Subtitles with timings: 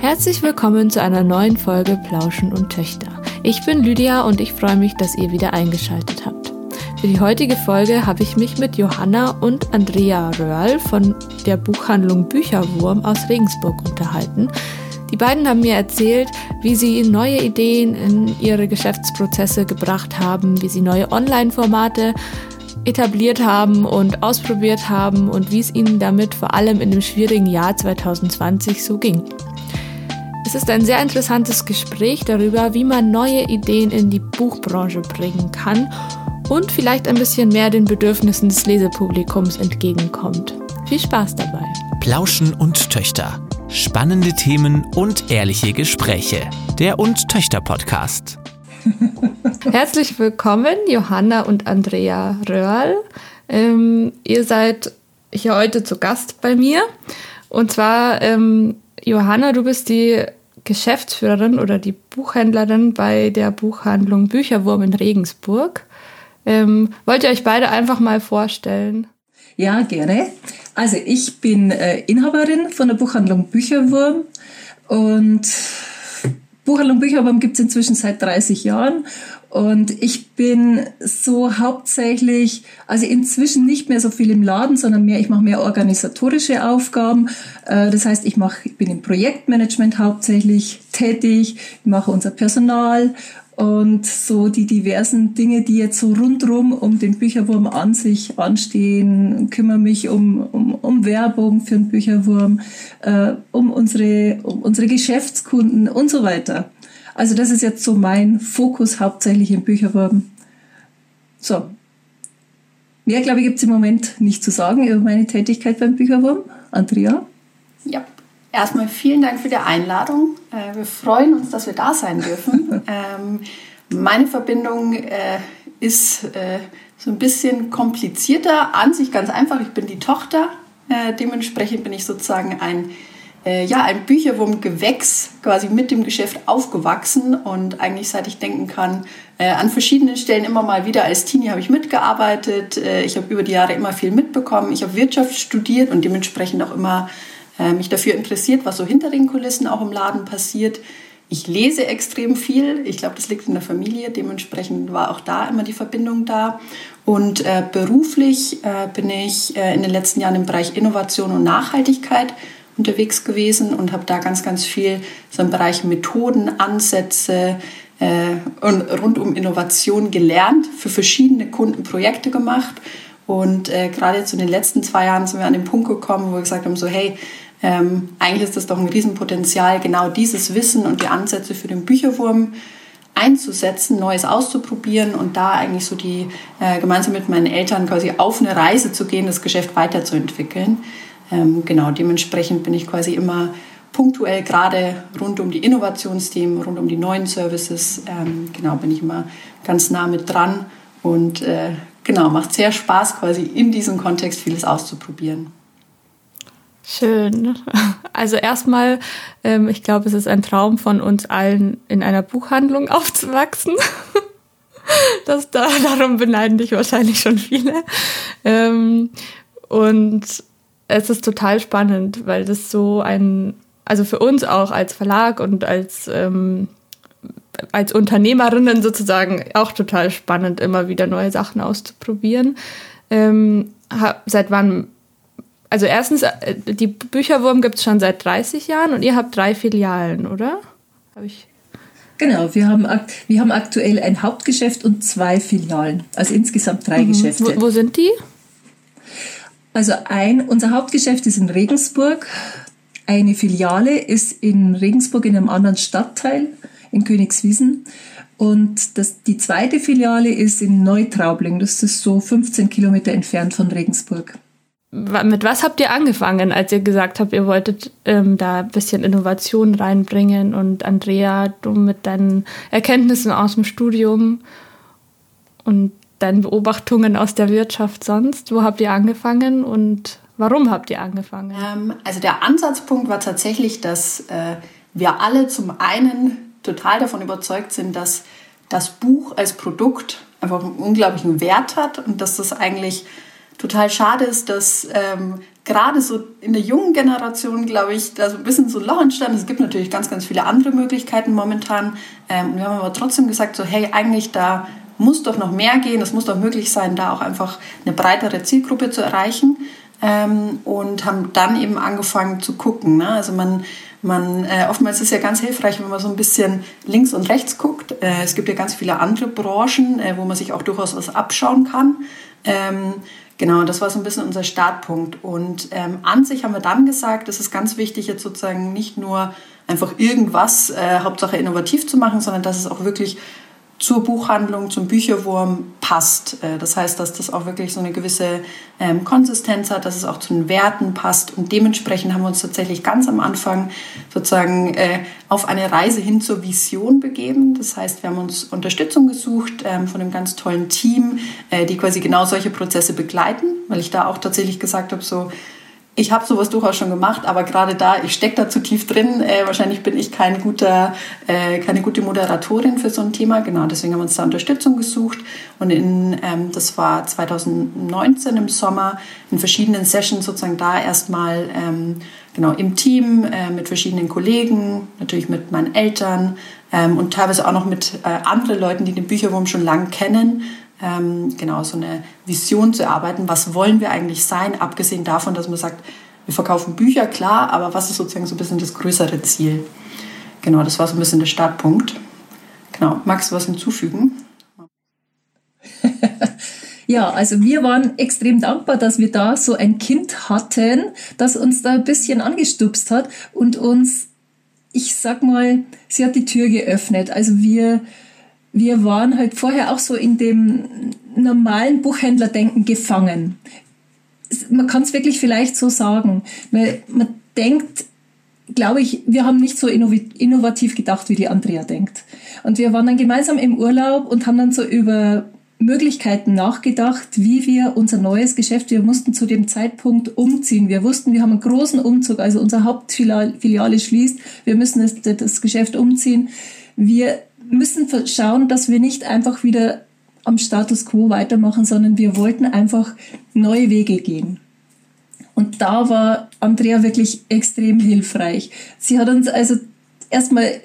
[0.00, 3.20] Herzlich willkommen zu einer neuen Folge Plauschen und Töchter.
[3.42, 6.52] Ich bin Lydia und ich freue mich, dass ihr wieder eingeschaltet habt.
[7.00, 11.16] Für die heutige Folge habe ich mich mit Johanna und Andrea Röhrl von
[11.46, 14.48] der Buchhandlung Bücherwurm aus Regensburg unterhalten.
[15.10, 16.28] Die beiden haben mir erzählt,
[16.62, 22.14] wie sie neue Ideen in ihre Geschäftsprozesse gebracht haben, wie sie neue Online-Formate
[22.84, 27.46] etabliert haben und ausprobiert haben und wie es ihnen damit vor allem in dem schwierigen
[27.46, 29.24] Jahr 2020 so ging.
[30.48, 35.52] Es ist ein sehr interessantes Gespräch darüber, wie man neue Ideen in die Buchbranche bringen
[35.52, 35.92] kann
[36.48, 40.54] und vielleicht ein bisschen mehr den Bedürfnissen des Lesepublikums entgegenkommt.
[40.88, 41.62] Viel Spaß dabei.
[42.00, 43.46] Plauschen und Töchter.
[43.68, 46.48] Spannende Themen und ehrliche Gespräche.
[46.78, 48.38] Der und Töchter Podcast.
[49.70, 52.94] Herzlich willkommen, Johanna und Andrea Röhrl.
[53.50, 54.92] Ähm, ihr seid
[55.30, 56.80] hier heute zu Gast bei mir.
[57.50, 60.24] Und zwar, ähm, Johanna, du bist die
[60.68, 65.86] Geschäftsführerin oder die Buchhändlerin bei der Buchhandlung Bücherwurm in Regensburg.
[66.44, 69.06] Ähm, wollt ihr euch beide einfach mal vorstellen?
[69.56, 70.26] Ja, gerne.
[70.74, 74.24] Also ich bin äh, Inhaberin von der Buchhandlung Bücherwurm
[74.88, 75.48] und
[76.66, 79.06] Buchhandlung Bücherwurm gibt es inzwischen seit 30 Jahren
[79.50, 85.20] und ich bin so hauptsächlich, also inzwischen nicht mehr so viel im Laden, sondern mehr,
[85.20, 87.28] ich mache mehr organisatorische Aufgaben.
[87.66, 93.14] Äh, das heißt, ich mache, ich bin im Projektmanagement hauptsächlich tätig, ich mache unser Personal
[93.58, 99.48] und so die diversen Dinge, die jetzt so rundrum um den Bücherwurm an sich anstehen,
[99.50, 102.60] kümmere mich um, um, um Werbung für den Bücherwurm,
[103.00, 106.70] äh, um, unsere, um unsere Geschäftskunden und so weiter.
[107.18, 110.30] Also das ist jetzt so mein Fokus hauptsächlich im Bücherwurm.
[111.40, 111.68] So.
[113.06, 116.44] Mehr, glaube ich, gibt es im Moment nicht zu sagen über meine Tätigkeit beim Bücherwurm.
[116.70, 117.26] Andrea?
[117.84, 118.04] Ja,
[118.52, 120.36] erstmal vielen Dank für die Einladung.
[120.52, 122.82] Äh, wir freuen uns, dass wir da sein dürfen.
[122.86, 123.40] Ähm,
[123.92, 125.40] meine Verbindung äh,
[125.80, 126.60] ist äh,
[126.98, 129.60] so ein bisschen komplizierter, an sich ganz einfach.
[129.60, 130.50] Ich bin die Tochter.
[131.20, 132.90] Dementsprechend bin ich sozusagen ein
[133.44, 139.04] äh, ja, ein Bücherwurmgewächs quasi mit dem Geschäft aufgewachsen und eigentlich seit ich denken kann,
[139.38, 142.76] äh, an verschiedenen Stellen immer mal wieder als Teenie habe ich mitgearbeitet.
[142.76, 144.72] Äh, ich habe über die Jahre immer viel mitbekommen.
[144.72, 147.08] Ich habe Wirtschaft studiert und dementsprechend auch immer
[147.58, 150.80] äh, mich dafür interessiert, was so hinter den Kulissen auch im Laden passiert.
[151.28, 152.82] Ich lese extrem viel.
[152.86, 154.10] Ich glaube, das liegt in der Familie.
[154.10, 156.58] Dementsprechend war auch da immer die Verbindung da.
[157.04, 162.34] Und äh, beruflich äh, bin ich in den letzten Jahren im Bereich Innovation und Nachhaltigkeit
[162.78, 165.00] unterwegs gewesen und habe da ganz, ganz viel
[165.30, 167.58] so im Bereich Methoden, Ansätze
[167.98, 172.80] äh, und rund um Innovation gelernt, für verschiedene Kunden Projekte gemacht.
[173.26, 176.30] Und äh, gerade jetzt in den letzten zwei Jahren sind wir an den Punkt gekommen,
[176.30, 177.18] wo wir gesagt haben, so hey,
[177.62, 181.84] ähm, eigentlich ist das doch ein Riesenpotenzial, genau dieses Wissen und die Ansätze für den
[181.84, 182.54] Bücherwurm
[183.14, 186.28] einzusetzen, Neues auszuprobieren und da eigentlich so die
[186.60, 190.78] äh, gemeinsam mit meinen Eltern quasi auf eine Reise zu gehen, das Geschäft weiterzuentwickeln.
[191.30, 193.54] Ähm, genau, dementsprechend bin ich quasi immer
[193.92, 199.02] punktuell gerade rund um die Innovationsthemen, rund um die neuen Services, ähm, genau, bin ich
[199.02, 199.24] immer
[199.64, 200.66] ganz nah mit dran
[201.02, 201.70] und äh,
[202.04, 205.48] genau, macht sehr Spaß, quasi in diesem Kontext vieles auszuprobieren.
[206.90, 207.54] Schön.
[208.14, 208.98] Also erstmal,
[209.44, 213.74] ähm, ich glaube, es ist ein Traum von uns allen, in einer Buchhandlung aufzuwachsen.
[215.26, 217.84] Das da, darum beneiden dich wahrscheinlich schon viele.
[218.42, 219.10] Ähm,
[219.68, 220.42] und
[220.88, 223.54] es ist total spannend, weil das so ein,
[223.84, 226.68] also für uns auch als Verlag und als, ähm,
[227.72, 232.56] als Unternehmerinnen sozusagen auch total spannend, immer wieder neue Sachen auszuprobieren.
[233.10, 233.72] Ähm,
[234.26, 234.88] seit wann?
[235.70, 239.54] Also erstens, äh, die Bücherwurm gibt es schon seit 30 Jahren und ihr habt drei
[239.54, 240.60] Filialen, oder?
[241.14, 241.46] Hab ich
[242.18, 242.86] Genau, wir haben,
[243.28, 247.12] wir haben aktuell ein Hauptgeschäft und zwei Filialen, also insgesamt drei mhm.
[247.12, 247.44] Geschäfte.
[247.44, 248.10] Wo, wo sind die?
[249.78, 252.26] Also ein, unser Hauptgeschäft ist in Regensburg.
[253.06, 256.48] Eine Filiale ist in Regensburg in einem anderen Stadtteil,
[256.90, 257.84] in Königswiesen.
[258.36, 261.60] Und das, die zweite Filiale ist in Neutraubling.
[261.60, 264.36] Das ist so 15 Kilometer entfernt von Regensburg.
[264.90, 269.04] Mit was habt ihr angefangen, als ihr gesagt habt, ihr wolltet ähm, da ein bisschen
[269.04, 270.54] Innovation reinbringen?
[270.54, 274.40] Und Andrea, du mit deinen Erkenntnissen aus dem Studium
[275.62, 278.52] und deinen Beobachtungen aus der Wirtschaft sonst?
[278.52, 281.54] Wo habt ihr angefangen und warum habt ihr angefangen?
[281.56, 284.56] Ähm, also der Ansatzpunkt war tatsächlich, dass äh,
[284.94, 288.24] wir alle zum einen total davon überzeugt sind, dass
[288.68, 293.06] das Buch als Produkt einfach einen unglaublichen Wert hat und dass das eigentlich
[293.56, 298.36] total schade ist, dass ähm, gerade so in der jungen Generation, glaube ich, da so
[298.36, 299.36] ein bisschen so Loch entstanden.
[299.36, 301.96] Es gibt natürlich ganz, ganz viele andere Möglichkeiten momentan.
[302.28, 304.68] Ähm, wir haben aber trotzdem gesagt, so hey, eigentlich da
[304.98, 306.02] muss doch noch mehr gehen.
[306.02, 309.56] Es muss doch möglich sein, da auch einfach eine breitere Zielgruppe zu erreichen.
[310.00, 312.98] Ähm, und haben dann eben angefangen zu gucken.
[312.98, 313.08] Ne?
[313.08, 313.64] Also man,
[314.00, 317.28] man äh, oftmals ist es ja ganz hilfreich, wenn man so ein bisschen links und
[317.28, 317.96] rechts guckt.
[318.00, 321.12] Äh, es gibt ja ganz viele andere Branchen, äh, wo man sich auch durchaus was
[321.12, 321.96] abschauen kann.
[322.44, 322.94] Ähm,
[323.38, 325.22] Genau, das war so ein bisschen unser Startpunkt.
[325.22, 328.98] Und ähm, an sich haben wir dann gesagt, es ist ganz wichtig, jetzt sozusagen nicht
[328.98, 329.32] nur
[329.68, 333.16] einfach irgendwas, äh, Hauptsache innovativ zu machen, sondern dass es auch wirklich
[333.78, 336.42] zur Buchhandlung, zum Bücherwurm passt.
[336.42, 338.40] Äh, das heißt, dass das auch wirklich so eine gewisse
[338.80, 341.38] ähm, Konsistenz hat, dass es auch zu den Werten passt.
[341.38, 343.70] Und dementsprechend haben wir uns tatsächlich ganz am Anfang
[344.12, 347.54] sozusagen äh, auf eine Reise hin zur Vision begeben.
[347.54, 351.20] Das heißt, wir haben uns Unterstützung gesucht ähm, von einem ganz tollen Team,
[351.50, 355.30] äh, die quasi genau solche Prozesse begleiten, weil ich da auch tatsächlich gesagt habe, so
[355.98, 359.20] ich habe sowas durchaus schon gemacht, aber gerade da, ich stecke da zu tief drin.
[359.20, 360.94] Äh, wahrscheinlich bin ich kein guter,
[361.26, 363.40] äh, keine gute Moderatorin für so ein Thema.
[363.40, 365.18] Genau, deswegen haben wir uns da Unterstützung gesucht.
[365.58, 368.98] Und in, ähm, das war 2019 im Sommer
[369.32, 371.96] in verschiedenen Sessions sozusagen da erstmal ähm,
[372.32, 376.36] genau im Team äh, mit verschiedenen Kollegen, natürlich mit meinen Eltern
[376.72, 380.44] ähm, und teilweise auch noch mit äh, anderen Leuten, die den Bücherwurm schon lang kennen
[380.82, 383.28] ähm, genau so eine Vision zu erarbeiten.
[383.28, 385.84] Was wollen wir eigentlich sein, abgesehen davon, dass man sagt,
[386.26, 389.64] wir verkaufen Bücher, klar, aber was ist sozusagen so ein bisschen das größere Ziel?
[390.42, 391.94] Genau, das war so ein bisschen der Startpunkt.
[392.72, 394.12] Genau, magst du was hinzufügen?
[396.90, 400.86] Ja, also wir waren extrem dankbar, dass wir da so ein Kind hatten,
[401.18, 404.08] das uns da ein bisschen angestupst hat und uns,
[404.72, 407.10] ich sag mal, sie hat die Tür geöffnet.
[407.10, 407.82] Also wir,
[408.52, 410.64] wir waren halt vorher auch so in dem
[411.16, 413.38] normalen Buchhändlerdenken gefangen.
[414.50, 416.22] Man kann es wirklich vielleicht so sagen.
[416.50, 417.84] Man, man denkt,
[418.54, 422.04] glaube ich, wir haben nicht so innovativ gedacht, wie die Andrea denkt.
[422.42, 425.26] Und wir waren dann gemeinsam im Urlaub und haben dann so über
[425.58, 430.68] Möglichkeiten nachgedacht, wie wir unser neues Geschäft, wir mussten zu dem Zeitpunkt umziehen.
[430.68, 435.40] Wir wussten, wir haben einen großen Umzug, also unser Hauptfiliale schließt, wir müssen das, das
[435.40, 436.28] Geschäft umziehen.
[436.76, 439.82] Wir müssen schauen, dass wir nicht einfach wieder
[440.24, 442.94] am Status quo weitermachen, sondern wir wollten einfach
[443.34, 444.40] neue Wege gehen.
[445.34, 448.50] Und da war Andrea wirklich extrem hilfreich.
[448.78, 449.56] Sie hat uns also
[450.10, 450.60] erstmal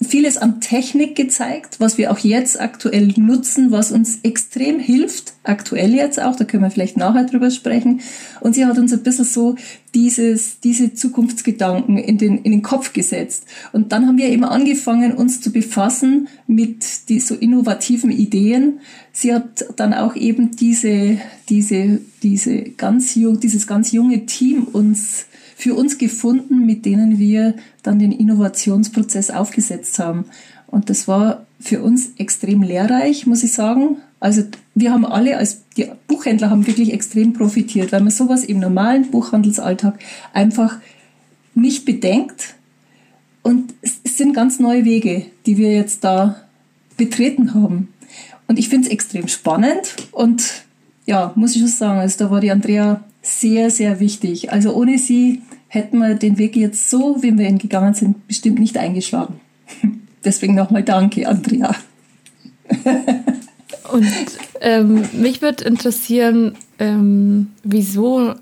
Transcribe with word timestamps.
vieles 0.00 0.38
an 0.38 0.60
Technik 0.60 1.16
gezeigt, 1.16 1.80
was 1.80 1.98
wir 1.98 2.12
auch 2.12 2.18
jetzt 2.18 2.60
aktuell 2.60 3.12
nutzen, 3.16 3.72
was 3.72 3.90
uns 3.90 4.20
extrem 4.22 4.78
hilft, 4.78 5.34
aktuell 5.42 5.92
jetzt 5.92 6.22
auch, 6.22 6.36
da 6.36 6.44
können 6.44 6.62
wir 6.62 6.70
vielleicht 6.70 6.96
nachher 6.96 7.24
drüber 7.24 7.50
sprechen. 7.50 8.00
Und 8.40 8.54
sie 8.54 8.64
hat 8.64 8.78
uns 8.78 8.92
ein 8.92 9.02
bisschen 9.02 9.24
so 9.24 9.56
dieses, 9.92 10.60
diese 10.60 10.94
Zukunftsgedanken 10.94 11.98
in 11.98 12.16
den, 12.16 12.38
in 12.38 12.52
den 12.52 12.62
Kopf 12.62 12.92
gesetzt. 12.92 13.44
Und 13.72 13.90
dann 13.90 14.06
haben 14.06 14.18
wir 14.18 14.28
eben 14.28 14.44
angefangen, 14.44 15.12
uns 15.14 15.40
zu 15.40 15.50
befassen 15.50 16.28
mit 16.46 17.08
die, 17.08 17.18
so 17.18 17.34
innovativen 17.34 18.12
Ideen. 18.12 18.80
Sie 19.12 19.34
hat 19.34 19.66
dann 19.76 19.94
auch 19.94 20.14
eben 20.14 20.54
diese, 20.54 21.18
diese, 21.48 22.00
diese 22.22 22.62
ganz 22.62 23.16
jung, 23.16 23.40
dieses 23.40 23.66
ganz 23.66 23.90
junge 23.90 24.26
Team 24.26 24.64
uns 24.64 25.26
für 25.60 25.74
uns 25.74 25.98
gefunden, 25.98 26.64
mit 26.64 26.86
denen 26.86 27.18
wir 27.18 27.54
dann 27.82 27.98
den 27.98 28.12
Innovationsprozess 28.12 29.28
aufgesetzt 29.30 29.98
haben. 29.98 30.24
Und 30.66 30.88
das 30.88 31.06
war 31.06 31.44
für 31.60 31.82
uns 31.82 32.12
extrem 32.16 32.62
lehrreich, 32.62 33.26
muss 33.26 33.44
ich 33.44 33.52
sagen. 33.52 33.98
Also 34.20 34.42
wir 34.74 34.90
haben 34.90 35.04
alle 35.04 35.36
als 35.36 35.62
die 35.76 35.86
Buchhändler 36.06 36.48
haben 36.48 36.66
wirklich 36.66 36.94
extrem 36.94 37.34
profitiert, 37.34 37.92
weil 37.92 38.00
man 38.00 38.10
sowas 38.10 38.42
im 38.42 38.58
normalen 38.58 39.10
Buchhandelsalltag 39.10 39.98
einfach 40.32 40.78
nicht 41.54 41.84
bedenkt. 41.84 42.54
Und 43.42 43.74
es 43.82 44.00
sind 44.04 44.32
ganz 44.32 44.60
neue 44.60 44.86
Wege, 44.86 45.26
die 45.44 45.58
wir 45.58 45.72
jetzt 45.72 46.04
da 46.04 46.36
betreten 46.96 47.52
haben. 47.52 47.88
Und 48.48 48.58
ich 48.58 48.70
finde 48.70 48.86
es 48.86 48.92
extrem 48.92 49.28
spannend 49.28 49.94
und 50.12 50.64
ja, 51.04 51.32
muss 51.34 51.54
ich 51.54 51.60
schon 51.60 51.68
sagen, 51.68 51.98
also 51.98 52.24
da 52.24 52.30
war 52.30 52.40
die 52.40 52.50
Andrea 52.50 53.04
sehr, 53.22 53.70
sehr 53.70 54.00
wichtig. 54.00 54.52
Also 54.52 54.74
ohne 54.74 54.98
sie 54.98 55.42
hätten 55.68 55.98
wir 55.98 56.14
den 56.14 56.38
Weg 56.38 56.56
jetzt 56.56 56.90
so, 56.90 57.22
wie 57.22 57.36
wir 57.36 57.48
ihn 57.48 57.58
gegangen 57.58 57.94
sind, 57.94 58.26
bestimmt 58.26 58.58
nicht 58.58 58.76
eingeschlagen. 58.76 59.40
Deswegen 60.24 60.54
nochmal 60.54 60.82
danke, 60.82 61.28
Andrea. 61.28 61.74
Und 63.92 64.06
ähm, 64.60 65.04
mich 65.12 65.42
würde 65.42 65.64
interessieren, 65.64 66.54
ähm, 66.78 67.48
wieso 67.64 68.34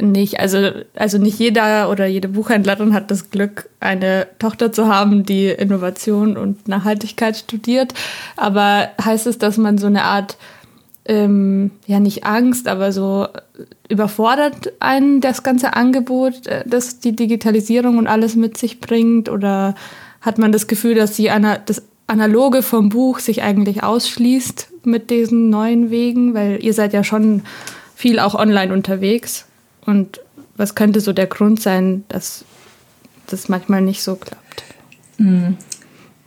nicht, 0.00 0.40
also, 0.40 0.70
also 0.94 1.18
nicht 1.18 1.38
jeder 1.38 1.90
oder 1.90 2.06
jede 2.06 2.28
Buchhändlerin 2.28 2.94
hat 2.94 3.10
das 3.10 3.30
Glück, 3.30 3.68
eine 3.80 4.26
Tochter 4.38 4.72
zu 4.72 4.86
haben, 4.88 5.24
die 5.24 5.48
Innovation 5.48 6.36
und 6.36 6.68
Nachhaltigkeit 6.68 7.36
studiert. 7.36 7.94
Aber 8.36 8.88
heißt 9.02 9.26
es, 9.26 9.38
dass 9.38 9.58
man 9.58 9.78
so 9.78 9.86
eine 9.86 10.04
Art 10.04 10.38
ähm, 11.04 11.70
ja 11.86 12.00
nicht 12.00 12.24
Angst, 12.24 12.68
aber 12.68 12.92
so 12.92 13.26
überfordert 13.88 14.72
einen 14.80 15.20
das 15.20 15.42
ganze 15.42 15.74
Angebot, 15.74 16.46
äh, 16.46 16.64
das 16.66 17.00
die 17.00 17.16
Digitalisierung 17.16 17.98
und 17.98 18.06
alles 18.06 18.36
mit 18.36 18.56
sich 18.56 18.80
bringt? 18.80 19.28
Oder 19.28 19.74
hat 20.20 20.38
man 20.38 20.52
das 20.52 20.66
Gefühl, 20.66 20.94
dass 20.94 21.12
die, 21.12 21.30
das 21.66 21.82
Analoge 22.06 22.62
vom 22.62 22.88
Buch 22.88 23.18
sich 23.18 23.42
eigentlich 23.42 23.82
ausschließt 23.82 24.68
mit 24.84 25.10
diesen 25.10 25.50
neuen 25.50 25.90
Wegen? 25.90 26.34
Weil 26.34 26.62
ihr 26.62 26.74
seid 26.74 26.92
ja 26.92 27.04
schon 27.04 27.42
viel 27.94 28.18
auch 28.18 28.34
online 28.34 28.72
unterwegs. 28.72 29.46
Und 29.86 30.20
was 30.56 30.74
könnte 30.74 31.00
so 31.00 31.12
der 31.12 31.26
Grund 31.26 31.60
sein, 31.60 32.04
dass 32.08 32.44
das 33.26 33.48
manchmal 33.48 33.80
nicht 33.80 34.02
so 34.02 34.16
klappt? 34.16 34.62
Hm. 35.16 35.56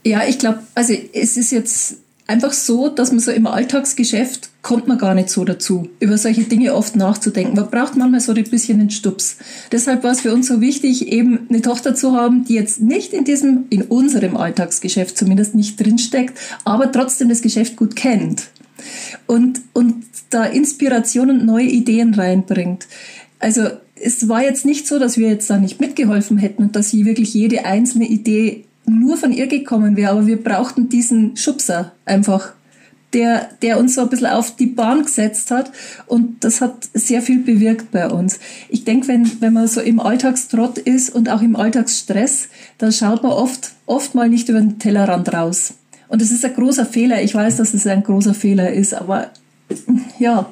Ja, 0.06 0.24
ich 0.28 0.40
glaube, 0.40 0.60
also 0.76 0.94
es 1.14 1.38
ist 1.38 1.52
jetzt 1.52 1.98
einfach 2.28 2.52
so, 2.52 2.90
dass 2.90 3.12
man 3.12 3.20
so 3.20 3.32
im 3.32 3.48
Alltagsgeschäft 3.48 4.50
kommt 4.64 4.88
man 4.88 4.98
gar 4.98 5.14
nicht 5.14 5.30
so 5.30 5.44
dazu, 5.44 5.90
über 6.00 6.18
solche 6.18 6.44
Dinge 6.44 6.74
oft 6.74 6.96
nachzudenken. 6.96 7.56
Man 7.56 7.70
braucht 7.70 7.98
manchmal 7.98 8.22
so 8.22 8.32
ein 8.32 8.44
bisschen 8.46 8.80
den 8.80 8.90
Stups. 8.90 9.36
Deshalb 9.74 10.04
war 10.04 10.12
es 10.12 10.22
für 10.22 10.34
uns 10.34 10.48
so 10.48 10.62
wichtig, 10.62 11.10
eben 11.10 11.48
eine 11.50 11.62
Tochter 11.62 11.94
zu 11.94 12.14
haben, 12.14 12.46
die 12.46 12.56
jetzt 12.56 12.82
nicht 12.82 13.12
in 13.12 13.26
diesem, 13.26 13.66
in 13.70 13.84
unserem 13.84 14.38
Alltagsgeschäft 14.38 15.18
zumindest 15.18 15.54
nicht 15.54 15.80
drinsteckt, 15.80 16.40
aber 16.64 16.92
trotzdem 16.92 17.28
das 17.28 17.42
Geschäft 17.42 17.76
gut 17.76 17.98
kennt. 17.98 18.48
Und, 19.28 19.62
und 19.74 20.06
da 20.30 20.46
Inspiration 20.46 21.30
und 21.30 21.46
neue 21.46 21.68
Ideen 21.68 22.14
reinbringt. 22.14 22.88
Also 23.40 23.68
es 23.96 24.30
war 24.30 24.44
jetzt 24.44 24.66
nicht 24.66 24.88
so, 24.88 24.98
dass 24.98 25.18
wir 25.18 25.28
jetzt 25.28 25.50
da 25.50 25.58
nicht 25.58 25.82
mitgeholfen 25.82 26.38
hätten 26.38 26.64
und 26.64 26.76
dass 26.78 26.90
sie 26.90 27.06
wirklich 27.06 27.34
jede 27.34 27.66
einzelne 27.66 28.08
Idee 28.08 28.64
nur 28.86 29.18
von 29.18 29.34
ihr 29.34 29.48
gekommen 29.48 29.98
wäre, 29.98 30.12
aber 30.12 30.26
wir 30.26 30.42
brauchten 30.42 30.88
diesen 30.88 31.36
Schubser 31.36 31.92
einfach 32.06 32.54
der, 33.14 33.50
der 33.62 33.78
uns 33.78 33.96
so 33.96 34.02
ein 34.02 34.10
bisschen 34.10 34.28
auf 34.28 34.56
die 34.56 34.66
Bahn 34.66 35.04
gesetzt 35.04 35.52
hat. 35.52 35.72
Und 36.08 36.44
das 36.44 36.62
hat 36.62 36.90
sehr 36.94 37.22
viel 37.22 37.40
bewirkt 37.40 37.92
bei 37.92 38.10
uns. 38.10 38.40
Ich 38.70 38.84
denke, 38.84 39.08
wenn, 39.08 39.42
wenn 39.42 39.54
man 39.54 39.68
so 39.68 39.82
im 39.82 40.00
Alltagstrott 40.00 40.78
ist 40.78 41.14
und 41.14 41.30
auch 41.30 41.42
im 41.42 41.56
Alltagsstress, 41.56 42.50
dann 42.78 42.92
schaut 42.92 43.24
man 43.24 43.32
oft, 43.32 43.72
oft 43.86 44.16
mal 44.16 44.30
nicht 44.30 44.50
über 44.50 44.60
den 44.60 44.80
Tellerrand 44.80 45.34
raus. 45.34 45.76
Und 46.08 46.22
das 46.22 46.32
ist 46.32 46.46
ein 46.46 46.54
großer 46.54 46.86
Fehler. 46.86 47.22
Ich 47.22 47.34
weiß, 47.34 47.58
dass 47.58 47.74
es 47.74 47.88
ein 47.88 48.04
großer 48.04 48.34
Fehler 48.34 48.72
ist, 48.72 48.94
aber 48.94 49.32
ja, 50.20 50.48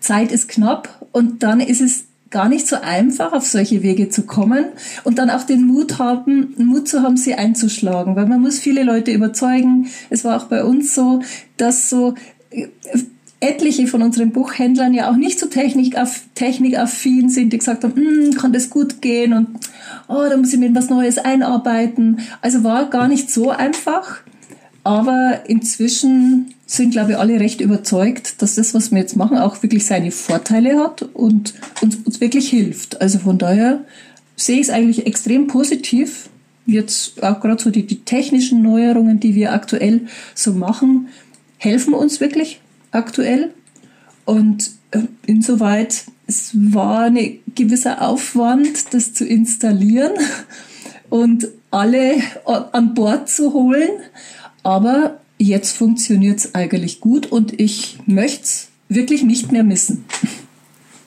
Zeit 0.00 0.32
ist 0.32 0.48
knapp 0.48 1.06
und 1.12 1.42
dann 1.42 1.60
ist 1.60 1.80
es 1.80 2.04
gar 2.30 2.48
nicht 2.48 2.66
so 2.66 2.76
einfach, 2.76 3.32
auf 3.32 3.46
solche 3.46 3.82
Wege 3.82 4.08
zu 4.08 4.22
kommen 4.22 4.66
und 5.04 5.18
dann 5.18 5.30
auch 5.30 5.44
den 5.44 5.66
Mut 5.66 5.98
haben, 5.98 6.54
Mut 6.58 6.88
zu 6.88 7.02
haben, 7.02 7.16
sie 7.16 7.34
einzuschlagen, 7.34 8.16
weil 8.16 8.26
man 8.26 8.40
muss 8.40 8.58
viele 8.58 8.82
Leute 8.82 9.12
überzeugen. 9.12 9.88
Es 10.10 10.24
war 10.24 10.36
auch 10.36 10.46
bei 10.46 10.62
uns 10.64 10.94
so, 10.94 11.22
dass 11.56 11.88
so 11.88 12.14
äh, 12.50 12.68
etliche 13.40 13.86
von 13.86 14.02
unseren 14.02 14.32
Buchhändlern 14.32 14.92
ja 14.94 15.10
auch 15.10 15.16
nicht 15.16 15.38
so 15.38 15.46
technikaff, 15.46 16.22
technikaffin 16.34 17.30
sind, 17.30 17.52
die 17.52 17.58
gesagt 17.58 17.84
haben, 17.84 17.94
hm, 17.94 18.34
kann 18.34 18.52
das 18.52 18.68
gut 18.68 19.00
gehen 19.00 19.32
und 19.32 19.48
oh, 20.08 20.26
da 20.28 20.36
muss 20.36 20.52
ich 20.52 20.58
mir 20.58 20.74
was 20.74 20.90
Neues 20.90 21.18
einarbeiten. 21.18 22.20
Also 22.42 22.64
war 22.64 22.90
gar 22.90 23.08
nicht 23.08 23.30
so 23.30 23.50
einfach. 23.50 24.20
Aber 24.88 25.42
inzwischen 25.46 26.54
sind, 26.64 26.92
glaube 26.92 27.10
ich, 27.10 27.18
alle 27.18 27.38
recht 27.40 27.60
überzeugt, 27.60 28.40
dass 28.40 28.54
das, 28.54 28.72
was 28.72 28.90
wir 28.90 28.96
jetzt 28.96 29.16
machen, 29.16 29.36
auch 29.36 29.62
wirklich 29.62 29.84
seine 29.84 30.10
Vorteile 30.10 30.78
hat 30.78 31.02
und 31.02 31.52
uns, 31.82 31.96
uns 32.06 32.22
wirklich 32.22 32.48
hilft. 32.48 32.98
Also 33.02 33.18
von 33.18 33.36
daher 33.36 33.84
sehe 34.34 34.54
ich 34.54 34.62
es 34.62 34.70
eigentlich 34.70 35.06
extrem 35.06 35.46
positiv. 35.46 36.30
Jetzt 36.64 37.22
auch 37.22 37.40
gerade 37.40 37.62
so 37.62 37.68
die, 37.68 37.86
die 37.86 38.00
technischen 38.00 38.62
Neuerungen, 38.62 39.20
die 39.20 39.34
wir 39.34 39.52
aktuell 39.52 40.06
so 40.34 40.54
machen, 40.54 41.08
helfen 41.58 41.92
uns 41.92 42.20
wirklich 42.20 42.62
aktuell. 42.90 43.52
Und 44.24 44.70
äh, 44.92 45.00
insoweit, 45.26 46.04
es 46.26 46.52
war 46.54 47.10
ein 47.10 47.40
gewisser 47.54 48.00
Aufwand, 48.00 48.94
das 48.94 49.12
zu 49.12 49.26
installieren 49.26 50.12
und 51.10 51.46
alle 51.70 52.14
an 52.46 52.94
Bord 52.94 53.28
zu 53.28 53.52
holen. 53.52 53.90
Aber 54.68 55.16
jetzt 55.38 55.78
funktioniert 55.78 56.40
es 56.40 56.54
eigentlich 56.54 57.00
gut 57.00 57.32
und 57.32 57.58
ich 57.58 58.00
möchte 58.04 58.42
es 58.42 58.68
wirklich 58.90 59.22
nicht 59.22 59.50
mehr 59.50 59.64
missen. 59.64 60.04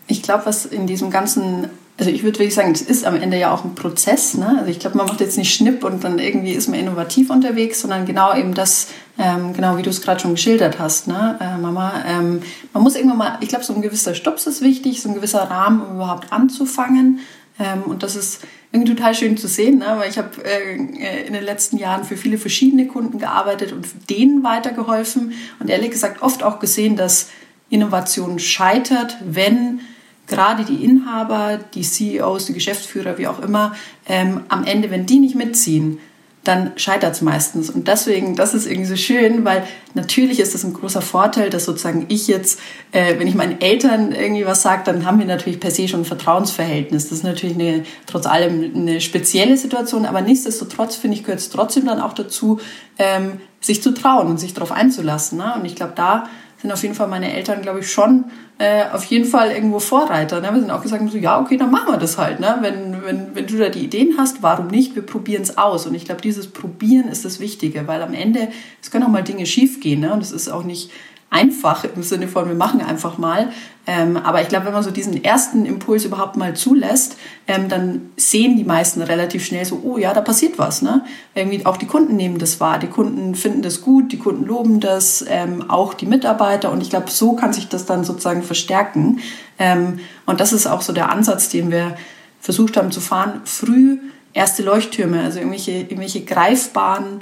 Ich 0.07 0.23
glaube, 0.23 0.47
was 0.47 0.65
in 0.65 0.87
diesem 0.87 1.11
ganzen, 1.11 1.69
also 1.99 2.09
ich 2.09 2.23
würde 2.23 2.39
wirklich 2.39 2.55
sagen, 2.55 2.71
es 2.71 2.81
ist 2.81 3.05
am 3.05 3.15
Ende 3.15 3.37
ja 3.37 3.53
auch 3.53 3.63
ein 3.63 3.75
Prozess. 3.75 4.33
Ne? 4.33 4.57
Also 4.57 4.71
ich 4.71 4.79
glaube, 4.79 4.97
man 4.97 5.05
macht 5.05 5.19
jetzt 5.21 5.37
nicht 5.37 5.53
Schnipp 5.53 5.83
und 5.83 6.03
dann 6.03 6.17
irgendwie 6.17 6.53
ist 6.53 6.69
man 6.69 6.79
innovativ 6.79 7.29
unterwegs, 7.29 7.81
sondern 7.81 8.07
genau 8.07 8.35
eben 8.35 8.55
das, 8.55 8.87
ähm, 9.19 9.53
genau 9.53 9.77
wie 9.77 9.83
du 9.83 9.91
es 9.91 10.01
gerade 10.01 10.19
schon 10.19 10.31
geschildert 10.31 10.79
hast, 10.79 11.07
ne? 11.07 11.37
Äh, 11.39 11.59
Mama. 11.59 12.03
Ähm, 12.07 12.41
man 12.73 12.81
muss 12.81 12.95
irgendwann 12.95 13.19
mal, 13.19 13.37
ich 13.41 13.49
glaube, 13.49 13.63
so 13.63 13.75
ein 13.75 13.83
gewisser 13.83 14.15
Stops 14.15 14.47
ist 14.47 14.63
wichtig, 14.63 15.03
so 15.03 15.09
ein 15.09 15.13
gewisser 15.13 15.43
Rahmen, 15.43 15.83
um 15.83 15.95
überhaupt 15.97 16.33
anzufangen. 16.33 17.19
Ähm, 17.59 17.83
und 17.83 18.01
das 18.01 18.15
ist 18.15 18.39
irgendwie 18.71 18.93
total 18.93 19.13
schön 19.13 19.37
zu 19.37 19.47
sehen, 19.47 19.79
ne? 19.79 19.95
weil 19.97 20.09
ich 20.09 20.17
habe 20.17 20.29
äh, 20.45 21.25
in 21.25 21.33
den 21.33 21.43
letzten 21.43 21.77
Jahren 21.77 22.05
für 22.05 22.15
viele 22.15 22.37
verschiedene 22.37 22.87
Kunden 22.87 23.19
gearbeitet 23.19 23.73
und 23.73 23.87
denen 24.09 24.43
weitergeholfen 24.43 25.33
und 25.59 25.69
ehrlich 25.69 25.91
gesagt 25.91 26.21
oft 26.21 26.41
auch 26.41 26.59
gesehen, 26.59 26.95
dass 26.95 27.29
Innovation 27.69 28.39
scheitert, 28.39 29.17
wenn 29.25 29.81
gerade 30.27 30.63
die 30.63 30.85
Inhaber, 30.85 31.59
die 31.73 31.81
CEOs, 31.81 32.45
die 32.45 32.53
Geschäftsführer, 32.53 33.17
wie 33.17 33.27
auch 33.27 33.39
immer, 33.39 33.75
ähm, 34.07 34.41
am 34.47 34.63
Ende, 34.63 34.89
wenn 34.89 35.05
die 35.05 35.19
nicht 35.19 35.35
mitziehen, 35.35 35.99
dann 36.43 36.71
scheitert 36.75 37.13
es 37.13 37.21
meistens. 37.21 37.69
Und 37.69 37.87
deswegen, 37.87 38.35
das 38.35 38.55
ist 38.55 38.65
irgendwie 38.65 38.89
so 38.89 38.95
schön, 38.95 39.45
weil 39.45 39.63
natürlich 39.93 40.39
ist 40.39 40.55
das 40.55 40.63
ein 40.63 40.73
großer 40.73 41.01
Vorteil, 41.01 41.51
dass 41.51 41.65
sozusagen 41.65 42.05
ich 42.09 42.27
jetzt, 42.27 42.59
äh, 42.91 43.19
wenn 43.19 43.27
ich 43.27 43.35
meinen 43.35 43.61
Eltern 43.61 44.11
irgendwie 44.11 44.45
was 44.45 44.63
sage, 44.63 44.81
dann 44.85 45.05
haben 45.05 45.19
wir 45.19 45.27
natürlich 45.27 45.59
per 45.59 45.69
se 45.69 45.87
schon 45.87 46.01
ein 46.01 46.05
Vertrauensverhältnis. 46.05 47.09
Das 47.09 47.19
ist 47.19 47.23
natürlich 47.23 47.55
eine, 47.55 47.83
trotz 48.07 48.25
allem 48.25 48.71
eine 48.75 49.01
spezielle 49.01 49.55
Situation, 49.55 50.05
aber 50.05 50.21
nichtsdestotrotz 50.21 50.95
finde 50.95 51.17
ich, 51.17 51.23
gehört 51.23 51.41
es 51.41 51.49
trotzdem 51.49 51.85
dann 51.85 52.01
auch 52.01 52.13
dazu, 52.13 52.59
ähm, 52.97 53.39
sich 53.59 53.83
zu 53.83 53.93
trauen 53.93 54.27
und 54.27 54.39
sich 54.39 54.55
darauf 54.55 54.71
einzulassen. 54.71 55.37
Ne? 55.37 55.53
Und 55.55 55.65
ich 55.65 55.75
glaube, 55.75 55.93
da 55.95 56.23
sind 56.61 56.71
auf 56.71 56.83
jeden 56.83 56.93
Fall 56.93 57.07
meine 57.07 57.33
Eltern, 57.33 57.61
glaube 57.61 57.79
ich, 57.79 57.91
schon 57.91 58.25
äh, 58.59 58.83
auf 58.91 59.03
jeden 59.05 59.25
Fall 59.25 59.51
irgendwo 59.51 59.79
Vorreiter. 59.79 60.41
Ne? 60.41 60.49
Wir 60.53 60.61
sind 60.61 60.71
auch 60.71 60.81
gesagt, 60.81 61.03
so, 61.09 61.17
ja, 61.17 61.39
okay, 61.39 61.57
dann 61.57 61.71
machen 61.71 61.91
wir 61.91 61.97
das 61.97 62.17
halt. 62.17 62.39
Ne? 62.39 62.57
Wenn, 62.61 63.03
wenn, 63.03 63.35
wenn 63.35 63.47
du 63.47 63.57
da 63.57 63.69
die 63.69 63.83
Ideen 63.83 64.15
hast, 64.17 64.43
warum 64.43 64.67
nicht? 64.67 64.95
Wir 64.95 65.03
probieren 65.03 65.41
es 65.41 65.57
aus. 65.57 65.87
Und 65.87 65.95
ich 65.95 66.05
glaube, 66.05 66.21
dieses 66.21 66.47
Probieren 66.47 67.07
ist 67.07 67.25
das 67.25 67.39
Wichtige, 67.39 67.87
weil 67.87 68.01
am 68.03 68.13
Ende, 68.13 68.49
es 68.81 68.91
können 68.91 69.03
auch 69.03 69.09
mal 69.09 69.23
Dinge 69.23 69.45
schiefgehen. 69.47 70.01
Ne? 70.01 70.13
Und 70.13 70.21
es 70.21 70.31
ist 70.31 70.49
auch 70.49 70.63
nicht 70.63 70.91
einfach 71.31 71.83
im 71.83 72.03
Sinne 72.03 72.27
von, 72.27 72.47
wir 72.47 72.55
machen 72.55 72.81
einfach 72.81 73.17
mal. 73.17 73.51
Ähm, 73.87 74.17
aber 74.17 74.41
ich 74.41 74.47
glaube, 74.47 74.67
wenn 74.67 74.73
man 74.73 74.83
so 74.83 74.91
diesen 74.91 75.23
ersten 75.23 75.65
Impuls 75.65 76.05
überhaupt 76.05 76.37
mal 76.37 76.55
zulässt, 76.55 77.17
ähm, 77.47 77.67
dann 77.67 78.11
sehen 78.15 78.55
die 78.55 78.63
meisten 78.63 79.01
relativ 79.01 79.43
schnell 79.43 79.65
so, 79.65 79.81
oh 79.83 79.97
ja, 79.97 80.13
da 80.13 80.21
passiert 80.21 80.59
was. 80.59 80.83
Ne? 80.83 81.03
Irgendwie 81.33 81.65
auch 81.65 81.77
die 81.77 81.87
Kunden 81.87 82.15
nehmen 82.15 82.37
das 82.37 82.59
wahr, 82.59 82.77
die 82.77 82.87
Kunden 82.87 83.33
finden 83.33 83.63
das 83.63 83.81
gut, 83.81 84.11
die 84.11 84.19
Kunden 84.19 84.45
loben 84.45 84.79
das, 84.79 85.25
ähm, 85.27 85.69
auch 85.69 85.95
die 85.95 86.05
Mitarbeiter. 86.05 86.71
Und 86.71 86.81
ich 86.81 86.91
glaube, 86.91 87.09
so 87.09 87.33
kann 87.33 87.53
sich 87.53 87.69
das 87.69 87.85
dann 87.85 88.03
sozusagen 88.03 88.43
verstärken. 88.43 89.19
Ähm, 89.57 89.99
und 90.27 90.39
das 90.39 90.53
ist 90.53 90.67
auch 90.67 90.81
so 90.81 90.93
der 90.93 91.11
Ansatz, 91.11 91.49
den 91.49 91.71
wir 91.71 91.95
versucht 92.39 92.77
haben 92.77 92.91
zu 92.91 93.01
fahren. 93.01 93.41
Früh 93.45 93.97
erste 94.33 94.63
Leuchttürme, 94.63 95.21
also 95.21 95.39
irgendwelche, 95.39 95.71
irgendwelche 95.71 96.21
greifbaren 96.21 97.21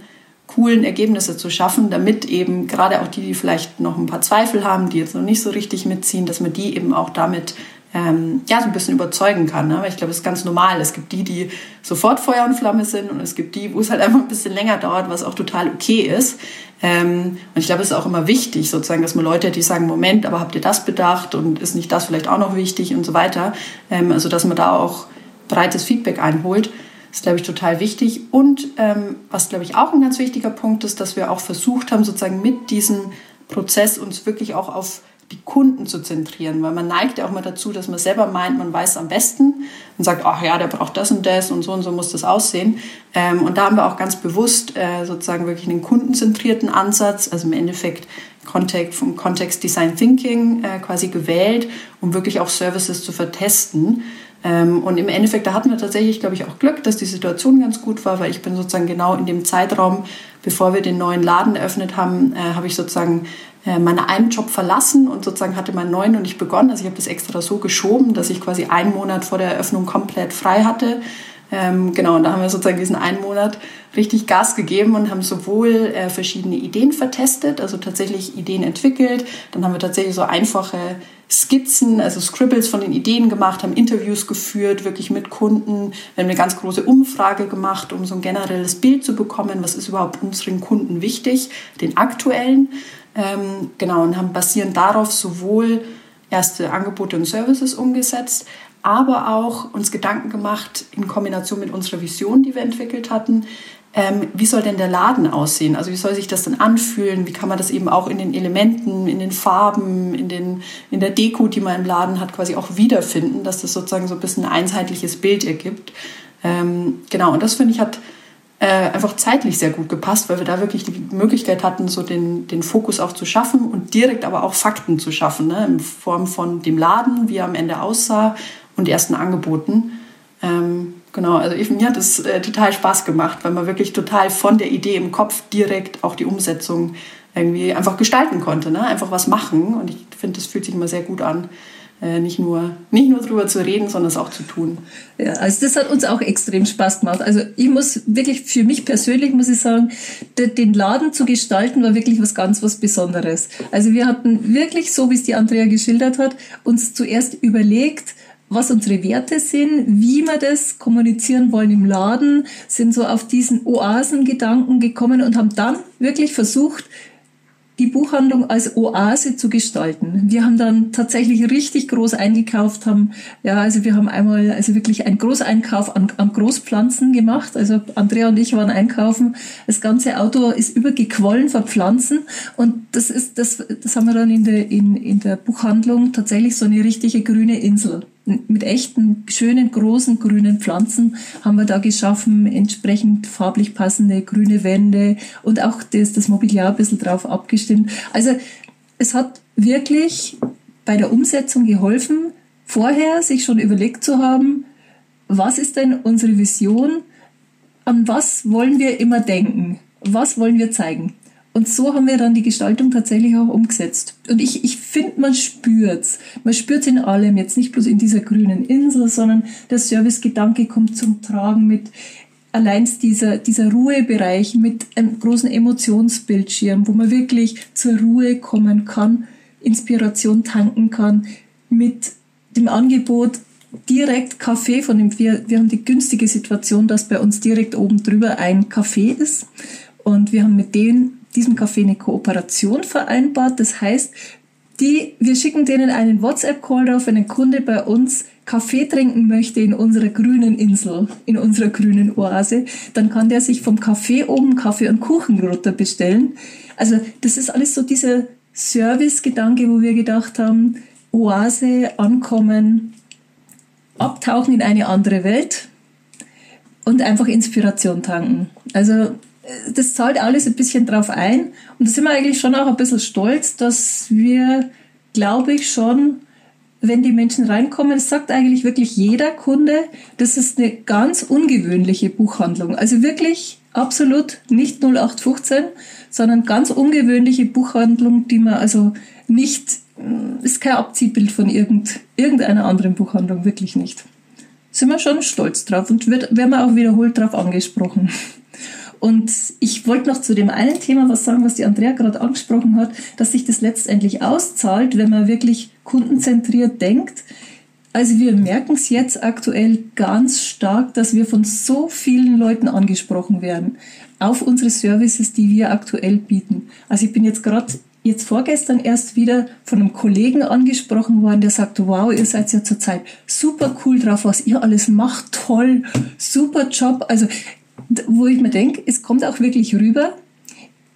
coolen 0.56 0.84
Ergebnisse 0.84 1.38
zu 1.38 1.52
schaffen, 1.52 1.92
damit 1.92 2.26
eben 2.26 2.68
gerade 2.68 3.02
auch 3.02 3.08
die, 3.08 3.22
die 3.22 3.36
vielleicht 3.36 3.80
noch 3.80 4.00
ein 4.00 4.08
paar 4.08 4.22
Zweifel 4.22 4.64
haben, 4.64 4.90
die 4.90 4.98
jetzt 4.98 5.14
noch 5.14 5.22
nicht 5.22 5.44
so 5.44 5.52
richtig 5.52 5.86
mitziehen, 5.86 6.26
dass 6.26 6.40
man 6.40 6.54
die 6.54 6.76
eben 6.76 6.92
auch 6.92 7.12
damit 7.12 7.54
ähm, 7.94 8.42
ja, 8.48 8.60
so 8.60 8.66
ein 8.66 8.74
bisschen 8.74 8.96
überzeugen 8.96 9.46
kann. 9.46 9.68
Ne? 9.68 9.78
Weil 9.80 9.90
ich 9.90 9.98
glaube, 9.98 10.10
es 10.10 10.18
ist 10.18 10.24
ganz 10.24 10.46
normal. 10.46 10.82
Es 10.82 10.94
gibt 10.94 11.12
die, 11.12 11.24
die 11.24 11.52
sofort 11.84 12.20
Feuer 12.20 12.46
und 12.46 12.56
Flamme 12.56 12.84
sind 12.84 13.12
und 13.12 13.20
es 13.20 13.36
gibt 13.36 13.54
die, 13.54 13.76
wo 13.76 13.80
es 13.80 13.92
halt 13.92 14.02
einfach 14.06 14.20
ein 14.20 14.28
bisschen 14.28 14.56
länger 14.56 14.78
dauert, 14.78 15.08
was 15.08 15.24
auch 15.24 15.36
total 15.36 15.68
okay 15.68 16.02
ist. 16.02 16.40
Ähm, 16.82 17.38
und 17.54 17.60
ich 17.60 17.68
glaube, 17.68 17.84
es 17.84 17.92
ist 17.92 17.96
auch 17.96 18.08
immer 18.08 18.26
wichtig, 18.26 18.72
sozusagen, 18.72 19.04
dass 19.04 19.14
man 19.14 19.26
Leute 19.26 19.52
die 19.52 19.62
sagen, 19.62 19.86
Moment, 19.86 20.26
aber 20.26 20.40
habt 20.40 20.56
ihr 20.56 20.62
das 20.62 20.84
bedacht 20.84 21.36
und 21.36 21.60
ist 21.60 21.76
nicht 21.76 21.92
das 21.92 22.06
vielleicht 22.06 22.28
auch 22.28 22.40
noch 22.40 22.56
wichtig 22.56 22.96
und 22.96 23.06
so 23.06 23.14
weiter. 23.14 23.54
Ähm, 23.92 24.12
also, 24.12 24.30
dass 24.30 24.46
man 24.46 24.58
da 24.58 24.76
auch 24.76 25.06
breites 25.48 25.84
Feedback 25.84 26.20
einholt. 26.20 26.72
Ist, 27.12 27.24
glaube 27.24 27.38
ich, 27.38 27.44
total 27.44 27.80
wichtig. 27.80 28.22
Und 28.32 28.68
ähm, 28.78 29.16
was, 29.32 29.50
glaube 29.50 29.64
ich, 29.64 29.76
auch 29.76 29.94
ein 29.94 30.02
ganz 30.02 30.20
wichtiger 30.20 30.52
Punkt 30.52 30.84
ist, 30.84 31.00
dass 31.00 31.16
wir 31.16 31.32
auch 31.32 31.40
versucht 31.40 31.92
haben, 31.92 32.04
sozusagen 32.04 32.42
mit 32.42 32.70
diesem 32.70 33.12
Prozess 33.48 33.98
uns 33.98 34.26
wirklich 34.26 34.54
auch 34.54 34.74
auf 34.74 35.02
die 35.32 35.40
Kunden 35.46 35.86
zu 35.86 36.02
zentrieren, 36.02 36.62
weil 36.64 36.72
man 36.72 36.88
neigt 36.88 37.20
ja 37.20 37.26
auch 37.26 37.32
mal 37.32 37.44
dazu, 37.44 37.72
dass 37.72 37.88
man 37.88 38.00
selber 38.00 38.28
meint, 38.28 38.58
man 38.58 38.74
weiß 38.74 38.98
am 38.98 39.10
besten 39.10 39.66
und 39.98 40.04
sagt, 40.04 40.26
ach 40.26 40.42
ja, 40.42 40.58
der 40.58 40.68
braucht 40.68 40.98
das 40.98 41.12
und 41.12 41.26
das 41.26 41.52
und 41.52 41.62
so 41.62 41.72
und 41.74 41.84
so 41.84 41.92
muss 41.92 42.12
das 42.12 42.24
aussehen. 42.24 42.80
Ähm, 43.14 43.44
und 43.44 43.58
da 43.58 43.66
haben 43.66 43.76
wir 43.76 43.86
auch 43.86 43.98
ganz 43.98 44.16
bewusst 44.16 44.76
äh, 44.76 45.06
sozusagen 45.06 45.46
wirklich 45.46 45.70
einen 45.70 45.82
kundenzentrierten 45.82 46.70
Ansatz, 46.70 47.30
also 47.32 47.48
im 47.48 47.54
Endeffekt 47.54 48.08
Kontext, 48.46 48.98
vom 48.98 49.16
Kontext 49.16 49.64
Design 49.64 49.96
Thinking 49.96 50.64
äh, 50.64 50.80
quasi 50.80 51.10
gewählt, 51.10 51.70
um 52.02 52.16
wirklich 52.16 52.40
auch 52.40 52.50
Services 52.50 53.04
zu 53.04 53.12
vertesten. 53.12 54.04
Ähm, 54.44 54.84
und 54.84 54.98
im 54.98 55.10
Endeffekt, 55.10 55.48
da 55.48 55.54
hatten 55.54 55.70
wir 55.70 55.78
tatsächlich, 55.78 56.20
glaube 56.20 56.36
ich, 56.36 56.46
auch 56.46 56.60
Glück, 56.60 56.84
dass 56.84 56.98
die 56.98 57.06
Situation 57.06 57.60
ganz 57.60 57.82
gut 57.82 58.06
war, 58.06 58.20
weil 58.20 58.32
ich 58.32 58.42
bin 58.42 58.56
sozusagen 58.56 58.88
genau 58.88 59.16
in 59.16 59.26
dem 59.26 59.44
Zeitraum, 59.44 60.06
bevor 60.44 60.74
wir 60.74 60.82
den 60.82 60.98
neuen 60.98 61.24
Laden 61.24 61.56
eröffnet 61.56 61.98
haben, 61.98 62.34
äh, 62.34 62.56
habe 62.56 62.68
ich 62.68 62.76
sozusagen 62.76 63.26
äh, 63.66 63.78
meinen 63.78 64.00
einen 64.00 64.30
Job 64.30 64.50
verlassen 64.50 65.10
und 65.10 65.26
sozusagen 65.26 65.56
hatte 65.56 65.74
meinen 65.74 65.92
neuen 65.92 66.16
und 66.16 66.22
nicht 66.22 66.38
begonnen. 66.38 66.70
Also 66.70 66.82
ich 66.82 66.86
habe 66.86 66.96
das 66.96 67.08
extra 67.08 67.42
so 67.42 67.58
geschoben, 67.58 68.14
dass 68.14 68.30
ich 68.30 68.40
quasi 68.40 68.66
einen 68.66 68.94
Monat 68.94 69.26
vor 69.26 69.38
der 69.38 69.52
Eröffnung 69.52 69.86
komplett 69.86 70.32
frei 70.32 70.64
hatte. 70.64 71.02
Ähm, 71.52 71.94
genau, 71.94 72.16
und 72.16 72.24
da 72.24 72.32
haben 72.32 72.42
wir 72.42 72.50
sozusagen 72.50 72.80
diesen 72.80 72.96
einen 72.96 73.22
Monat 73.22 73.58
richtig 73.98 74.28
Gas 74.28 74.56
gegeben 74.56 74.96
und 74.96 75.10
haben 75.10 75.24
sowohl 75.24 75.94
äh, 75.94 76.10
verschiedene 76.10 76.56
Ideen 76.56 76.94
vertestet, 76.94 77.60
also 77.60 77.78
tatsächlich 77.78 78.38
Ideen 78.38 78.64
entwickelt. 78.64 79.26
Dann 79.52 79.66
haben 79.66 79.74
wir 79.74 79.80
tatsächlich 79.80 80.16
so 80.16 80.22
einfache 80.22 80.78
Skizzen, 81.32 82.02
also 82.02 82.20
Scribbles 82.20 82.68
von 82.68 82.82
den 82.82 82.92
Ideen 82.92 83.30
gemacht, 83.30 83.62
haben 83.62 83.74
Interviews 83.74 84.26
geführt, 84.26 84.84
wirklich 84.84 85.12
mit 85.12 85.30
Kunden. 85.30 85.92
Wir 86.16 86.24
haben 86.24 86.30
eine 86.30 86.36
ganz 86.36 86.58
große 86.58 86.84
Umfrage 86.84 87.48
gemacht, 87.48 87.94
um 87.94 88.04
so 88.06 88.16
ein 88.16 88.22
generelles 88.22 88.76
Bild 88.76 89.06
zu 89.06 89.16
bekommen, 89.16 89.60
was 89.62 89.76
ist 89.76 89.88
überhaupt 89.88 90.24
unseren 90.24 90.60
Kunden 90.60 91.02
wichtig, 91.02 91.52
den 91.82 91.98
aktuellen. 91.98 92.70
Ähm, 93.14 93.72
genau, 93.78 94.02
und 94.04 94.18
haben 94.18 94.34
basierend 94.34 94.76
darauf 94.76 95.12
sowohl 95.12 95.82
erste 96.32 96.72
Angebote 96.72 97.16
und 97.16 97.26
Services 97.26 97.76
umgesetzt, 97.76 98.48
aber 98.82 99.30
auch 99.30 99.74
uns 99.74 99.92
Gedanken 99.92 100.30
gemacht 100.30 100.86
in 100.96 101.08
Kombination 101.08 101.60
mit 101.60 101.72
unserer 101.72 102.02
Vision, 102.02 102.44
die 102.44 102.56
wir 102.56 102.62
entwickelt 102.62 103.12
hatten, 103.12 103.46
ähm, 103.94 104.28
wie 104.34 104.46
soll 104.46 104.62
denn 104.62 104.78
der 104.78 104.88
Laden 104.88 105.28
aussehen? 105.28 105.76
Also 105.76 105.92
wie 105.92 105.96
soll 105.96 106.14
sich 106.14 106.28
das 106.28 106.44
denn 106.44 106.60
anfühlen? 106.60 107.26
Wie 107.26 107.34
kann 107.34 107.50
man 107.50 107.58
das 107.58 107.72
eben 107.72 107.90
auch 107.90 108.08
in 108.08 108.20
den 108.20 108.34
Elementen, 108.36 109.08
in 109.08 109.18
den 109.18 109.32
Farben, 109.32 110.14
in, 110.14 110.30
den, 110.30 110.62
in 110.92 111.00
der 111.00 111.10
Deko, 111.10 111.48
die 111.48 111.60
man 111.60 111.76
im 111.76 111.86
Laden 111.86 112.20
hat, 112.20 112.34
quasi 112.34 112.56
auch 112.56 112.78
wiederfinden, 112.78 113.44
dass 113.44 113.62
das 113.62 113.74
sozusagen 113.74 114.08
so 114.08 114.14
ein 114.14 114.20
bisschen 114.20 114.46
ein 114.46 114.52
einheitliches 114.52 115.16
Bild 115.16 115.44
ergibt. 115.44 115.92
Ähm, 116.44 117.02
genau, 117.10 117.34
und 117.34 117.42
das 117.42 117.56
finde 117.56 117.74
ich 117.74 117.80
hat 117.80 118.00
äh, 118.60 118.68
einfach 118.68 119.16
zeitlich 119.16 119.58
sehr 119.58 119.72
gut 119.72 119.90
gepasst, 119.90 120.30
weil 120.30 120.38
wir 120.38 120.46
da 120.46 120.60
wirklich 120.60 120.84
die 120.84 121.16
Möglichkeit 121.16 121.64
hatten, 121.64 121.88
so 121.88 122.04
den, 122.04 122.48
den 122.48 122.62
Fokus 122.62 123.00
auch 123.00 123.14
zu 123.14 123.26
schaffen 123.26 123.72
und 123.72 123.94
direkt 123.94 124.24
aber 124.24 124.44
auch 124.44 124.54
Fakten 124.54 125.00
zu 125.00 125.12
schaffen, 125.12 125.48
ne? 125.48 125.66
in 125.66 125.80
Form 125.80 126.28
von 126.28 126.62
dem 126.62 126.78
Laden, 126.78 127.30
wie 127.30 127.38
er 127.38 127.46
am 127.46 127.56
Ende 127.56 127.82
aussah 127.82 128.36
und 128.76 128.88
ersten 128.88 129.16
Angeboten. 129.16 129.94
Ähm, 130.42 130.96
genau, 131.14 131.38
also 131.38 131.56
ich, 131.56 131.70
mir 131.70 131.88
hat 131.88 131.98
es 131.98 132.20
äh, 132.20 132.42
total 132.42 132.74
Spaß 132.74 133.06
gemacht, 133.06 133.40
weil 133.44 133.52
man 133.52 133.68
wirklich 133.68 133.94
total 133.94 134.30
von 134.30 134.58
der 134.58 134.72
Idee 134.72 134.96
im 134.96 135.12
Kopf 135.12 135.44
direkt 135.50 136.04
auch 136.04 136.16
die 136.16 136.26
Umsetzung 136.26 136.96
irgendwie 137.36 137.74
einfach 137.74 137.98
gestalten 137.98 138.42
konnte, 138.42 138.72
ne? 138.72 138.82
einfach 138.86 139.12
was 139.12 139.28
machen 139.28 139.76
und 139.76 139.90
ich 139.90 139.98
finde, 140.18 140.40
das 140.40 140.48
fühlt 140.48 140.66
sich 140.66 140.74
immer 140.74 140.88
sehr 140.88 141.02
gut 141.02 141.22
an. 141.22 141.50
Äh, 142.02 142.22
nicht, 142.22 142.40
nur, 142.40 142.78
nicht 142.92 143.10
nur 143.10 143.20
drüber 143.20 143.48
zu 143.48 143.60
reden, 143.60 143.90
sondern 143.90 144.08
es 144.08 144.16
auch 144.16 144.30
zu 144.30 144.44
tun. 144.44 144.78
Ja, 145.18 145.34
also 145.34 145.66
das 145.66 145.76
hat 145.76 145.92
uns 145.92 146.06
auch 146.06 146.22
extrem 146.22 146.66
Spaß 146.66 147.02
gemacht. 147.02 147.22
Also 147.22 147.42
ich 147.58 147.68
muss 147.68 148.04
wirklich, 148.06 148.44
für 148.44 148.64
mich 148.64 148.86
persönlich 148.86 149.34
muss 149.34 149.50
ich 149.50 149.60
sagen, 149.60 149.92
den 150.38 150.74
Laden 150.74 151.12
zu 151.12 151.26
gestalten 151.26 151.84
war 151.84 151.96
wirklich 151.96 152.22
was 152.22 152.34
ganz 152.34 152.64
was 152.64 152.78
Besonderes. 152.78 153.50
Also 153.72 153.92
wir 153.92 154.08
hatten 154.08 154.54
wirklich, 154.54 154.94
so 154.94 155.10
wie 155.10 155.16
es 155.16 155.24
die 155.24 155.36
Andrea 155.36 155.66
geschildert 155.66 156.20
hat, 156.20 156.38
uns 156.64 156.94
zuerst 156.94 157.34
überlegt, 157.42 158.16
was 158.50 158.72
unsere 158.72 159.04
Werte 159.04 159.40
sind, 159.40 160.02
wie 160.02 160.24
wir 160.24 160.38
das 160.38 160.80
kommunizieren 160.80 161.52
wollen 161.52 161.72
im 161.72 161.86
Laden, 161.86 162.48
sind 162.68 162.94
so 162.94 163.06
auf 163.06 163.28
diesen 163.28 163.66
Oasengedanken 163.66 164.80
gekommen 164.80 165.22
und 165.22 165.38
haben 165.38 165.54
dann 165.56 165.78
wirklich 166.00 166.34
versucht, 166.34 166.86
die 167.80 167.88
Buchhandlung 167.88 168.50
als 168.50 168.76
Oase 168.76 169.38
zu 169.38 169.50
gestalten. 169.50 170.24
Wir 170.26 170.44
haben 170.44 170.58
dann 170.58 170.92
tatsächlich 170.92 171.50
richtig 171.50 171.88
groß 171.88 172.14
eingekauft, 172.14 172.86
haben, 172.86 173.12
ja, 173.42 173.62
also 173.62 173.86
wir 173.86 173.96
haben 173.96 174.10
einmal, 174.10 174.52
also 174.52 174.76
wirklich 174.76 175.08
einen 175.08 175.18
Großeinkauf 175.18 175.96
an, 175.96 176.12
an 176.18 176.34
Großpflanzen 176.34 177.14
gemacht. 177.14 177.56
Also 177.56 177.80
Andrea 177.96 178.28
und 178.28 178.38
ich 178.38 178.54
waren 178.54 178.70
einkaufen. 178.70 179.38
Das 179.66 179.80
ganze 179.80 180.20
Auto 180.20 180.52
ist 180.52 180.76
übergequollen 180.76 181.48
vor 181.48 181.64
Pflanzen. 181.64 182.24
Und 182.58 182.86
das 182.92 183.10
ist, 183.10 183.38
das, 183.38 183.64
das 183.82 183.96
haben 183.96 184.08
wir 184.08 184.14
dann 184.14 184.30
in 184.30 184.44
der, 184.44 184.70
in, 184.70 184.98
in 184.98 185.22
der 185.22 185.38
Buchhandlung 185.38 186.12
tatsächlich 186.12 186.58
so 186.58 186.66
eine 186.66 186.84
richtige 186.84 187.22
grüne 187.22 187.62
Insel 187.62 188.06
mit 188.48 188.64
echten, 188.64 189.24
schönen, 189.28 189.72
großen 189.72 190.20
grünen 190.20 190.60
Pflanzen 190.60 191.18
haben 191.42 191.58
wir 191.58 191.66
da 191.66 191.78
geschaffen, 191.78 192.46
entsprechend 192.46 193.28
farblich 193.28 193.74
passende 193.74 194.22
grüne 194.22 194.64
Wände 194.64 195.18
und 195.44 195.62
auch 195.62 195.84
das, 195.84 196.14
das 196.14 196.28
Mobiliar 196.28 196.70
ein 196.70 196.76
bisschen 196.76 197.00
drauf 197.00 197.26
abgestimmt. 197.26 197.92
Also 198.14 198.36
es 198.98 199.14
hat 199.14 199.42
wirklich 199.56 200.38
bei 200.86 200.98
der 200.98 201.12
Umsetzung 201.12 201.66
geholfen, 201.66 202.32
vorher 202.66 203.22
sich 203.22 203.44
schon 203.46 203.60
überlegt 203.60 204.04
zu 204.04 204.20
haben, 204.20 204.66
was 205.28 205.58
ist 205.58 205.76
denn 205.76 206.00
unsere 206.04 206.38
Vision, 206.38 207.04
an 207.86 208.08
was 208.08 208.50
wollen 208.50 208.80
wir 208.80 209.00
immer 209.00 209.20
denken, 209.20 209.80
was 210.02 210.38
wollen 210.38 210.58
wir 210.58 210.72
zeigen. 210.72 211.14
Und 211.52 211.68
so 211.68 211.94
haben 211.94 212.08
wir 212.08 212.18
dann 212.18 212.36
die 212.36 212.44
Gestaltung 212.44 212.92
tatsächlich 212.92 213.36
auch 213.36 213.48
umgesetzt. 213.48 214.16
Und 214.30 214.40
ich, 214.40 214.64
ich 214.64 214.78
finde, 214.78 215.20
man 215.20 215.34
spürt's. 215.34 216.20
Man 216.44 216.54
spürt's 216.54 216.88
in 216.88 217.00
allem, 217.00 217.38
jetzt 217.38 217.58
nicht 217.58 217.72
bloß 217.72 217.88
in 217.88 217.98
dieser 217.98 218.20
grünen 218.20 218.66
Insel, 218.66 219.10
sondern 219.10 219.44
der 219.70 219.80
Servicegedanke 219.80 220.68
kommt 220.68 220.96
zum 220.96 221.22
Tragen 221.22 221.66
mit 221.66 221.90
allein 222.52 222.88
dieser, 223.02 223.38
dieser 223.38 223.72
Ruhebereich 223.72 224.56
mit 224.56 224.86
einem 224.96 225.20
großen 225.20 225.50
Emotionsbildschirm, 225.50 226.88
wo 226.88 226.94
man 226.94 227.12
wirklich 227.12 227.56
zur 227.74 228.00
Ruhe 228.00 228.38
kommen 228.38 228.86
kann, 228.86 229.28
Inspiration 229.62 230.44
tanken 230.44 230.90
kann, 230.90 231.28
mit 231.70 232.12
dem 232.56 232.68
Angebot 232.68 233.40
direkt 233.88 234.40
Kaffee 234.40 234.82
von 234.82 234.98
dem, 234.98 235.18
wir, 235.20 235.44
wir 235.48 235.60
haben 235.60 235.70
die 235.70 235.86
günstige 235.86 236.28
Situation, 236.28 236.88
dass 236.88 237.08
bei 237.08 237.20
uns 237.20 237.40
direkt 237.40 237.76
oben 237.76 238.02
drüber 238.02 238.40
ein 238.40 238.70
Kaffee 238.70 239.12
ist. 239.12 239.48
Und 240.04 240.32
wir 240.32 240.44
haben 240.44 240.56
mit 240.56 240.74
denen 240.74 241.19
diesem 241.36 241.56
Café 241.56 241.84
eine 241.84 241.96
Kooperation 241.96 242.84
vereinbart. 242.84 243.60
Das 243.60 243.82
heißt, 243.82 244.14
die, 244.80 245.16
wir 245.20 245.36
schicken 245.36 245.66
denen 245.66 245.90
einen 245.90 246.22
WhatsApp-Call 246.22 246.86
drauf, 246.86 247.08
wenn 247.08 247.18
ein 247.18 247.28
Kunde 247.28 247.62
bei 247.62 247.84
uns 247.84 248.26
Kaffee 248.46 248.86
trinken 248.86 249.28
möchte 249.28 249.60
in 249.60 249.74
unserer 249.74 250.08
grünen 250.08 250.58
Insel, 250.58 251.08
in 251.26 251.38
unserer 251.38 251.68
grünen 251.68 252.18
Oase, 252.18 252.66
dann 252.94 253.10
kann 253.10 253.30
der 253.30 253.42
sich 253.42 253.62
vom 253.62 253.80
Kaffee 253.80 254.24
oben 254.24 254.56
Kaffee 254.56 254.90
und 254.90 255.02
Kuchen 255.02 255.40
runter 255.40 255.72
bestellen. 255.72 256.34
Also 256.78 257.00
das 257.22 257.38
ist 257.38 257.50
alles 257.50 257.76
so 257.76 257.84
dieser 257.84 258.24
Service-Gedanke, 258.54 259.70
wo 259.70 259.82
wir 259.82 259.94
gedacht 259.94 260.40
haben, 260.40 260.78
Oase, 261.12 261.92
ankommen, 261.98 262.94
abtauchen 263.98 264.54
in 264.54 264.62
eine 264.62 264.88
andere 264.88 265.24
Welt 265.24 265.68
und 266.86 267.02
einfach 267.02 267.28
Inspiration 267.28 268.02
tanken. 268.02 268.50
Also 268.74 269.12
das 269.74 269.94
zahlt 269.94 270.22
alles 270.22 270.48
ein 270.48 270.54
bisschen 270.54 270.86
drauf 270.86 271.10
ein. 271.10 271.52
Und 271.78 271.88
da 271.88 271.92
sind 271.92 272.04
wir 272.04 272.12
eigentlich 272.12 272.40
schon 272.40 272.56
auch 272.56 272.68
ein 272.68 272.78
bisschen 272.78 273.00
stolz, 273.00 273.56
dass 273.56 274.08
wir, 274.10 274.70
glaube 275.14 275.54
ich, 275.54 275.72
schon, 275.72 276.18
wenn 276.82 277.04
die 277.04 277.12
Menschen 277.12 277.46
reinkommen, 277.46 277.94
das 277.94 278.10
sagt 278.10 278.32
eigentlich 278.32 278.64
wirklich 278.64 278.96
jeder 278.96 279.32
Kunde, 279.32 279.86
das 280.18 280.38
ist 280.38 280.58
eine 280.58 280.72
ganz 280.72 281.24
ungewöhnliche 281.24 282.10
Buchhandlung. 282.10 282.76
Also 282.76 283.02
wirklich 283.02 283.60
absolut 283.74 284.40
nicht 284.50 284.84
0815, 284.84 285.66
sondern 286.10 286.44
ganz 286.44 286.70
ungewöhnliche 286.70 287.46
Buchhandlung, 287.46 288.28
die 288.28 288.40
man 288.40 288.56
also 288.56 288.94
nicht, 289.28 289.80
ist 290.42 290.62
kein 290.62 290.74
Abziehbild 290.74 291.32
von 291.32 291.50
irgend, 291.50 292.00
irgendeiner 292.16 292.66
anderen 292.66 292.96
Buchhandlung, 292.96 293.46
wirklich 293.46 293.76
nicht. 293.76 294.06
Sind 294.72 294.90
wir 294.90 295.00
schon 295.00 295.22
stolz 295.22 295.66
drauf 295.66 295.90
und 295.90 296.08
wird, 296.08 296.36
werden 296.36 296.52
wir 296.52 296.66
auch 296.66 296.76
wiederholt 296.76 297.18
drauf 297.18 297.34
angesprochen. 297.34 298.10
Und 299.00 299.32
ich 299.60 299.88
wollte 299.88 300.10
noch 300.10 300.22
zu 300.22 300.36
dem 300.36 300.50
einen 300.50 300.80
Thema 300.80 301.08
was 301.08 301.26
sagen, 301.26 301.46
was 301.46 301.56
die 301.56 301.66
Andrea 301.66 301.94
gerade 301.94 302.22
angesprochen 302.22 302.76
hat, 302.76 302.92
dass 303.18 303.32
sich 303.32 303.46
das 303.46 303.62
letztendlich 303.62 304.22
auszahlt, 304.22 304.98
wenn 304.98 305.10
man 305.10 305.28
wirklich 305.28 305.72
kundenzentriert 305.84 306.82
denkt. 306.82 307.24
Also 307.92 308.20
wir 308.20 308.34
merken 308.34 308.74
es 308.74 308.90
jetzt 308.90 309.24
aktuell 309.24 309.84
ganz 309.96 310.44
stark, 310.44 310.94
dass 310.94 311.16
wir 311.16 311.26
von 311.26 311.44
so 311.44 311.88
vielen 311.88 312.38
Leuten 312.38 312.68
angesprochen 312.68 313.42
werden 313.42 313.78
auf 314.20 314.42
unsere 314.42 314.70
Services, 314.70 315.34
die 315.34 315.50
wir 315.50 315.72
aktuell 315.72 316.18
bieten. 316.18 316.70
Also 316.88 317.06
ich 317.06 317.14
bin 317.14 317.24
jetzt 317.24 317.42
gerade 317.42 317.74
jetzt 318.04 318.28
vorgestern 318.28 318.80
erst 318.80 319.16
wieder 319.16 319.48
von 319.64 319.80
einem 319.80 319.94
Kollegen 319.94 320.44
angesprochen 320.44 321.22
worden, 321.22 321.42
der 321.42 321.50
sagte, 321.50 321.88
wow, 321.88 322.12
ihr 322.14 322.26
seid 322.26 322.52
ja 322.54 322.64
zurzeit 322.64 323.02
super 323.28 323.76
cool 323.86 324.00
drauf, 324.00 324.26
was 324.26 324.46
ihr 324.46 324.62
alles 324.62 324.88
macht, 324.88 325.32
toll, 325.32 325.84
super 326.18 326.70
Job. 326.70 327.06
Also 327.10 327.28
wo 328.08 328.28
ich 328.28 328.42
mir 328.42 328.50
denke, 328.50 328.82
es 328.86 329.02
kommt 329.02 329.24
auch 329.24 329.40
wirklich 329.40 329.76
rüber. 329.76 330.16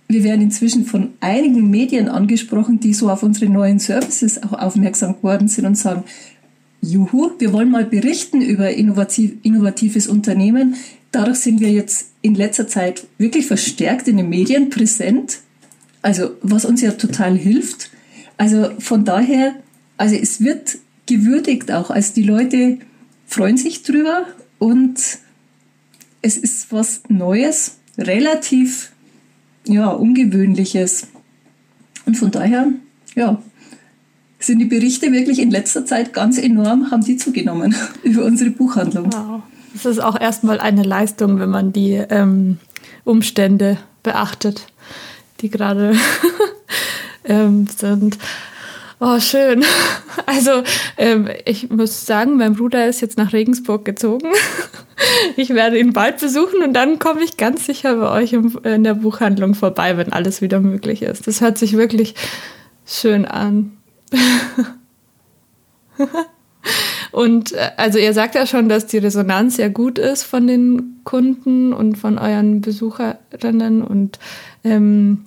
Wir 0.07 0.23
werden 0.23 0.41
inzwischen 0.41 0.85
von 0.85 1.13
einigen 1.21 1.69
Medien 1.69 2.07
angesprochen, 2.07 2.79
die 2.79 2.93
so 2.93 3.09
auf 3.09 3.23
unsere 3.23 3.51
neuen 3.51 3.79
Services 3.79 4.43
auch 4.43 4.53
aufmerksam 4.53 5.15
geworden 5.15 5.47
sind 5.47 5.65
und 5.65 5.77
sagen, 5.77 6.03
juhu, 6.81 7.31
wir 7.39 7.53
wollen 7.53 7.71
mal 7.71 7.85
berichten 7.85 8.41
über 8.41 8.69
innovativ, 8.69 9.33
innovatives 9.43 10.07
Unternehmen. 10.07 10.75
Dadurch 11.11 11.37
sind 11.37 11.59
wir 11.59 11.71
jetzt 11.71 12.09
in 12.21 12.35
letzter 12.35 12.67
Zeit 12.67 13.07
wirklich 13.17 13.45
verstärkt 13.47 14.07
in 14.07 14.17
den 14.17 14.29
Medien 14.29 14.69
präsent. 14.69 15.39
Also, 16.01 16.31
was 16.41 16.65
uns 16.65 16.81
ja 16.81 16.91
total 16.91 17.37
hilft. 17.37 17.89
Also, 18.37 18.71
von 18.79 19.05
daher, 19.05 19.55
also 19.97 20.15
es 20.15 20.43
wird 20.43 20.77
gewürdigt 21.05 21.71
auch. 21.71 21.89
Also, 21.89 22.13
die 22.13 22.23
Leute 22.23 22.79
freuen 23.25 23.57
sich 23.57 23.83
drüber 23.83 24.25
und 24.59 24.99
es 26.23 26.37
ist 26.37 26.71
was 26.71 27.01
Neues, 27.09 27.77
relativ 27.97 28.91
ja, 29.67 29.89
Ungewöhnliches. 29.89 31.07
Und 32.05 32.17
von 32.17 32.31
daher, 32.31 32.69
ja, 33.15 33.41
sind 34.39 34.59
die 34.59 34.65
Berichte 34.65 35.11
wirklich 35.11 35.39
in 35.39 35.51
letzter 35.51 35.85
Zeit 35.85 36.13
ganz 36.13 36.37
enorm, 36.37 36.91
haben 36.91 37.03
die 37.03 37.17
zugenommen 37.17 37.75
über 38.03 38.25
unsere 38.25 38.49
Buchhandlung. 38.49 39.13
Wow. 39.13 39.43
Das 39.73 39.85
ist 39.85 39.99
auch 39.99 40.19
erstmal 40.19 40.59
eine 40.59 40.83
Leistung, 40.83 41.39
wenn 41.39 41.49
man 41.49 41.73
die 41.73 41.93
ähm, 41.93 42.57
Umstände 43.03 43.77
beachtet, 44.01 44.67
die 45.41 45.49
gerade 45.49 45.95
ähm, 47.25 47.67
sind. 47.67 48.17
Oh, 49.05 49.19
schön. 49.19 49.65
Also, 50.25 50.63
ähm, 50.97 51.27
ich 51.43 51.69
muss 51.69 52.05
sagen, 52.05 52.37
mein 52.37 52.53
Bruder 52.53 52.87
ist 52.87 53.01
jetzt 53.01 53.17
nach 53.17 53.33
Regensburg 53.33 53.83
gezogen. 53.83 54.29
Ich 55.35 55.49
werde 55.49 55.77
ihn 55.79 55.91
bald 55.91 56.19
besuchen 56.19 56.61
und 56.63 56.73
dann 56.73 56.97
komme 56.99 57.23
ich 57.23 57.35
ganz 57.35 57.65
sicher 57.65 57.95
bei 57.95 58.09
euch 58.11 58.31
in 58.31 58.83
der 58.83 58.93
Buchhandlung 58.93 59.53
vorbei, 59.53 59.97
wenn 59.97 60.13
alles 60.13 60.41
wieder 60.41 60.61
möglich 60.61 61.01
ist. 61.01 61.27
Das 61.27 61.41
hört 61.41 61.57
sich 61.57 61.75
wirklich 61.75 62.15
schön 62.85 63.25
an. 63.25 63.73
Und 67.11 67.51
äh, 67.51 67.71
also 67.75 67.99
ihr 67.99 68.13
sagt 68.13 68.35
ja 68.35 68.45
schon, 68.45 68.69
dass 68.69 68.87
die 68.87 68.97
Resonanz 68.99 69.57
sehr 69.57 69.69
gut 69.69 69.99
ist 69.99 70.23
von 70.23 70.47
den 70.47 71.01
Kunden 71.03 71.73
und 71.73 71.97
von 71.97 72.17
euren 72.17 72.61
Besucherinnen 72.61 73.83
und 73.83 74.19
ähm, 74.63 75.25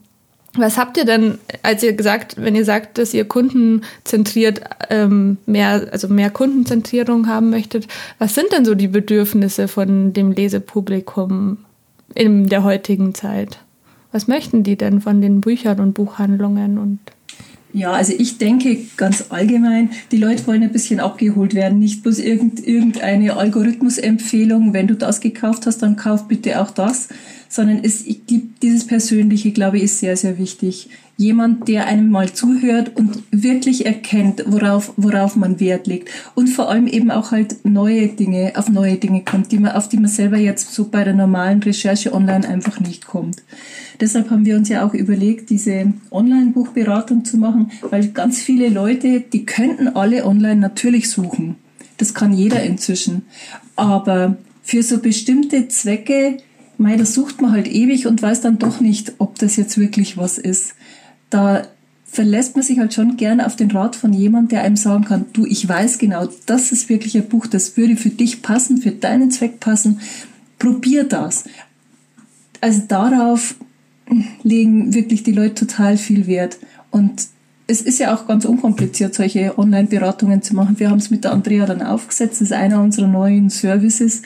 was 0.57 0.79
habt 0.79 0.97
ihr 0.97 1.05
denn, 1.05 1.39
als 1.63 1.83
ihr 1.83 1.93
gesagt, 1.93 2.37
wenn 2.39 2.55
ihr 2.55 2.65
sagt, 2.65 2.99
dass 2.99 3.15
ihr 3.15 3.27
kundenzentriert 3.27 4.61
ähm, 4.91 5.39
mehr, 5.47 5.89
also 5.93 6.09
mehr 6.09 6.31
Kundenzentrierung 6.31 7.29
haben 7.29 7.51
möchtet, 7.51 7.87
was 8.19 8.35
sind 8.35 8.53
denn 8.53 8.65
so 8.65 8.75
die 8.75 8.89
Bedürfnisse 8.89 9.69
von 9.69 10.13
dem 10.13 10.33
Lesepublikum? 10.33 11.59
in 12.15 12.49
der 12.49 12.65
heutigen 12.65 13.15
Zeit? 13.15 13.59
Was 14.13 14.29
möchten 14.29 14.63
die 14.63 14.77
denn 14.77 15.01
von 15.01 15.21
den 15.21 15.41
Büchern 15.41 15.81
und 15.81 15.93
Buchhandlungen 15.93 16.79
und 16.79 16.99
ja, 17.73 17.93
also 17.93 18.15
ich 18.17 18.39
denke 18.39 18.79
ganz 18.97 19.27
allgemein, 19.29 19.91
die 20.11 20.17
Leute 20.17 20.47
wollen 20.47 20.63
ein 20.63 20.73
bisschen 20.73 20.99
abgeholt 20.99 21.53
werden, 21.53 21.79
nicht 21.79 22.03
bloß 22.03 22.21
irgend, 22.21 22.67
irgendeine 22.67 23.37
Algorithmusempfehlung, 23.37 24.73
wenn 24.73 24.87
du 24.87 24.95
das 24.95 25.21
gekauft 25.21 25.67
hast, 25.67 25.83
dann 25.83 25.97
kauf 25.97 26.27
bitte 26.27 26.63
auch 26.63 26.71
das, 26.71 27.09
sondern 27.49 27.81
es 27.83 28.05
gibt 28.27 28.63
dieses 28.63 28.87
Persönliche, 28.87 29.53
glaube 29.53 29.79
ich, 29.79 29.85
ist 29.85 30.01
sehr, 30.01 30.17
sehr 30.17 30.39
wichtig. 30.39 30.89
Jemand, 31.19 31.67
der 31.69 31.87
einem 31.87 32.11
mal 32.11 32.31
zuhört 32.33 32.95
und 32.95 33.23
wirklich 33.31 33.87
erkennt, 33.87 34.45
worauf, 34.47 34.93
worauf 34.97 35.35
man 35.35 35.61
Wert 35.61 35.87
legt. 35.87 36.11
Und 36.35 36.49
vor 36.49 36.69
allem 36.69 36.87
eben 36.87 37.11
auch 37.11 37.31
halt 37.31 37.65
neue 37.65 38.09
Dinge, 38.09 38.53
auf 38.57 38.69
neue 38.69 38.97
Dinge 38.97 39.23
kommt, 39.23 39.51
die 39.51 39.59
man, 39.59 39.73
auf 39.73 39.89
die 39.89 39.97
man 39.97 40.11
selber 40.11 40.37
jetzt 40.37 40.75
so 40.75 40.89
bei 40.89 41.05
der 41.05 41.15
normalen 41.15 41.63
Recherche 41.63 42.13
online 42.13 42.47
einfach 42.47 42.81
nicht 42.81 43.07
kommt. 43.07 43.43
Deshalb 44.01 44.31
haben 44.31 44.45
wir 44.45 44.57
uns 44.57 44.69
ja 44.69 44.87
auch 44.87 44.93
überlegt, 44.93 45.49
diese 45.49 45.95
Online-Buchberatung 46.11 47.25
zu 47.25 47.39
machen, 47.39 47.71
weil 47.89 48.09
ganz 48.09 48.43
viele 48.43 48.69
Leute, 48.69 49.21
die 49.21 49.47
könnten 49.47 49.89
alle 49.89 50.27
online 50.27 50.61
natürlich 50.61 51.09
suchen. 51.09 51.57
Das 51.97 52.13
kann 52.13 52.35
jeder 52.35 52.63
inzwischen. 52.63 53.23
Aber 53.75 54.37
für 54.63 54.83
so 54.83 54.99
bestimmte 54.99 55.69
Zwecke 55.69 56.39
mei, 56.79 56.97
das 56.97 57.15
sucht 57.15 57.41
man 57.41 57.53
halt 57.53 57.69
ewig 57.69 58.07
und 58.07 58.23
weiß 58.23 58.41
dann 58.41 58.59
doch 58.59 58.81
nicht, 58.81 59.15
ob 59.19 59.39
das 59.39 59.57
jetzt 59.57 59.79
wirklich 59.79 60.17
was 60.17 60.39
ist. 60.39 60.75
Da 61.31 61.67
verlässt 62.05 62.57
man 62.57 62.65
sich 62.65 62.79
halt 62.79 62.95
schon 62.95 63.17
gern 63.17 63.41
auf 63.41 63.57
den 63.57 63.71
Rat 63.71 63.97
von 63.97 64.13
jemandem, 64.13 64.49
der 64.49 64.63
einem 64.63 64.77
sagen 64.77 65.05
kann, 65.05 65.27
du, 65.33 65.45
ich 65.45 65.69
weiß 65.69 65.99
genau, 65.99 66.29
das 66.47 66.73
ist 66.73 66.89
wirklich 66.89 67.17
ein 67.17 67.29
Buch, 67.29 67.47
das 67.47 67.77
würde 67.77 67.97
für 67.97 68.11
dich 68.11 68.43
passen, 68.43 68.79
für 68.79 68.93
deinen 68.93 69.31
Zweck 69.31 69.61
passen. 69.61 70.01
Probier 70.59 71.05
das. 71.05 71.45
Also 72.61 72.83
darauf 72.89 73.57
legen 74.43 74.95
wirklich 74.95 75.25
die 75.25 75.33
Leute 75.33 75.67
total 75.67 75.97
viel 75.97 76.27
Wert. 76.27 76.59
Und 76.91 77.29
es 77.67 77.83
ist 77.83 77.99
ja 77.99 78.15
auch 78.15 78.27
ganz 78.27 78.45
unkompliziert, 78.45 79.15
solche 79.15 79.59
Online-Beratungen 79.59 80.41
zu 80.41 80.55
machen. 80.55 80.79
Wir 80.79 80.91
haben 80.91 80.99
es 80.99 81.11
mit 81.11 81.25
der 81.25 81.33
Andrea 81.33 81.67
dann 81.67 81.83
aufgesetzt. 81.83 82.41
Das 82.41 82.43
ist 82.43 82.53
einer 82.53 82.81
unserer 82.81 83.09
neuen 83.09 83.51
Services. 83.51 84.23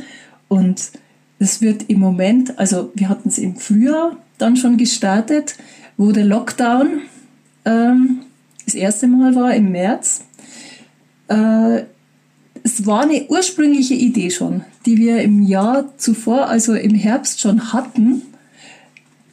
Und 0.49 0.93
es 1.41 1.63
wird 1.63 1.89
im 1.89 1.99
Moment, 1.99 2.59
also 2.59 2.93
wir 2.95 3.09
hatten 3.09 3.31
es 3.31 3.39
im 3.39 3.57
Frühjahr 3.57 4.17
dann 4.39 4.57
schon 4.57 4.77
gestartet, 4.77 5.57
wo 5.97 6.13
der 6.13 6.25
Lockdown 6.25 7.01
ähm, 7.65 8.21
das 8.67 8.75
erste 8.75 9.09
Mal 9.09 9.35
war 9.35 9.55
im 9.55 9.73
März. 9.73 10.23
Äh, 11.29 11.85
es 12.63 12.87
war 12.87 13.03
eine 13.03 13.27
ursprüngliche 13.29 13.95
Idee 13.95 14.31
schon, 14.31 14.65
die 14.85 14.99
wir 14.99 15.23
im 15.23 15.43
Jahr 15.43 15.97
zuvor, 15.97 16.47
also 16.47 16.75
im 16.75 16.95
Herbst 16.95 17.41
schon 17.41 17.73
hatten 17.73 18.23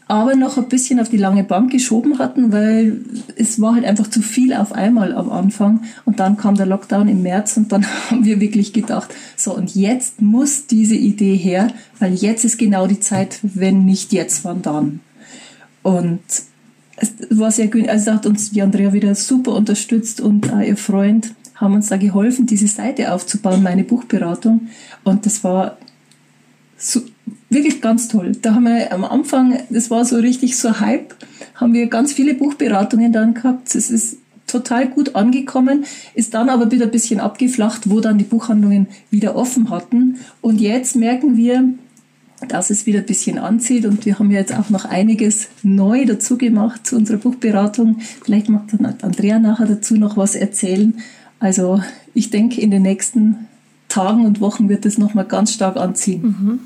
aber 0.08 0.36
noch 0.36 0.58
ein 0.58 0.70
bisschen 0.70 1.00
auf 1.00 1.10
die 1.10 1.18
lange 1.18 1.44
Bank 1.44 1.72
geschoben 1.72 2.18
hatten, 2.20 2.52
weil 2.54 3.02
es 3.36 3.60
war 3.60 3.76
halt 3.76 3.86
einfach 3.86 4.10
zu 4.10 4.22
viel 4.22 4.54
auf 4.54 4.72
einmal 4.72 5.14
am 5.14 5.30
Anfang. 5.30 5.82
Und 6.06 6.20
dann 6.20 6.38
kam 6.38 6.56
der 6.56 6.66
Lockdown 6.66 7.10
im 7.10 7.24
März 7.24 7.58
und 7.58 7.72
dann 7.72 7.86
haben 8.10 8.24
wir 8.24 8.40
wirklich 8.40 8.72
gedacht, 8.72 9.14
so 9.36 9.54
und 9.54 9.76
jetzt 9.76 10.22
muss 10.22 10.68
diese 10.68 10.96
Idee 10.96 11.36
her, 11.36 11.72
weil 12.00 12.14
jetzt 12.14 12.46
ist 12.46 12.58
genau 12.58 12.88
die 12.88 13.00
Zeit, 13.00 13.40
wenn 13.42 13.86
nicht 13.86 14.14
jetzt, 14.14 14.46
wann 14.46 14.62
dann. 14.62 15.02
Und 15.84 16.22
es 16.96 17.14
war 17.30 17.52
sehr 17.52 17.68
gut, 17.68 17.88
also 17.88 18.14
hat 18.14 18.26
uns 18.26 18.52
die 18.52 18.62
Andrea 18.62 18.94
wieder 18.94 19.14
super 19.14 19.54
unterstützt 19.54 20.22
und 20.22 20.52
auch 20.52 20.62
ihr 20.62 20.78
Freund 20.78 21.34
haben 21.56 21.74
uns 21.74 21.88
da 21.88 21.98
geholfen, 21.98 22.46
diese 22.46 22.68
Seite 22.68 23.12
aufzubauen, 23.14 23.64
meine 23.64 23.84
Buchberatung. 23.84 24.68
Und 25.04 25.26
das 25.26 25.44
war 25.44 25.78
so, 26.78 27.02
wirklich 27.50 27.82
ganz 27.82 28.08
toll. 28.08 28.34
Da 28.42 28.56
haben 28.56 28.66
wir 28.66 28.92
am 28.94 29.04
Anfang, 29.04 29.60
das 29.70 29.90
war 29.90 30.06
so 30.06 30.18
richtig 30.18 30.58
so 30.58 30.80
Hype, 30.80 31.16
haben 31.56 31.74
wir 31.74 31.88
ganz 31.88 32.14
viele 32.14 32.34
Buchberatungen 32.34 33.12
dann 33.12 33.34
gehabt. 33.34 33.74
Es 33.76 33.90
ist 33.90 34.18
total 34.46 34.88
gut 34.88 35.16
angekommen, 35.16 35.86
ist 36.14 36.34
dann 36.34 36.50
aber 36.50 36.72
wieder 36.72 36.86
ein 36.86 36.92
bisschen 36.92 37.20
abgeflacht, 37.20 37.90
wo 37.90 38.00
dann 38.00 38.18
die 38.18 38.24
Buchhandlungen 38.24 38.88
wieder 39.12 39.36
offen 39.36 39.70
hatten. 39.70 40.20
Und 40.42 40.62
jetzt 40.62 40.96
merken 40.96 41.36
wir, 41.36 41.74
dass 42.48 42.70
es 42.70 42.86
wieder 42.86 43.00
ein 43.00 43.06
bisschen 43.06 43.40
anzieht 43.40 43.86
und 43.86 44.06
wir 44.06 44.20
haben 44.20 44.30
jetzt 44.30 44.56
auch 44.56 44.70
noch 44.70 44.86
einiges 44.86 45.48
neu 45.64 46.06
dazu 46.06 46.38
gemacht 46.38 46.86
zu 46.86 46.96
unserer 46.96 47.18
Buchberatung. 47.18 47.98
Vielleicht 48.24 48.48
mag 48.48 48.68
dann 48.70 48.86
Andrea 49.02 49.40
nachher 49.40 49.66
dazu 49.66 49.96
noch 49.96 50.18
was 50.18 50.36
erzählen. 50.36 50.94
Also 51.40 51.82
ich 52.14 52.30
denke, 52.30 52.62
in 52.62 52.72
den 52.72 52.84
nächsten 52.84 53.48
Tagen 53.90 54.26
und 54.26 54.42
Wochen 54.42 54.70
wird 54.70 54.86
es 54.86 54.98
nochmal 54.98 55.26
ganz 55.26 55.54
stark 55.54 55.78
anziehen. 55.78 56.22
Mhm. 56.24 56.60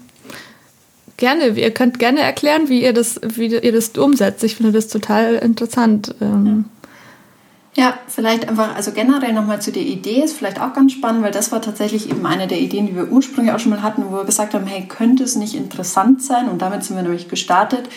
Gerne, 1.18 1.50
ihr 1.50 1.72
könnt 1.72 2.00
gerne 2.00 2.22
erklären, 2.22 2.68
wie 2.68 2.82
ihr 2.82 2.94
das, 2.94 3.22
wie 3.24 3.46
ihr 3.46 3.72
das 3.72 3.90
umsetzt. 3.90 4.44
Ich 4.44 4.56
finde 4.56 4.72
das 4.72 4.88
total 4.88 5.36
interessant. 5.36 6.16
Ähm. 6.20 6.66
Ja, 7.76 7.94
vielleicht 8.08 8.50
einfach, 8.50 8.76
also 8.76 8.92
generell 8.92 9.32
nochmal 9.32 9.62
zu 9.62 9.72
der 9.72 9.84
Idee 9.84 10.24
ist 10.24 10.36
vielleicht 10.36 10.60
auch 10.60 10.74
ganz 10.74 10.94
spannend, 10.94 11.24
weil 11.24 11.32
das 11.32 11.52
war 11.52 11.62
tatsächlich 11.62 12.10
eben 12.10 12.26
eine 12.26 12.48
der 12.48 12.60
Ideen, 12.60 12.88
die 12.88 12.96
wir 12.96 13.12
ursprünglich 13.12 13.54
auch 13.54 13.60
schon 13.60 13.70
mal 13.70 13.84
hatten, 13.84 14.04
wo 14.10 14.16
wir 14.16 14.26
gesagt 14.26 14.56
haben, 14.56 14.66
hey, 14.66 14.88
könnte 14.88 15.24
es 15.24 15.36
nicht 15.36 15.54
interessant 15.54 16.24
sein? 16.24 16.50
Und 16.50 16.62
damit 16.62 16.84
sind 16.84 16.96
wir 16.96 17.04
nämlich 17.04 17.30
gestartet, 17.30 17.88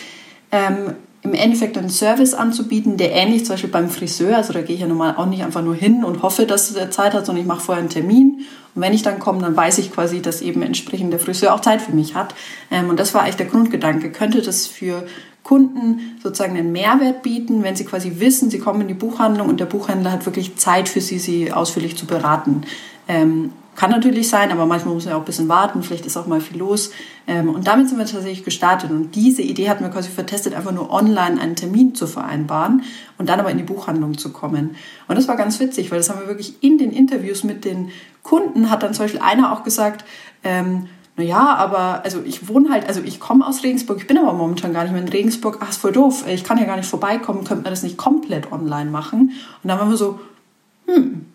ähm, 0.51 0.93
im 1.23 1.33
Endeffekt 1.33 1.77
einen 1.77 1.89
Service 1.89 2.35
anzubieten, 2.35 2.97
der 2.97 3.11
ähnlich 3.11 3.45
zum 3.45 3.53
Beispiel 3.55 3.71
beim 3.71 3.89
Friseur, 3.89 4.37
also 4.37 4.53
da 4.53 4.61
gehe 4.61 4.75
ich 4.75 4.81
ja 4.81 4.87
normal 4.87 5.15
auch 5.17 5.25
nicht 5.25 5.43
einfach 5.43 5.63
nur 5.63 5.73
hin 5.73 6.03
und 6.03 6.21
hoffe, 6.21 6.45
dass 6.45 6.73
er 6.75 6.91
Zeit 6.91 7.15
hat, 7.15 7.25
sondern 7.25 7.41
ich 7.41 7.47
mache 7.47 7.61
vorher 7.61 7.81
einen 7.81 7.89
Termin 7.89 8.41
und 8.75 8.81
wenn 8.81 8.93
ich 8.93 9.03
dann 9.03 9.19
komme, 9.19 9.41
dann 9.41 9.55
weiß 9.55 9.77
ich 9.77 9.93
quasi, 9.93 10.21
dass 10.21 10.41
eben 10.41 10.61
entsprechend 10.61 11.13
der 11.13 11.19
Friseur 11.19 11.53
auch 11.53 11.61
Zeit 11.61 11.81
für 11.81 11.93
mich 11.93 12.13
hat. 12.13 12.35
Ähm, 12.69 12.89
und 12.89 12.99
das 12.99 13.13
war 13.13 13.23
eigentlich 13.23 13.37
der 13.37 13.45
Grundgedanke. 13.47 14.11
Könnte 14.11 14.41
das 14.41 14.67
für 14.67 15.05
Kunden 15.45 16.17
sozusagen 16.23 16.57
einen 16.57 16.71
Mehrwert 16.71 17.21
bieten, 17.21 17.61
wenn 17.61 17.75
sie 17.75 17.85
quasi 17.85 18.19
wissen, 18.19 18.49
sie 18.49 18.57
kommen 18.57 18.81
in 18.81 18.87
die 18.87 18.95
Buchhandlung 18.95 19.47
und 19.47 19.59
der 19.59 19.67
Buchhändler 19.67 20.11
hat 20.11 20.25
wirklich 20.25 20.55
Zeit 20.55 20.89
für 20.89 21.01
sie, 21.01 21.19
sie 21.19 21.53
ausführlich 21.53 21.95
zu 21.95 22.07
beraten. 22.07 22.63
Ähm, 23.07 23.51
kann 23.75 23.91
natürlich 23.91 24.27
sein, 24.27 24.51
aber 24.51 24.65
manchmal 24.65 24.95
muss 24.95 25.05
man 25.05 25.11
ja 25.11 25.17
auch 25.17 25.21
ein 25.21 25.25
bisschen 25.25 25.47
warten, 25.47 25.83
vielleicht 25.83 26.07
ist 26.07 26.17
auch 26.17 26.25
mal 26.25 26.41
viel 26.41 26.57
los. 26.57 26.89
Ähm, 27.27 27.49
und 27.49 27.67
damit 27.67 27.89
sind 27.89 27.99
wir 27.99 28.05
tatsächlich 28.05 28.43
gestartet. 28.43 28.89
Und 28.89 29.13
diese 29.13 29.43
Idee 29.43 29.69
hatten 29.69 29.83
wir 29.83 29.91
quasi 29.91 30.09
vertestet, 30.09 30.55
einfach 30.55 30.71
nur 30.71 30.91
online 30.91 31.39
einen 31.39 31.55
Termin 31.55 31.93
zu 31.93 32.07
vereinbaren 32.07 32.81
und 33.19 33.29
dann 33.29 33.39
aber 33.39 33.51
in 33.51 33.57
die 33.57 33.63
Buchhandlung 33.63 34.17
zu 34.17 34.31
kommen. 34.31 34.75
Und 35.07 35.15
das 35.15 35.27
war 35.27 35.35
ganz 35.35 35.59
witzig, 35.59 35.91
weil 35.91 35.99
das 35.99 36.09
haben 36.09 36.21
wir 36.21 36.27
wirklich 36.27 36.63
in 36.63 36.79
den 36.79 36.91
Interviews 36.91 37.43
mit 37.43 37.65
den 37.65 37.91
Kunden, 38.23 38.71
hat 38.71 38.81
dann 38.81 38.95
zum 38.95 39.05
Beispiel 39.05 39.21
einer 39.21 39.53
auch 39.53 39.63
gesagt, 39.63 40.05
ähm, 40.43 40.87
naja, 41.17 41.55
aber 41.55 42.03
also 42.03 42.21
ich 42.25 42.49
wohne 42.49 42.69
halt, 42.69 42.87
also 42.87 43.01
ich 43.01 43.21
komme 43.21 43.47
aus 43.47 43.63
Regensburg, 43.63 43.99
ich 43.99 44.07
bin 44.07 44.17
aber 44.17 44.33
momentan 44.33 44.73
gar 44.73 44.83
nicht 44.83 44.91
mehr 44.91 45.01
in 45.01 45.07
Regensburg. 45.07 45.59
Ach, 45.61 45.69
ist 45.69 45.77
voll 45.77 45.93
doof, 45.93 46.25
ich 46.27 46.43
kann 46.43 46.57
ja 46.57 46.65
gar 46.65 46.75
nicht 46.75 46.89
vorbeikommen, 46.89 47.45
könnte 47.45 47.63
man 47.63 47.71
das 47.71 47.83
nicht 47.83 47.97
komplett 47.97 48.51
online 48.51 48.91
machen? 48.91 49.31
Und 49.63 49.69
dann 49.69 49.79
waren 49.79 49.89
wir 49.89 49.97
so, 49.97 50.19
hm, 50.87 51.25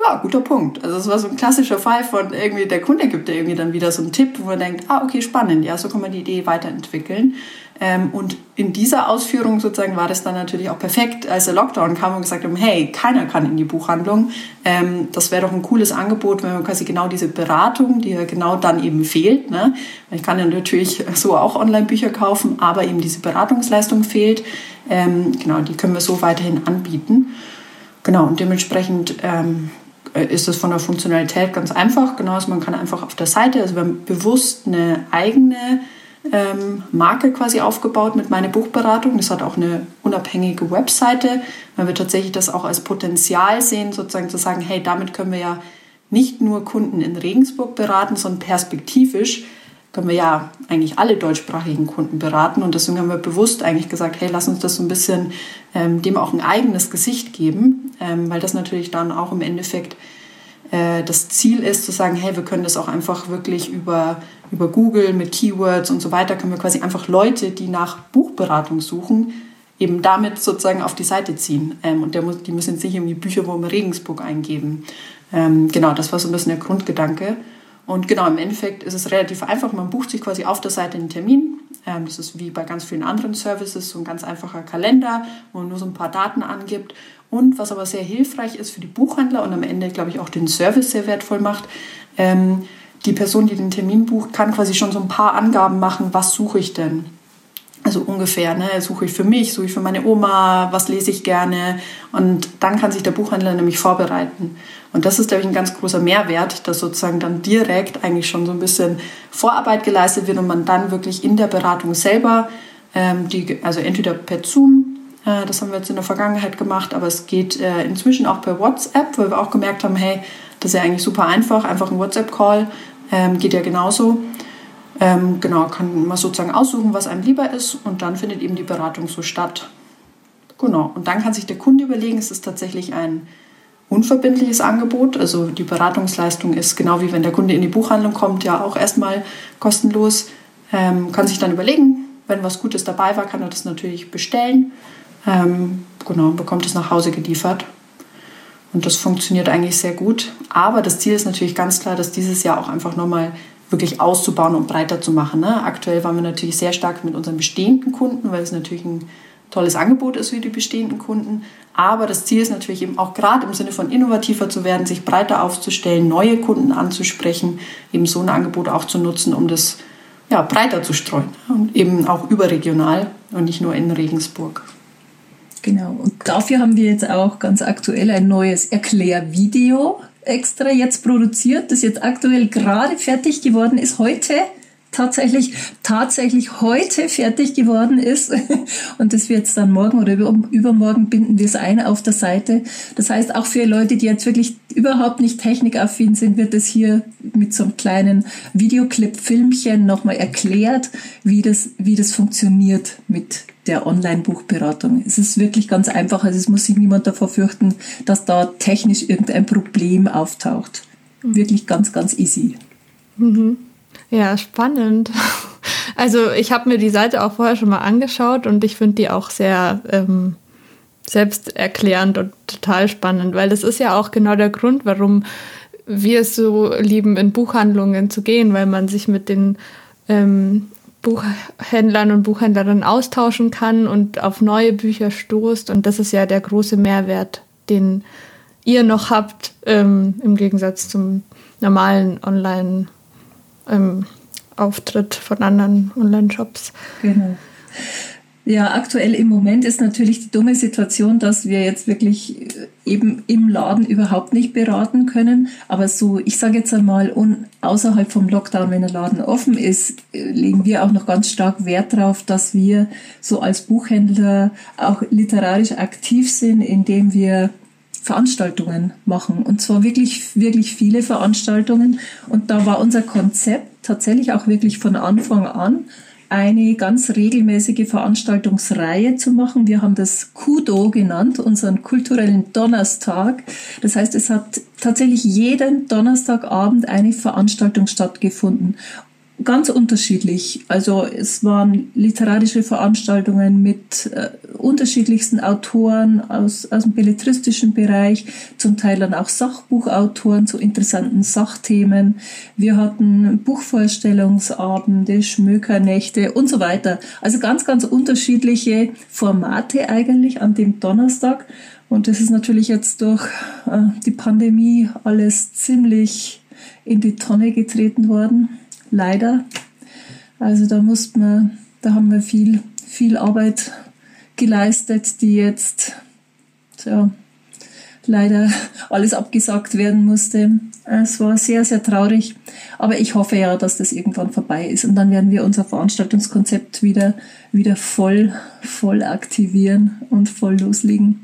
ja, 0.00 0.16
guter 0.16 0.40
Punkt. 0.40 0.82
Also 0.84 0.96
es 0.96 1.08
war 1.08 1.18
so 1.20 1.28
ein 1.28 1.36
klassischer 1.36 1.78
Fall 1.78 2.02
von 2.02 2.32
irgendwie, 2.32 2.66
der 2.66 2.80
Kunde 2.80 3.06
gibt 3.06 3.28
dir 3.28 3.36
irgendwie 3.36 3.54
dann 3.54 3.72
wieder 3.72 3.92
so 3.92 4.02
einen 4.02 4.10
Tipp, 4.10 4.38
wo 4.38 4.46
man 4.46 4.58
denkt, 4.58 4.86
ah, 4.88 5.02
okay, 5.04 5.22
spannend, 5.22 5.64
ja, 5.64 5.78
so 5.78 5.88
kann 5.88 6.00
man 6.00 6.10
die 6.10 6.20
Idee 6.20 6.44
weiterentwickeln. 6.44 7.34
Ähm, 7.80 8.10
und 8.12 8.36
in 8.54 8.72
dieser 8.72 9.08
Ausführung 9.08 9.58
sozusagen 9.58 9.96
war 9.96 10.06
das 10.06 10.22
dann 10.22 10.34
natürlich 10.34 10.70
auch 10.70 10.78
perfekt, 10.78 11.28
als 11.28 11.46
der 11.46 11.54
Lockdown 11.54 11.94
kam 11.94 12.14
und 12.14 12.22
gesagt 12.22 12.44
haben, 12.44 12.54
hey, 12.54 12.92
keiner 12.92 13.26
kann 13.26 13.46
in 13.46 13.56
die 13.56 13.64
Buchhandlung. 13.64 14.30
Ähm, 14.64 15.08
das 15.10 15.32
wäre 15.32 15.42
doch 15.42 15.52
ein 15.52 15.62
cooles 15.62 15.90
Angebot, 15.90 16.42
wenn 16.44 16.52
man 16.52 16.64
quasi 16.64 16.84
genau 16.84 17.08
diese 17.08 17.28
Beratung, 17.28 18.00
die 18.00 18.10
ja 18.10 18.24
genau 18.24 18.56
dann 18.56 18.82
eben 18.82 19.04
fehlt. 19.04 19.50
Ne? 19.50 19.74
Ich 20.12 20.22
kann 20.22 20.38
ja 20.38 20.44
natürlich 20.44 21.04
so 21.14 21.36
auch 21.36 21.56
Online-Bücher 21.56 22.10
kaufen, 22.10 22.58
aber 22.60 22.84
eben 22.84 23.00
diese 23.00 23.18
Beratungsleistung 23.18 24.04
fehlt. 24.04 24.44
Ähm, 24.88 25.32
genau, 25.38 25.60
die 25.60 25.74
können 25.74 25.94
wir 25.94 26.00
so 26.00 26.22
weiterhin 26.22 26.66
anbieten. 26.66 27.34
Genau, 28.04 28.26
und 28.26 28.38
dementsprechend 28.38 29.16
ähm, 29.22 29.70
äh, 30.14 30.26
ist 30.26 30.46
das 30.46 30.56
von 30.56 30.70
der 30.70 30.78
Funktionalität 30.78 31.52
ganz 31.52 31.72
einfach. 31.72 32.16
Genau, 32.16 32.34
also 32.34 32.50
man 32.50 32.60
kann 32.60 32.74
einfach 32.74 33.02
auf 33.02 33.14
der 33.14 33.26
Seite, 33.26 33.62
also 33.62 33.74
wir 33.74 33.82
haben 33.82 34.04
bewusst 34.04 34.66
eine 34.66 35.06
eigene 35.10 35.80
ähm, 36.32 36.82
Marke 36.92 37.32
quasi 37.32 37.60
aufgebaut 37.60 38.16
mit 38.16 38.30
meiner 38.30 38.48
Buchberatung. 38.48 39.16
Das 39.16 39.30
hat 39.30 39.42
auch 39.42 39.56
eine 39.56 39.86
unabhängige 40.02 40.70
Webseite, 40.70 41.42
weil 41.76 41.86
wir 41.86 41.94
tatsächlich 41.94 42.32
das 42.32 42.48
auch 42.48 42.64
als 42.64 42.80
Potenzial 42.80 43.60
sehen, 43.60 43.92
sozusagen 43.92 44.30
zu 44.30 44.38
sagen, 44.38 44.60
hey, 44.60 44.82
damit 44.82 45.12
können 45.12 45.32
wir 45.32 45.38
ja 45.38 45.62
nicht 46.10 46.40
nur 46.40 46.64
Kunden 46.64 47.00
in 47.00 47.16
Regensburg 47.16 47.74
beraten, 47.74 48.16
sondern 48.16 48.38
perspektivisch 48.38 49.44
können 49.92 50.08
wir 50.08 50.14
ja 50.14 50.50
eigentlich 50.68 50.98
alle 50.98 51.16
deutschsprachigen 51.16 51.86
Kunden 51.86 52.18
beraten. 52.18 52.62
Und 52.62 52.74
deswegen 52.74 52.98
haben 52.98 53.08
wir 53.08 53.16
bewusst 53.16 53.62
eigentlich 53.62 53.88
gesagt, 53.88 54.20
hey, 54.20 54.28
lass 54.30 54.48
uns 54.48 54.58
das 54.58 54.76
so 54.76 54.82
ein 54.82 54.88
bisschen 54.88 55.32
ähm, 55.74 56.02
dem 56.02 56.16
auch 56.16 56.32
ein 56.32 56.40
eigenes 56.40 56.90
Gesicht 56.90 57.32
geben, 57.32 57.92
ähm, 58.00 58.28
weil 58.28 58.40
das 58.40 58.54
natürlich 58.54 58.90
dann 58.90 59.12
auch 59.12 59.30
im 59.30 59.40
Endeffekt 59.40 59.96
äh, 60.72 61.04
das 61.04 61.28
Ziel 61.28 61.60
ist, 61.60 61.84
zu 61.84 61.92
sagen, 61.92 62.16
hey, 62.16 62.34
wir 62.34 62.44
können 62.44 62.64
das 62.64 62.76
auch 62.76 62.88
einfach 62.88 63.28
wirklich 63.28 63.70
über, 63.70 64.20
über 64.54 64.68
Google 64.68 65.12
mit 65.12 65.32
Keywords 65.32 65.90
und 65.90 66.00
so 66.00 66.12
weiter, 66.12 66.36
können 66.36 66.52
wir 66.52 66.58
quasi 66.58 66.80
einfach 66.80 67.08
Leute, 67.08 67.50
die 67.50 67.66
nach 67.66 67.98
Buchberatung 68.12 68.80
suchen, 68.80 69.34
eben 69.80 70.00
damit 70.00 70.38
sozusagen 70.38 70.80
auf 70.80 70.94
die 70.94 71.02
Seite 71.02 71.34
ziehen. 71.34 71.76
Ähm, 71.82 72.04
und 72.04 72.14
muss, 72.22 72.42
die 72.44 72.52
müssen 72.52 72.74
jetzt 72.74 72.84
nicht 72.84 72.94
irgendwie 72.94 73.14
Bücherwurm 73.14 73.64
Regensburg 73.64 74.22
eingeben. 74.22 74.84
Ähm, 75.32 75.68
genau, 75.72 75.92
das 75.92 76.12
war 76.12 76.20
so 76.20 76.28
ein 76.28 76.32
bisschen 76.32 76.50
der 76.50 76.64
Grundgedanke. 76.64 77.36
Und 77.84 78.06
genau, 78.06 78.28
im 78.28 78.38
Endeffekt 78.38 78.84
ist 78.84 78.94
es 78.94 79.10
relativ 79.10 79.42
einfach. 79.42 79.72
Man 79.72 79.90
bucht 79.90 80.10
sich 80.10 80.20
quasi 80.20 80.44
auf 80.44 80.60
der 80.60 80.70
Seite 80.70 80.96
einen 80.96 81.08
Termin. 81.08 81.58
Ähm, 81.84 82.04
das 82.04 82.20
ist 82.20 82.38
wie 82.38 82.50
bei 82.50 82.62
ganz 82.62 82.84
vielen 82.84 83.02
anderen 83.02 83.34
Services 83.34 83.90
so 83.90 83.98
ein 83.98 84.04
ganz 84.04 84.22
einfacher 84.22 84.62
Kalender, 84.62 85.24
wo 85.52 85.58
man 85.58 85.68
nur 85.68 85.78
so 85.78 85.84
ein 85.84 85.94
paar 85.94 86.12
Daten 86.12 86.44
angibt. 86.44 86.94
Und 87.28 87.58
was 87.58 87.72
aber 87.72 87.86
sehr 87.86 88.04
hilfreich 88.04 88.54
ist 88.54 88.70
für 88.70 88.80
die 88.80 88.86
Buchhändler 88.86 89.42
und 89.42 89.52
am 89.52 89.64
Ende, 89.64 89.88
glaube 89.88 90.10
ich, 90.10 90.20
auch 90.20 90.28
den 90.28 90.46
Service 90.46 90.92
sehr 90.92 91.08
wertvoll 91.08 91.40
macht, 91.40 91.64
ähm, 92.16 92.68
die 93.04 93.12
Person, 93.12 93.46
die 93.46 93.54
den 93.54 93.70
Termin 93.70 94.06
bucht, 94.06 94.32
kann 94.32 94.52
quasi 94.52 94.74
schon 94.74 94.92
so 94.92 95.00
ein 95.00 95.08
paar 95.08 95.34
Angaben 95.34 95.78
machen, 95.78 96.08
was 96.12 96.32
suche 96.32 96.58
ich 96.58 96.72
denn. 96.72 97.06
Also 97.82 98.00
ungefähr, 98.00 98.54
ne? 98.54 98.80
suche 98.80 99.04
ich 99.04 99.12
für 99.12 99.24
mich, 99.24 99.52
suche 99.52 99.66
ich 99.66 99.72
für 99.74 99.80
meine 99.80 100.06
Oma, 100.06 100.68
was 100.70 100.88
lese 100.88 101.10
ich 101.10 101.22
gerne. 101.22 101.80
Und 102.12 102.48
dann 102.60 102.80
kann 102.80 102.92
sich 102.92 103.02
der 103.02 103.10
Buchhändler 103.10 103.52
nämlich 103.52 103.78
vorbereiten. 103.78 104.56
Und 104.94 105.04
das 105.04 105.18
ist, 105.18 105.28
glaube 105.28 105.42
ich, 105.42 105.46
ein 105.48 105.52
ganz 105.54 105.74
großer 105.74 105.98
Mehrwert, 105.98 106.66
dass 106.66 106.78
sozusagen 106.78 107.20
dann 107.20 107.42
direkt 107.42 108.02
eigentlich 108.02 108.26
schon 108.26 108.46
so 108.46 108.52
ein 108.52 108.58
bisschen 108.58 109.00
Vorarbeit 109.30 109.82
geleistet 109.82 110.26
wird 110.26 110.38
und 110.38 110.46
man 110.46 110.64
dann 110.64 110.90
wirklich 110.90 111.24
in 111.24 111.36
der 111.36 111.48
Beratung 111.48 111.92
selber, 111.92 112.48
ähm, 112.94 113.28
die, 113.28 113.58
also 113.62 113.80
entweder 113.80 114.14
per 114.14 114.42
Zoom, 114.42 114.96
äh, 115.26 115.44
das 115.44 115.60
haben 115.60 115.70
wir 115.70 115.78
jetzt 115.78 115.90
in 115.90 115.96
der 115.96 116.04
Vergangenheit 116.04 116.56
gemacht, 116.56 116.94
aber 116.94 117.06
es 117.06 117.26
geht 117.26 117.60
äh, 117.60 117.84
inzwischen 117.84 118.24
auch 118.24 118.40
per 118.40 118.58
WhatsApp, 118.58 119.18
weil 119.18 119.30
wir 119.30 119.38
auch 119.38 119.50
gemerkt 119.50 119.84
haben, 119.84 119.96
hey, 119.96 120.22
das 120.60 120.70
ist 120.70 120.78
ja 120.78 120.82
eigentlich 120.82 121.02
super 121.02 121.26
einfach, 121.26 121.64
einfach 121.64 121.90
ein 121.90 121.98
WhatsApp-Call, 121.98 122.68
ähm, 123.14 123.38
geht 123.38 123.54
ja 123.54 123.62
genauso. 123.62 124.18
Ähm, 125.00 125.40
genau, 125.40 125.66
kann 125.68 126.06
man 126.06 126.16
sozusagen 126.16 126.50
aussuchen, 126.50 126.92
was 126.92 127.06
einem 127.06 127.22
lieber 127.22 127.50
ist 127.50 127.78
und 127.84 128.02
dann 128.02 128.16
findet 128.16 128.42
eben 128.42 128.56
die 128.56 128.64
Beratung 128.64 129.08
so 129.08 129.22
statt. 129.22 129.68
Genau, 130.58 130.92
und 130.94 131.06
dann 131.06 131.22
kann 131.22 131.32
sich 131.32 131.46
der 131.46 131.58
Kunde 131.58 131.84
überlegen, 131.84 132.18
ist 132.18 132.30
es 132.30 132.40
tatsächlich 132.40 132.92
ein 132.92 133.26
unverbindliches 133.88 134.60
Angebot. 134.60 135.16
Also 135.16 135.46
die 135.46 135.62
Beratungsleistung 135.62 136.54
ist 136.54 136.76
genau 136.76 137.00
wie 137.00 137.12
wenn 137.12 137.22
der 137.22 137.32
Kunde 137.32 137.54
in 137.54 137.62
die 137.62 137.68
Buchhandlung 137.68 138.14
kommt, 138.14 138.44
ja 138.44 138.62
auch 138.62 138.76
erstmal 138.76 139.24
kostenlos. 139.60 140.28
Ähm, 140.72 141.12
kann 141.12 141.26
sich 141.28 141.38
dann 141.38 141.52
überlegen, 141.52 142.06
wenn 142.26 142.42
was 142.42 142.60
Gutes 142.60 142.82
dabei 142.84 143.16
war, 143.16 143.26
kann 143.26 143.42
er 143.42 143.48
das 143.48 143.64
natürlich 143.64 144.10
bestellen. 144.10 144.72
Ähm, 145.26 145.84
genau, 146.04 146.30
bekommt 146.30 146.66
es 146.66 146.74
nach 146.74 146.90
Hause 146.90 147.10
geliefert. 147.10 147.64
Und 148.74 148.84
das 148.84 148.96
funktioniert 148.96 149.48
eigentlich 149.48 149.78
sehr 149.78 149.92
gut. 149.92 150.32
Aber 150.50 150.82
das 150.82 150.98
Ziel 150.98 151.14
ist 151.14 151.24
natürlich 151.24 151.54
ganz 151.54 151.80
klar, 151.80 151.96
dass 151.96 152.12
dieses 152.12 152.42
Jahr 152.42 152.58
auch 152.58 152.68
einfach 152.68 152.96
nochmal 152.96 153.32
wirklich 153.70 154.00
auszubauen 154.00 154.54
und 154.54 154.66
breiter 154.66 155.00
zu 155.00 155.12
machen. 155.12 155.40
Ne? 155.40 155.62
Aktuell 155.62 156.04
waren 156.04 156.16
wir 156.16 156.22
natürlich 156.22 156.56
sehr 156.56 156.72
stark 156.72 157.04
mit 157.04 157.14
unseren 157.14 157.36
bestehenden 157.36 157.92
Kunden, 157.92 158.30
weil 158.30 158.42
es 158.42 158.52
natürlich 158.52 158.84
ein 158.84 159.08
tolles 159.50 159.76
Angebot 159.76 160.16
ist 160.16 160.30
für 160.30 160.40
die 160.40 160.48
bestehenden 160.48 160.98
Kunden. 160.98 161.42
Aber 161.72 162.06
das 162.06 162.24
Ziel 162.24 162.42
ist 162.42 162.50
natürlich 162.50 162.82
eben 162.82 162.98
auch 162.98 163.14
gerade 163.14 163.46
im 163.46 163.54
Sinne 163.54 163.72
von 163.72 163.90
innovativer 163.90 164.48
zu 164.48 164.64
werden, 164.64 164.86
sich 164.86 165.04
breiter 165.04 165.42
aufzustellen, 165.42 166.08
neue 166.08 166.38
Kunden 166.38 166.72
anzusprechen, 166.72 167.60
eben 167.92 168.06
so 168.06 168.20
ein 168.20 168.28
Angebot 168.28 168.68
auch 168.68 168.84
zu 168.84 168.98
nutzen, 168.98 169.34
um 169.34 169.48
das 169.48 169.78
ja, 170.30 170.42
breiter 170.42 170.82
zu 170.82 170.92
streuen 170.92 171.28
und 171.48 171.76
eben 171.76 172.08
auch 172.08 172.30
überregional 172.30 173.08
und 173.32 173.44
nicht 173.44 173.60
nur 173.60 173.74
in 173.74 173.90
Regensburg. 173.90 174.62
Genau, 175.64 175.96
und 175.98 176.12
dafür 176.24 176.58
haben 176.58 176.76
wir 176.76 176.84
jetzt 176.84 177.08
auch 177.08 177.38
ganz 177.38 177.62
aktuell 177.62 178.10
ein 178.10 178.28
neues 178.28 178.66
Erklärvideo 178.66 179.98
extra 180.20 180.70
jetzt 180.70 181.02
produziert, 181.02 181.72
das 181.72 181.80
jetzt 181.80 182.04
aktuell 182.04 182.48
gerade 182.48 182.98
fertig 182.98 183.40
geworden 183.40 183.78
ist 183.78 183.98
heute 183.98 184.34
tatsächlich, 184.94 185.54
tatsächlich 185.82 186.60
heute 186.60 187.08
fertig 187.08 187.54
geworden 187.54 187.98
ist. 187.98 188.32
Und 188.98 189.12
das 189.12 189.28
wird 189.28 189.40
jetzt 189.40 189.56
dann 189.56 189.72
morgen 189.72 189.98
oder 189.98 190.12
übermorgen 190.14 191.10
binden 191.10 191.38
wir 191.38 191.46
es 191.46 191.56
ein 191.56 191.80
auf 191.80 192.02
der 192.02 192.12
Seite. 192.12 192.62
Das 192.94 193.10
heißt, 193.10 193.34
auch 193.34 193.46
für 193.46 193.64
Leute, 193.64 193.96
die 193.96 194.06
jetzt 194.06 194.24
wirklich 194.24 194.56
überhaupt 194.74 195.20
nicht 195.20 195.40
technikaffin 195.40 196.14
sind, 196.14 196.36
wird 196.36 196.54
es 196.54 196.66
hier 196.66 197.02
mit 197.34 197.52
so 197.52 197.64
einem 197.64 197.76
kleinen 197.76 198.24
Videoclip-Filmchen 198.54 199.84
nochmal 199.84 200.16
erklärt, 200.16 200.90
wie 201.24 201.42
das, 201.42 201.70
wie 201.78 201.96
das 201.96 202.12
funktioniert 202.12 202.96
mit 203.08 203.44
der 203.66 203.86
Online-Buchberatung. 203.86 205.02
Es 205.06 205.18
ist 205.18 205.38
wirklich 205.38 205.68
ganz 205.68 205.88
einfach. 205.88 206.24
Also 206.24 206.38
es 206.38 206.48
muss 206.48 206.66
sich 206.66 206.76
niemand 206.76 207.06
davor 207.06 207.28
fürchten, 207.28 207.74
dass 208.04 208.24
da 208.24 208.46
technisch 208.58 209.02
irgendein 209.08 209.46
Problem 209.46 210.06
auftaucht. 210.06 210.82
Wirklich 211.22 211.66
ganz, 211.66 211.92
ganz 211.92 212.18
easy. 212.18 212.56
Mhm. 213.16 213.56
Ja, 214.14 214.38
spannend. 214.38 215.10
Also 215.96 216.32
ich 216.32 216.50
habe 216.50 216.68
mir 216.68 216.76
die 216.76 216.90
Seite 216.90 217.22
auch 217.22 217.34
vorher 217.34 217.54
schon 217.54 217.68
mal 217.68 217.78
angeschaut 217.78 218.48
und 218.48 218.64
ich 218.64 218.76
finde 218.76 218.96
die 218.96 219.10
auch 219.10 219.30
sehr 219.30 219.80
ähm, 219.88 220.34
selbsterklärend 221.08 222.18
und 222.18 222.32
total 222.48 222.88
spannend, 222.88 223.34
weil 223.36 223.48
das 223.48 223.62
ist 223.62 223.78
ja 223.78 223.96
auch 223.96 224.10
genau 224.10 224.34
der 224.34 224.50
Grund, 224.50 224.84
warum 224.84 225.22
wir 225.86 226.20
es 226.20 226.34
so 226.34 226.74
lieben, 226.74 227.16
in 227.16 227.30
Buchhandlungen 227.30 228.10
zu 228.10 228.22
gehen, 228.22 228.52
weil 228.52 228.66
man 228.66 228.88
sich 228.88 229.06
mit 229.06 229.28
den 229.28 229.56
ähm, 230.08 230.68
Buchhändlern 231.00 232.10
und 232.10 232.24
Buchhändlerinnen 232.24 232.82
austauschen 232.82 233.52
kann 233.52 233.86
und 233.86 234.20
auf 234.20 234.40
neue 234.40 234.72
Bücher 234.72 235.12
stoßt. 235.12 235.70
Und 235.70 235.86
das 235.86 236.00
ist 236.00 236.12
ja 236.12 236.26
der 236.26 236.40
große 236.40 236.76
Mehrwert, 236.76 237.42
den 237.68 238.02
ihr 238.64 238.82
noch 238.82 239.10
habt, 239.10 239.52
ähm, 239.64 240.14
im 240.22 240.36
Gegensatz 240.36 240.88
zum 240.88 241.22
normalen 241.60 242.18
Online- 242.24 242.88
ähm, 243.68 244.06
Auftritt 244.56 245.14
von 245.14 245.38
anderen 245.38 245.92
Online-Shops. 245.96 246.72
Genau. 247.02 247.36
Ja, 248.46 248.74
aktuell 248.74 249.14
im 249.14 249.28
Moment 249.28 249.64
ist 249.64 249.80
natürlich 249.80 250.20
die 250.20 250.30
dumme 250.30 250.54
Situation, 250.54 251.18
dass 251.18 251.46
wir 251.46 251.64
jetzt 251.64 251.86
wirklich 251.86 252.42
äh, 252.42 252.66
eben 252.84 253.22
im 253.26 253.48
Laden 253.48 253.86
überhaupt 253.86 254.34
nicht 254.34 254.52
beraten 254.52 255.06
können. 255.06 255.48
Aber 255.66 255.88
so, 255.88 256.18
ich 256.18 256.38
sage 256.38 256.58
jetzt 256.58 256.74
einmal, 256.74 257.14
außerhalb 257.62 258.12
vom 258.12 258.28
Lockdown, 258.28 258.70
wenn 258.70 258.82
der 258.82 258.90
Laden 258.90 259.22
offen 259.22 259.56
ist, 259.56 260.02
äh, 260.12 260.30
legen 260.30 260.66
wir 260.66 260.84
auch 260.84 260.92
noch 260.92 261.06
ganz 261.06 261.30
stark 261.30 261.64
Wert 261.64 261.94
darauf, 261.94 262.22
dass 262.22 262.52
wir 262.52 262.86
so 263.22 263.40
als 263.40 263.62
Buchhändler 263.62 264.50
auch 264.76 265.02
literarisch 265.10 265.72
aktiv 265.72 266.30
sind, 266.30 266.60
indem 266.60 267.14
wir 267.14 267.48
Veranstaltungen 268.04 268.92
machen. 269.06 269.38
Und 269.38 269.62
zwar 269.62 269.82
wirklich, 269.82 270.36
wirklich 270.36 270.74
viele 270.74 271.02
Veranstaltungen. 271.02 272.00
Und 272.28 272.50
da 272.50 272.66
war 272.66 272.78
unser 272.78 273.00
Konzept 273.00 273.82
tatsächlich 273.82 274.32
auch 274.32 274.46
wirklich 274.46 274.78
von 274.78 274.94
Anfang 274.94 275.46
an 275.46 275.86
eine 276.28 276.74
ganz 276.74 277.10
regelmäßige 277.10 277.88
Veranstaltungsreihe 277.88 279.16
zu 279.16 279.30
machen. 279.30 279.66
Wir 279.66 279.80
haben 279.80 279.94
das 279.94 280.34
Kudo 280.34 280.90
genannt, 280.90 281.38
unseren 281.38 281.82
kulturellen 281.82 282.52
Donnerstag. 282.52 283.42
Das 283.80 283.96
heißt, 283.96 284.14
es 284.14 284.28
hat 284.28 284.60
tatsächlich 284.78 285.24
jeden 285.24 285.88
Donnerstagabend 285.88 286.88
eine 286.88 287.12
Veranstaltung 287.12 287.86
stattgefunden 287.86 288.76
ganz 289.42 289.68
unterschiedlich. 289.68 290.64
Also 290.68 291.04
es 291.04 291.42
waren 291.42 291.90
literarische 291.94 292.62
Veranstaltungen 292.62 293.62
mit 293.62 294.06
äh, 294.12 294.30
unterschiedlichsten 294.56 295.40
Autoren 295.40 296.20
aus, 296.30 296.70
aus 296.70 296.84
dem 296.84 296.92
belletristischen 296.92 297.74
Bereich, 297.74 298.26
zum 298.58 298.76
Teil 298.76 299.00
dann 299.00 299.12
auch 299.12 299.28
Sachbuchautoren 299.28 300.46
zu 300.46 300.58
interessanten 300.58 301.24
Sachthemen. 301.24 302.16
Wir 302.56 302.76
hatten 302.76 303.38
Buchvorstellungsabende, 303.44 305.22
Schmökernächte 305.22 306.32
und 306.32 306.48
so 306.48 306.60
weiter. 306.60 307.00
Also 307.20 307.40
ganz, 307.40 307.64
ganz 307.64 307.82
unterschiedliche 307.82 308.90
Formate 309.08 309.88
eigentlich 309.88 310.40
an 310.42 310.54
dem 310.54 310.78
Donnerstag. 310.78 311.46
Und 311.88 312.06
das 312.06 312.20
ist 312.20 312.30
natürlich 312.30 312.68
jetzt 312.68 313.02
durch 313.02 313.24
äh, 313.66 313.78
die 314.06 314.12
Pandemie 314.12 314.88
alles 315.02 315.52
ziemlich 315.52 316.40
in 316.84 317.00
die 317.00 317.16
Tonne 317.16 317.50
getreten 317.50 318.08
worden 318.08 318.48
leider. 318.94 319.44
Also 320.38 320.66
da 320.66 320.80
mussten 320.80 321.20
wir, 321.20 321.50
da 321.82 321.94
haben 321.94 322.10
wir 322.10 322.22
viel, 322.22 322.60
viel 322.86 323.16
Arbeit 323.16 323.72
geleistet, 324.36 325.20
die 325.20 325.34
jetzt 325.34 325.96
tja, 326.76 327.10
leider 328.06 328.50
alles 328.90 329.14
abgesagt 329.14 329.76
werden 329.76 330.04
musste. 330.04 330.52
Es 330.84 331.18
war 331.18 331.38
sehr, 331.38 331.64
sehr 331.64 331.82
traurig. 331.82 332.36
Aber 332.78 332.98
ich 332.98 333.14
hoffe 333.14 333.36
ja, 333.36 333.56
dass 333.56 333.78
das 333.78 333.92
irgendwann 333.92 334.30
vorbei 334.30 334.68
ist. 334.68 334.84
Und 334.84 334.94
dann 334.94 335.10
werden 335.10 335.30
wir 335.30 335.44
unser 335.44 335.64
Veranstaltungskonzept 335.64 336.82
wieder, 336.82 337.14
wieder 337.52 337.76
voll, 337.76 338.34
voll 338.60 339.02
aktivieren 339.02 340.02
und 340.10 340.28
voll 340.28 340.58
loslegen. 340.58 341.23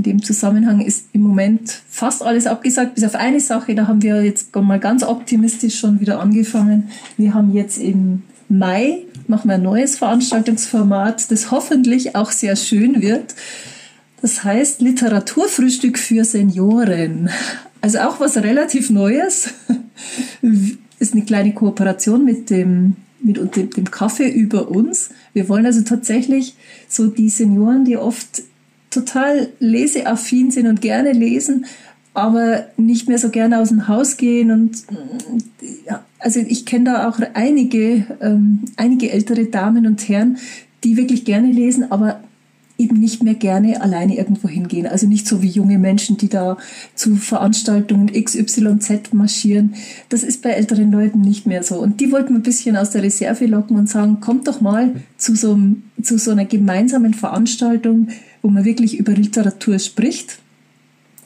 In 0.00 0.04
dem 0.04 0.22
Zusammenhang 0.22 0.80
ist 0.80 1.08
im 1.12 1.20
Moment 1.20 1.82
fast 1.86 2.22
alles 2.22 2.46
abgesagt, 2.46 2.94
bis 2.94 3.04
auf 3.04 3.16
eine 3.16 3.38
Sache. 3.38 3.74
Da 3.74 3.86
haben 3.86 4.00
wir 4.00 4.24
jetzt 4.24 4.56
mal 4.56 4.80
ganz 4.80 5.02
optimistisch 5.02 5.78
schon 5.78 6.00
wieder 6.00 6.20
angefangen. 6.20 6.88
Wir 7.18 7.34
haben 7.34 7.52
jetzt 7.52 7.76
im 7.76 8.22
Mai 8.48 9.00
machen 9.28 9.50
wir 9.50 9.56
ein 9.56 9.62
neues 9.62 9.98
Veranstaltungsformat, 9.98 11.30
das 11.30 11.50
hoffentlich 11.50 12.16
auch 12.16 12.30
sehr 12.30 12.56
schön 12.56 13.02
wird. 13.02 13.34
Das 14.22 14.42
heißt 14.42 14.80
Literaturfrühstück 14.80 15.98
für 15.98 16.24
Senioren. 16.24 17.28
Also 17.82 17.98
auch 17.98 18.20
was 18.20 18.38
relativ 18.38 18.88
Neues. 18.88 19.50
Ist 20.98 21.12
eine 21.12 21.24
kleine 21.26 21.52
Kooperation 21.52 22.24
mit 22.24 22.48
dem 22.48 22.96
mit 23.22 23.36
dem, 23.54 23.68
dem 23.68 23.90
Kaffee 23.90 24.30
über 24.30 24.70
uns. 24.70 25.10
Wir 25.34 25.50
wollen 25.50 25.66
also 25.66 25.82
tatsächlich 25.82 26.56
so 26.88 27.06
die 27.06 27.28
Senioren, 27.28 27.84
die 27.84 27.98
oft 27.98 28.42
total 28.90 29.48
leseaffin 29.60 30.50
sind 30.50 30.66
und 30.66 30.80
gerne 30.80 31.12
lesen, 31.12 31.66
aber 32.12 32.66
nicht 32.76 33.08
mehr 33.08 33.18
so 33.18 33.30
gerne 33.30 33.60
aus 33.60 33.68
dem 33.68 33.88
Haus 33.88 34.16
gehen. 34.16 34.50
Und 34.50 34.84
ja, 35.86 36.04
also 36.18 36.40
ich 36.40 36.66
kenne 36.66 36.86
da 36.86 37.08
auch 37.08 37.20
einige, 37.34 38.04
ähm, 38.20 38.60
einige 38.76 39.10
ältere 39.10 39.46
Damen 39.46 39.86
und 39.86 40.08
Herren, 40.08 40.38
die 40.82 40.96
wirklich 40.96 41.24
gerne 41.24 41.52
lesen, 41.52 41.90
aber 41.92 42.20
eben 42.80 42.98
nicht 42.98 43.22
mehr 43.22 43.34
gerne 43.34 43.80
alleine 43.82 44.16
irgendwo 44.16 44.48
hingehen. 44.48 44.86
Also 44.86 45.06
nicht 45.06 45.28
so 45.28 45.42
wie 45.42 45.48
junge 45.48 45.78
Menschen, 45.78 46.16
die 46.16 46.28
da 46.28 46.56
zu 46.94 47.14
Veranstaltungen 47.16 48.10
XYZ 48.10 49.12
marschieren. 49.12 49.74
Das 50.08 50.22
ist 50.22 50.42
bei 50.42 50.50
älteren 50.50 50.90
Leuten 50.90 51.20
nicht 51.20 51.46
mehr 51.46 51.62
so. 51.62 51.78
Und 51.78 52.00
die 52.00 52.10
wollten 52.10 52.34
ein 52.34 52.42
bisschen 52.42 52.76
aus 52.76 52.90
der 52.90 53.02
Reserve 53.02 53.44
locken 53.46 53.76
und 53.76 53.88
sagen, 53.88 54.20
kommt 54.20 54.48
doch 54.48 54.62
mal 54.62 54.94
zu 55.18 55.36
so, 55.36 55.58
zu 56.02 56.18
so 56.18 56.30
einer 56.30 56.46
gemeinsamen 56.46 57.12
Veranstaltung, 57.12 58.08
wo 58.42 58.48
man 58.48 58.64
wirklich 58.64 58.98
über 58.98 59.12
Literatur 59.12 59.78
spricht. 59.78 60.38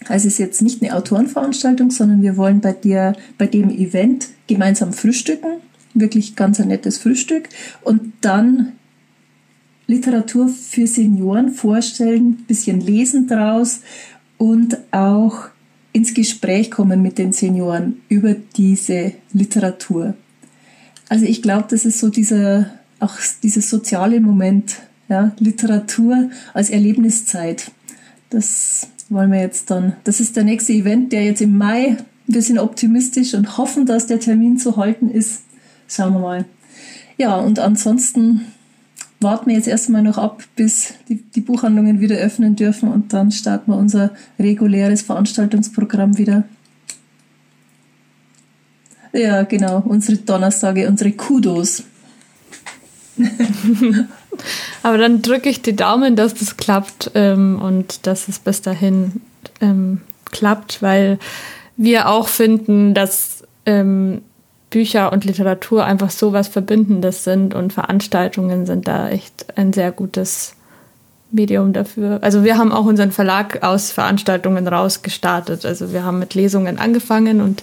Also 0.08 0.26
es 0.26 0.34
ist 0.34 0.38
jetzt 0.38 0.62
nicht 0.62 0.82
eine 0.82 0.94
Autorenveranstaltung, 0.94 1.90
sondern 1.90 2.22
wir 2.22 2.36
wollen 2.36 2.60
bei 2.60 2.72
dir, 2.72 3.14
bei 3.38 3.46
dem 3.46 3.70
Event 3.70 4.28
gemeinsam 4.46 4.92
frühstücken. 4.92 5.60
Wirklich 5.94 6.36
ganz 6.36 6.60
ein 6.60 6.68
nettes 6.68 6.98
Frühstück. 6.98 7.48
Und 7.82 8.12
dann 8.20 8.72
Literatur 9.86 10.48
für 10.48 10.86
Senioren 10.86 11.50
vorstellen, 11.50 12.44
bisschen 12.46 12.80
lesen 12.80 13.26
draus 13.26 13.80
und 14.38 14.78
auch 14.90 15.48
ins 15.92 16.14
Gespräch 16.14 16.70
kommen 16.70 17.02
mit 17.02 17.18
den 17.18 17.32
Senioren 17.32 18.00
über 18.08 18.34
diese 18.34 19.12
Literatur. 19.32 20.14
Also 21.08 21.26
ich 21.26 21.42
glaube, 21.42 21.66
das 21.70 21.84
ist 21.84 22.00
so 22.00 22.08
dieser, 22.08 22.70
auch 22.98 23.14
dieses 23.42 23.70
soziale 23.70 24.20
Moment, 24.20 24.76
ja, 25.08 25.32
Literatur 25.38 26.30
als 26.52 26.70
Erlebniszeit. 26.70 27.70
Das 28.30 28.88
wollen 29.08 29.30
wir 29.30 29.40
jetzt 29.40 29.70
dann, 29.70 29.94
das 30.04 30.20
ist 30.20 30.36
der 30.36 30.44
nächste 30.44 30.72
Event, 30.72 31.12
der 31.12 31.24
jetzt 31.24 31.40
im 31.40 31.56
Mai, 31.56 31.96
wir 32.26 32.42
sind 32.42 32.58
optimistisch 32.58 33.34
und 33.34 33.58
hoffen, 33.58 33.86
dass 33.86 34.06
der 34.06 34.20
Termin 34.20 34.58
zu 34.58 34.76
halten 34.76 35.10
ist. 35.10 35.42
Schauen 35.88 36.14
wir 36.14 36.20
mal. 36.20 36.44
Ja, 37.18 37.36
und 37.36 37.58
ansonsten 37.58 38.46
warten 39.20 39.46
wir 39.46 39.56
jetzt 39.56 39.68
erstmal 39.68 40.02
noch 40.02 40.18
ab, 40.18 40.42
bis 40.56 40.94
die, 41.08 41.16
die 41.16 41.40
Buchhandlungen 41.40 42.00
wieder 42.00 42.16
öffnen 42.16 42.56
dürfen 42.56 42.88
und 42.90 43.12
dann 43.12 43.30
starten 43.30 43.72
wir 43.72 43.76
unser 43.76 44.10
reguläres 44.38 45.02
Veranstaltungsprogramm 45.02 46.18
wieder. 46.18 46.44
Ja, 49.12 49.42
genau, 49.44 49.82
unsere 49.86 50.18
Donnerstage, 50.18 50.88
unsere 50.88 51.12
Kudos. 51.12 51.84
Aber 54.84 54.98
dann 54.98 55.22
drücke 55.22 55.48
ich 55.48 55.62
die 55.62 55.74
Daumen, 55.74 56.14
dass 56.14 56.34
das 56.34 56.58
klappt 56.58 57.12
ähm, 57.14 57.58
und 57.58 58.06
dass 58.06 58.28
es 58.28 58.38
bis 58.38 58.60
dahin 58.60 59.22
ähm, 59.62 60.02
klappt, 60.30 60.82
weil 60.82 61.18
wir 61.78 62.10
auch 62.10 62.28
finden, 62.28 62.92
dass 62.92 63.44
ähm, 63.64 64.20
Bücher 64.68 65.10
und 65.10 65.24
Literatur 65.24 65.86
einfach 65.86 66.10
so 66.10 66.34
was 66.34 66.48
Verbindendes 66.48 67.24
sind 67.24 67.54
und 67.54 67.72
Veranstaltungen 67.72 68.66
sind 68.66 68.86
da 68.86 69.08
echt 69.08 69.56
ein 69.56 69.72
sehr 69.72 69.90
gutes 69.90 70.54
Medium 71.30 71.72
dafür. 71.72 72.18
Also 72.20 72.44
wir 72.44 72.58
haben 72.58 72.70
auch 72.70 72.84
unseren 72.84 73.10
Verlag 73.10 73.62
aus 73.62 73.90
Veranstaltungen 73.90 74.68
rausgestartet. 74.68 75.64
Also 75.64 75.94
wir 75.94 76.04
haben 76.04 76.18
mit 76.18 76.34
Lesungen 76.34 76.78
angefangen 76.78 77.40
und 77.40 77.62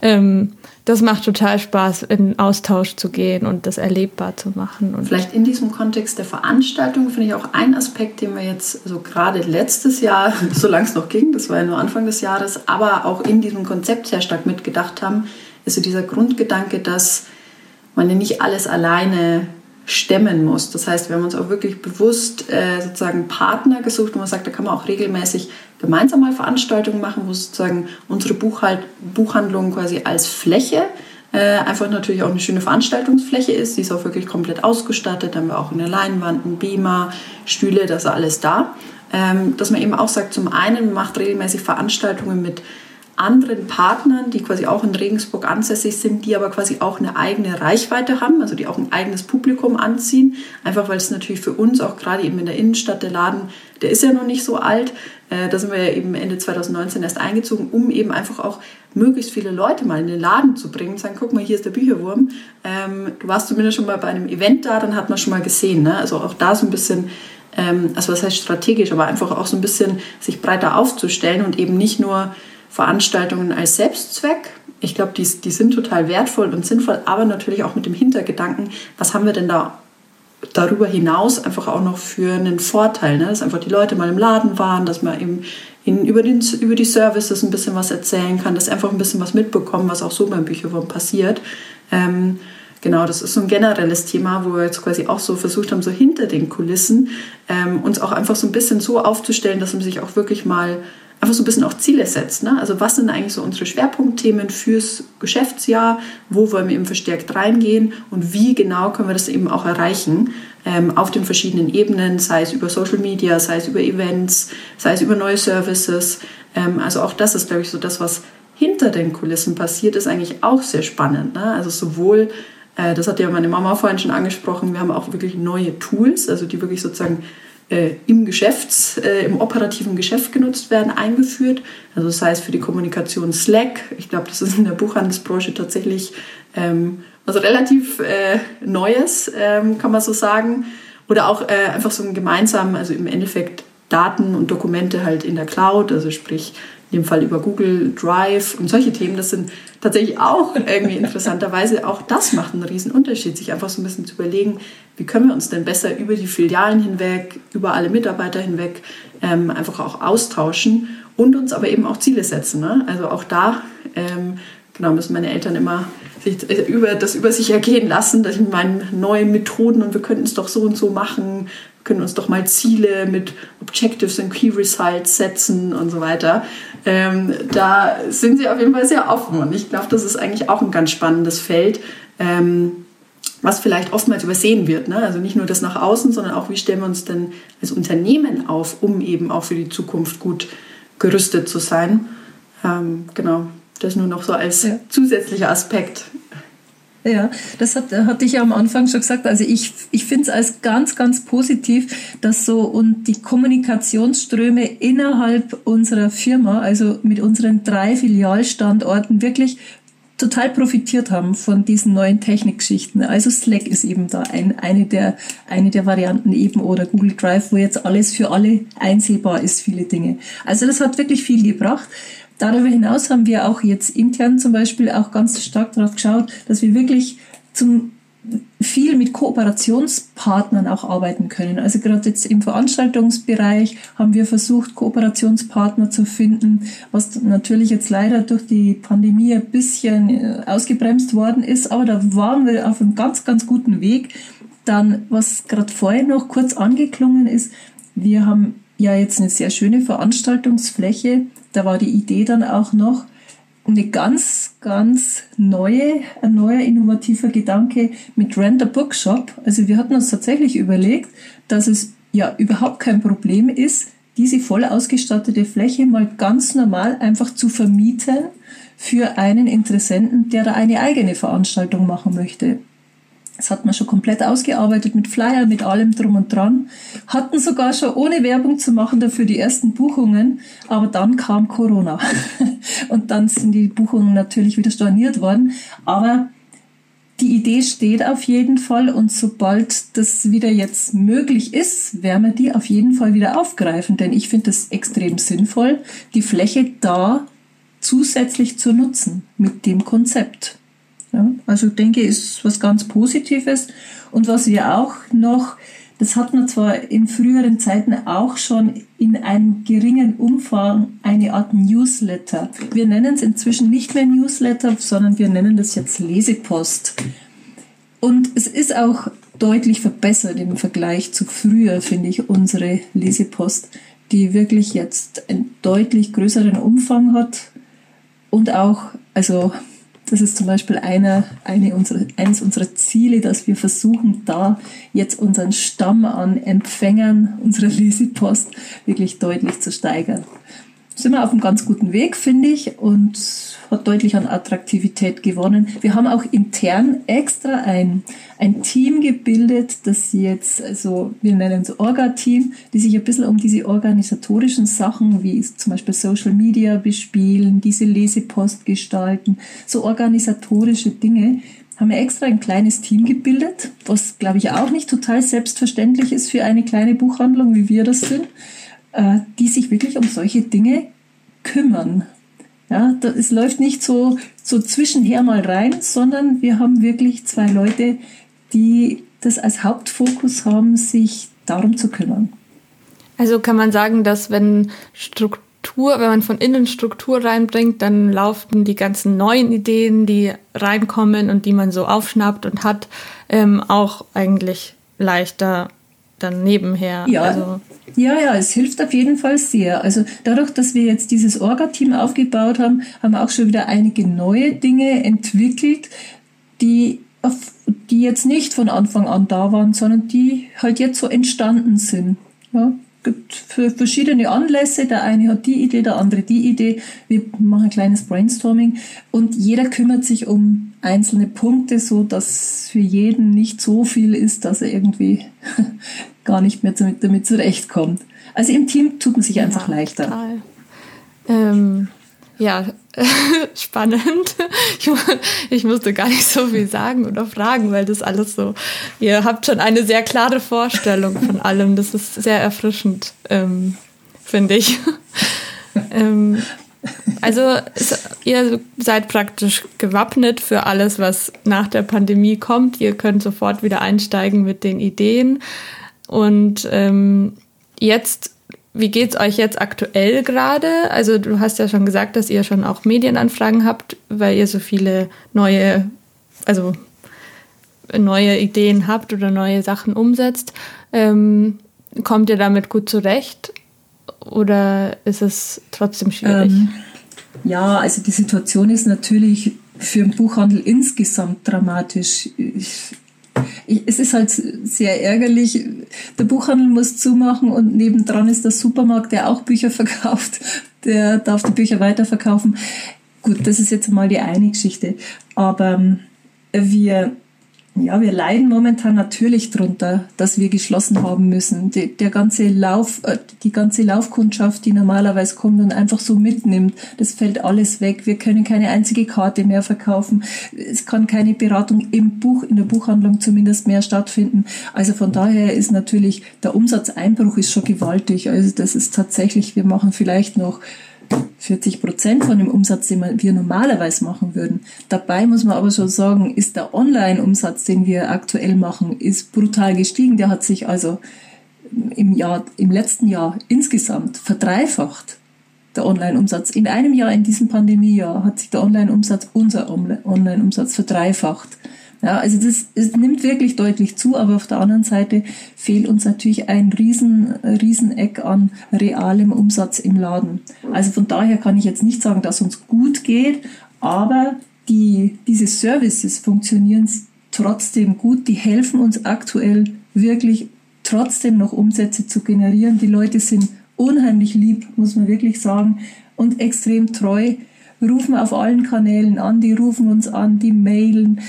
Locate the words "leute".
59.50-59.86, 83.68-83.94, 377.46-377.98, 562.88-563.20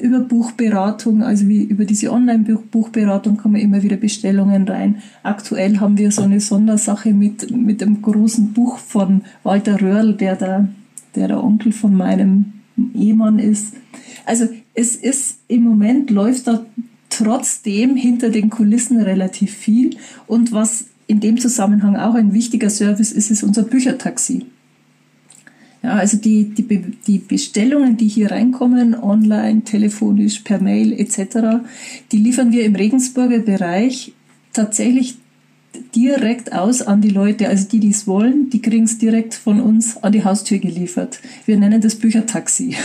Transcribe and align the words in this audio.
über 0.00 0.20
Buchberatung, 0.20 1.22
also 1.22 1.48
wie 1.48 1.62
über 1.62 1.84
diese 1.84 2.12
Online-Buchberatung 2.12 3.36
kommen 3.36 3.56
immer 3.56 3.82
wieder 3.82 3.96
Bestellungen 3.96 4.68
rein. 4.68 4.96
Aktuell 5.22 5.80
haben 5.80 5.98
wir 5.98 6.10
so 6.12 6.22
eine 6.22 6.40
Sondersache 6.40 7.12
mit, 7.12 7.50
mit 7.50 7.80
dem 7.80 8.02
großen 8.02 8.52
Buch 8.52 8.78
von 8.78 9.22
Walter 9.42 9.80
Röhrl, 9.80 10.14
der 10.14 10.36
der, 10.36 10.68
der 11.14 11.28
der 11.28 11.42
Onkel 11.42 11.72
von 11.72 11.94
meinem 11.96 12.52
Ehemann 12.94 13.38
ist. 13.38 13.74
Also 14.26 14.48
es 14.74 14.96
ist 14.96 15.38
im 15.48 15.62
Moment 15.62 16.10
läuft 16.10 16.48
da 16.48 16.64
trotzdem 17.08 17.96
hinter 17.96 18.30
den 18.30 18.50
Kulissen 18.50 19.00
relativ 19.00 19.52
viel 19.52 19.96
und 20.26 20.52
was 20.52 20.86
in 21.06 21.20
dem 21.20 21.38
Zusammenhang 21.38 21.96
auch 21.96 22.14
ein 22.14 22.32
wichtiger 22.32 22.70
Service 22.70 23.12
ist, 23.12 23.30
ist 23.30 23.42
unser 23.42 23.62
Büchertaxi. 23.62 24.46
Ja, 25.84 25.96
also 25.96 26.16
die, 26.16 26.44
die, 26.44 26.80
die 27.06 27.18
Bestellungen, 27.18 27.98
die 27.98 28.08
hier 28.08 28.30
reinkommen, 28.30 28.94
online, 28.94 29.64
telefonisch, 29.64 30.38
per 30.38 30.58
Mail 30.58 30.94
etc., 30.94 31.62
die 32.10 32.16
liefern 32.16 32.52
wir 32.52 32.64
im 32.64 32.74
Regensburger 32.74 33.40
Bereich 33.40 34.14
tatsächlich 34.54 35.18
direkt 35.94 36.54
aus 36.54 36.80
an 36.80 37.02
die 37.02 37.10
Leute. 37.10 37.50
Also 37.50 37.68
die, 37.68 37.80
die 37.80 37.90
es 37.90 38.06
wollen, 38.06 38.48
die 38.48 38.62
kriegen 38.62 38.84
es 38.84 38.96
direkt 38.96 39.34
von 39.34 39.60
uns 39.60 40.02
an 40.02 40.12
die 40.12 40.24
Haustür 40.24 40.58
geliefert. 40.58 41.20
Wir 41.44 41.58
nennen 41.58 41.82
das 41.82 41.96
Büchertaxi. 41.96 42.76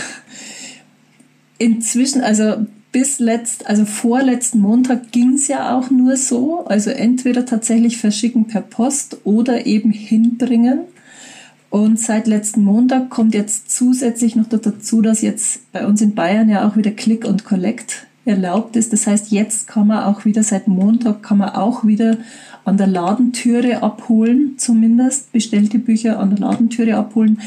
Inzwischen, 1.56 2.20
also 2.20 2.66
bis 2.92 3.18
letzt, 3.18 3.66
also 3.66 3.86
vorletzten 3.86 4.58
Montag 4.58 5.10
ging 5.10 5.36
es 5.36 5.48
ja 5.48 5.74
auch 5.74 5.90
nur 5.90 6.18
so. 6.18 6.66
Also 6.66 6.90
entweder 6.90 7.46
tatsächlich 7.46 7.96
verschicken 7.96 8.46
per 8.46 8.60
Post 8.60 9.22
oder 9.24 9.64
eben 9.64 9.90
hinbringen. 9.90 10.80
Und 11.70 12.00
seit 12.00 12.26
letzten 12.26 12.64
Montag 12.64 13.10
kommt 13.10 13.32
jetzt 13.32 13.70
zusätzlich 13.70 14.34
noch 14.34 14.48
dazu, 14.48 15.02
dass 15.02 15.22
jetzt 15.22 15.72
bei 15.72 15.86
uns 15.86 16.02
in 16.02 16.16
Bayern 16.16 16.50
ja 16.50 16.68
auch 16.68 16.76
wieder 16.76 16.90
Click 16.90 17.24
und 17.24 17.44
Collect 17.44 18.08
erlaubt 18.24 18.74
ist. 18.74 18.92
Das 18.92 19.06
heißt, 19.06 19.30
jetzt 19.30 19.68
kann 19.68 19.86
man 19.86 20.04
auch 20.04 20.24
wieder, 20.24 20.42
seit 20.42 20.66
Montag 20.66 21.22
kann 21.22 21.38
man 21.38 21.50
auch 21.50 21.86
wieder 21.86 22.18
an 22.64 22.76
der 22.76 22.88
Ladentüre 22.88 23.82
abholen, 23.82 24.54
zumindest 24.58 25.32
bestellte 25.32 25.78
Bücher 25.78 26.18
an 26.18 26.30
der 26.30 26.40
Ladentüre 26.40 26.96
abholen. 26.96 27.40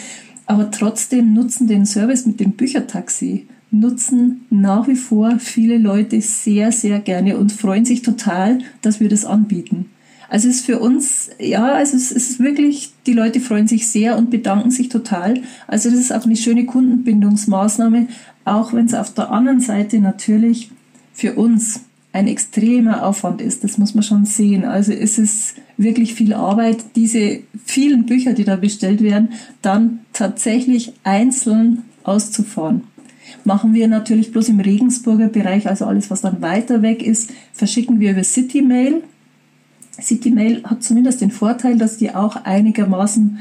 Aber 0.46 0.72
trotzdem 0.72 1.34
nutzen 1.34 1.68
den 1.68 1.86
Service 1.86 2.26
mit 2.26 2.40
dem 2.40 2.54
Büchertaxi, 2.54 3.48
nutzen 3.72 4.46
nach 4.50 4.88
wie 4.88 4.96
vor 4.96 5.38
viele 5.40 5.78
Leute 5.78 6.22
sehr, 6.22 6.72
sehr 6.72 7.00
gerne 7.00 7.38
und 7.38 7.52
freuen 7.52 7.86
sich 7.86 8.02
total, 8.02 8.60
dass 8.82 9.00
wir 9.00 9.10
das 9.10 9.26
anbieten. 9.26 9.90
Also 10.30 10.50
es 10.50 10.58
ist 10.58 10.66
für 10.66 10.80
uns, 10.80 11.30
ja, 11.40 11.74
also 11.74 11.96
es 11.96 12.12
ist 12.12 12.40
wirklich, 12.40 12.94
die 13.06 13.14
Leute 13.14 13.40
freuen 13.40 13.68
sich 13.68 13.88
sehr 13.88 14.18
und 14.18 14.30
bedanken 14.30 14.72
sich 14.72 14.90
total. 14.90 15.42
Also 15.68 15.90
das 15.90 16.00
ist 16.00 16.14
auch 16.14 16.26
eine 16.26 16.36
schöne 16.36 16.66
Kundenbindungsmaßnahme, 16.66 18.08
auch 18.46 18.74
wenn 18.74 18.86
es 18.86 18.94
auf 18.94 19.14
der 19.14 19.32
anderen 19.32 19.60
Seite 19.60 20.00
natürlich 20.00 20.72
für 21.14 21.34
uns 21.34 21.82
ein 22.14 22.28
extremer 22.28 23.06
Aufwand 23.06 23.42
ist. 23.42 23.64
Das 23.64 23.78
muss 23.78 23.96
man 23.96 24.04
schon 24.04 24.26
sehen. 24.26 24.66
Also 24.66 24.94
es 24.94 25.18
ist 25.18 25.56
wirklich 25.78 26.14
viel 26.14 26.34
Arbeit, 26.34 26.78
diese 26.96 27.40
vielen 27.66 28.06
Bücher, 28.06 28.34
die 28.34 28.44
da 28.44 28.56
bestellt 28.56 29.02
werden, 29.02 29.30
dann 29.62 30.00
tatsächlich 30.14 30.94
einzeln 31.04 31.84
auszufahren. 32.04 32.84
Machen 33.46 33.74
wir 33.74 33.88
natürlich 33.88 34.32
bloß 34.32 34.50
im 34.50 34.60
Regensburger 34.60 35.28
Bereich, 35.28 35.68
also 35.68 35.86
alles, 35.86 36.12
was 36.12 36.22
dann 36.22 36.42
weiter 36.42 36.82
weg 36.82 37.02
ist, 37.02 37.32
verschicken 37.52 38.00
wir 38.00 38.12
über 38.12 38.24
City 38.24 38.62
Mail. 38.62 39.02
CityMail 40.02 40.64
hat 40.64 40.84
zumindest 40.84 41.22
den 41.22 41.32
Vorteil, 41.32 41.78
dass 41.78 41.98
die 41.98 42.14
auch 42.14 42.36
einigermaßen, 42.36 43.40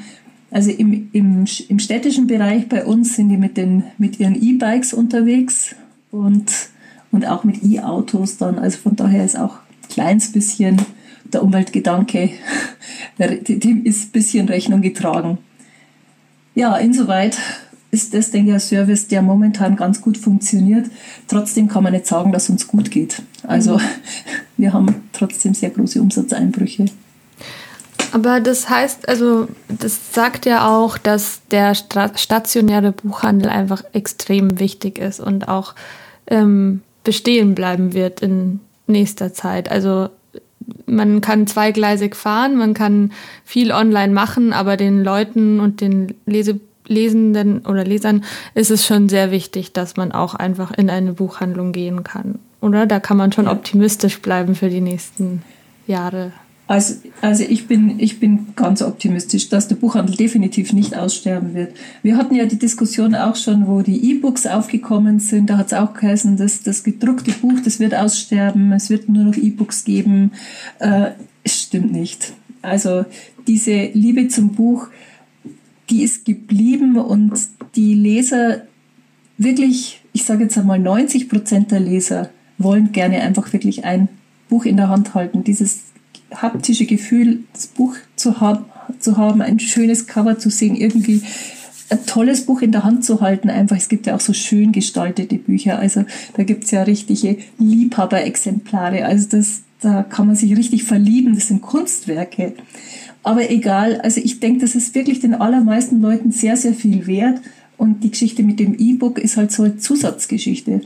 also 0.50 0.70
im, 0.70 1.08
im, 1.12 1.44
im 1.68 1.78
städtischen 1.78 2.26
Bereich 2.26 2.68
bei 2.68 2.84
uns 2.84 3.16
sind 3.16 3.30
die 3.30 3.36
mit, 3.36 3.56
den, 3.56 3.84
mit 3.98 4.20
ihren 4.20 4.40
E-Bikes 4.40 4.92
unterwegs 4.92 5.74
und, 6.10 6.52
und 7.10 7.26
auch 7.26 7.44
mit 7.44 7.62
E-Autos 7.64 8.36
dann. 8.36 8.58
Also 8.58 8.78
von 8.78 8.96
daher 8.96 9.24
ist 9.24 9.38
auch 9.38 9.54
ein 9.54 9.88
kleines 9.88 10.32
bisschen 10.32 10.80
der 11.24 11.42
Umweltgedanke, 11.42 12.30
dem 13.18 13.84
ist 13.84 14.08
ein 14.08 14.12
bisschen 14.12 14.48
Rechnung 14.48 14.82
getragen. 14.82 15.38
Ja, 16.54 16.76
insoweit 16.76 17.38
ist 17.92 18.14
das, 18.14 18.30
denke 18.30 18.48
ich, 18.48 18.54
ein 18.54 18.60
Service, 18.60 19.06
der 19.06 19.20
momentan 19.22 19.76
ganz 19.76 20.00
gut 20.00 20.16
funktioniert. 20.16 20.86
Trotzdem 21.28 21.68
kann 21.68 21.84
man 21.84 21.92
nicht 21.92 22.06
sagen, 22.06 22.32
dass 22.32 22.48
uns 22.48 22.66
gut 22.66 22.90
geht. 22.90 23.22
Also 23.46 23.76
mhm. 23.76 23.82
wir 24.56 24.72
haben 24.72 25.08
trotzdem 25.12 25.54
sehr 25.54 25.70
große 25.70 26.00
Umsatzeinbrüche. 26.00 26.86
Aber 28.12 28.40
das 28.40 28.68
heißt, 28.68 29.08
also 29.08 29.46
das 29.68 30.12
sagt 30.12 30.46
ja 30.46 30.68
auch, 30.68 30.98
dass 30.98 31.42
der 31.50 31.74
stationäre 31.74 32.92
Buchhandel 32.92 33.48
einfach 33.50 33.84
extrem 33.92 34.58
wichtig 34.58 34.98
ist 34.98 35.20
und 35.20 35.48
auch 35.48 35.74
ähm, 36.26 36.80
bestehen 37.04 37.54
bleiben 37.54 37.92
wird 37.92 38.20
in 38.20 38.60
nächster 38.86 39.34
Zeit. 39.34 39.70
Also 39.70 40.08
man 40.86 41.20
kann 41.20 41.46
zweigleisig 41.46 42.16
fahren, 42.16 42.56
man 42.56 42.72
kann 42.72 43.12
viel 43.44 43.70
online 43.72 44.12
machen, 44.12 44.52
aber 44.52 44.76
den 44.76 45.02
Leuten 45.02 45.60
und 45.60 45.80
den 45.80 46.14
Lese 46.24 46.60
Lesenden 46.86 47.60
oder 47.60 47.84
Lesern 47.84 48.24
ist 48.54 48.70
es 48.70 48.86
schon 48.86 49.08
sehr 49.08 49.30
wichtig, 49.30 49.72
dass 49.72 49.96
man 49.96 50.12
auch 50.12 50.34
einfach 50.34 50.72
in 50.72 50.90
eine 50.90 51.12
Buchhandlung 51.12 51.72
gehen 51.72 52.04
kann. 52.04 52.38
Oder? 52.60 52.86
Da 52.86 53.00
kann 53.00 53.16
man 53.16 53.32
schon 53.32 53.46
ja. 53.46 53.52
optimistisch 53.52 54.20
bleiben 54.20 54.54
für 54.54 54.70
die 54.70 54.80
nächsten 54.80 55.42
Jahre. 55.86 56.32
Also, 56.68 56.94
also 57.20 57.44
ich, 57.46 57.66
bin, 57.66 57.98
ich 57.98 58.20
bin 58.20 58.54
ganz 58.56 58.82
optimistisch, 58.82 59.48
dass 59.48 59.68
der 59.68 59.74
Buchhandel 59.74 60.16
definitiv 60.16 60.72
nicht 60.72 60.96
aussterben 60.96 61.54
wird. 61.54 61.74
Wir 62.02 62.16
hatten 62.16 62.34
ja 62.34 62.46
die 62.46 62.58
Diskussion 62.58 63.14
auch 63.14 63.36
schon, 63.36 63.66
wo 63.66 63.82
die 63.82 64.10
E-Books 64.10 64.46
aufgekommen 64.46 65.18
sind. 65.18 65.50
Da 65.50 65.58
hat 65.58 65.66
es 65.66 65.74
auch 65.74 65.92
geheißen, 65.92 66.36
dass 66.36 66.62
das 66.62 66.84
gedruckte 66.84 67.32
Buch, 67.32 67.58
das 67.64 67.80
wird 67.80 67.94
aussterben, 67.94 68.72
es 68.72 68.90
wird 68.90 69.08
nur 69.08 69.24
noch 69.24 69.34
E-Books 69.34 69.84
geben. 69.84 70.32
Äh, 70.78 71.10
es 71.44 71.62
stimmt 71.62 71.92
nicht. 71.92 72.32
Also 72.62 73.04
diese 73.46 73.88
Liebe 73.92 74.28
zum 74.28 74.50
Buch, 74.50 74.86
die 75.92 76.02
ist 76.02 76.24
geblieben 76.24 76.96
und 76.96 77.38
die 77.76 77.94
Leser 77.94 78.62
wirklich, 79.36 80.00
ich 80.12 80.24
sage 80.24 80.44
jetzt 80.44 80.56
einmal 80.56 80.78
90 80.78 81.28
Prozent 81.28 81.70
der 81.70 81.80
Leser 81.80 82.30
wollen 82.56 82.92
gerne 82.92 83.20
einfach 83.20 83.52
wirklich 83.52 83.84
ein 83.84 84.08
Buch 84.48 84.64
in 84.64 84.76
der 84.78 84.88
Hand 84.88 85.14
halten. 85.14 85.44
Dieses 85.44 85.84
haptische 86.34 86.86
Gefühl, 86.86 87.40
das 87.52 87.66
Buch 87.66 87.94
zu 88.16 88.40
haben, 88.40 88.64
zu 88.98 89.18
haben, 89.18 89.42
ein 89.42 89.58
schönes 89.58 90.06
Cover 90.06 90.38
zu 90.38 90.48
sehen, 90.48 90.76
irgendwie 90.76 91.22
ein 91.90 92.06
tolles 92.06 92.46
Buch 92.46 92.62
in 92.62 92.72
der 92.72 92.84
Hand 92.84 93.04
zu 93.04 93.20
halten. 93.20 93.50
Einfach, 93.50 93.76
es 93.76 93.90
gibt 93.90 94.06
ja 94.06 94.16
auch 94.16 94.20
so 94.20 94.32
schön 94.32 94.72
gestaltete 94.72 95.36
Bücher. 95.36 95.78
Also 95.78 96.04
da 96.34 96.42
gibt 96.42 96.64
es 96.64 96.70
ja 96.70 96.84
richtige 96.84 97.36
Liebhaberexemplare. 97.58 99.04
Also 99.04 99.28
das, 99.28 99.62
da 99.80 100.02
kann 100.02 100.26
man 100.26 100.36
sich 100.36 100.56
richtig 100.56 100.84
verlieben. 100.84 101.34
Das 101.34 101.48
sind 101.48 101.60
Kunstwerke. 101.60 102.54
Aber 103.22 103.50
egal, 103.50 104.00
also 104.00 104.20
ich 104.22 104.40
denke, 104.40 104.60
das 104.60 104.74
ist 104.74 104.94
wirklich 104.94 105.20
den 105.20 105.34
allermeisten 105.34 106.00
Leuten 106.00 106.32
sehr, 106.32 106.56
sehr 106.56 106.74
viel 106.74 107.06
wert. 107.06 107.40
Und 107.76 108.04
die 108.04 108.10
Geschichte 108.10 108.42
mit 108.42 108.60
dem 108.60 108.74
E-Book 108.78 109.18
ist 109.18 109.36
halt 109.36 109.52
so 109.52 109.62
eine 109.62 109.78
Zusatzgeschichte. 109.78 110.82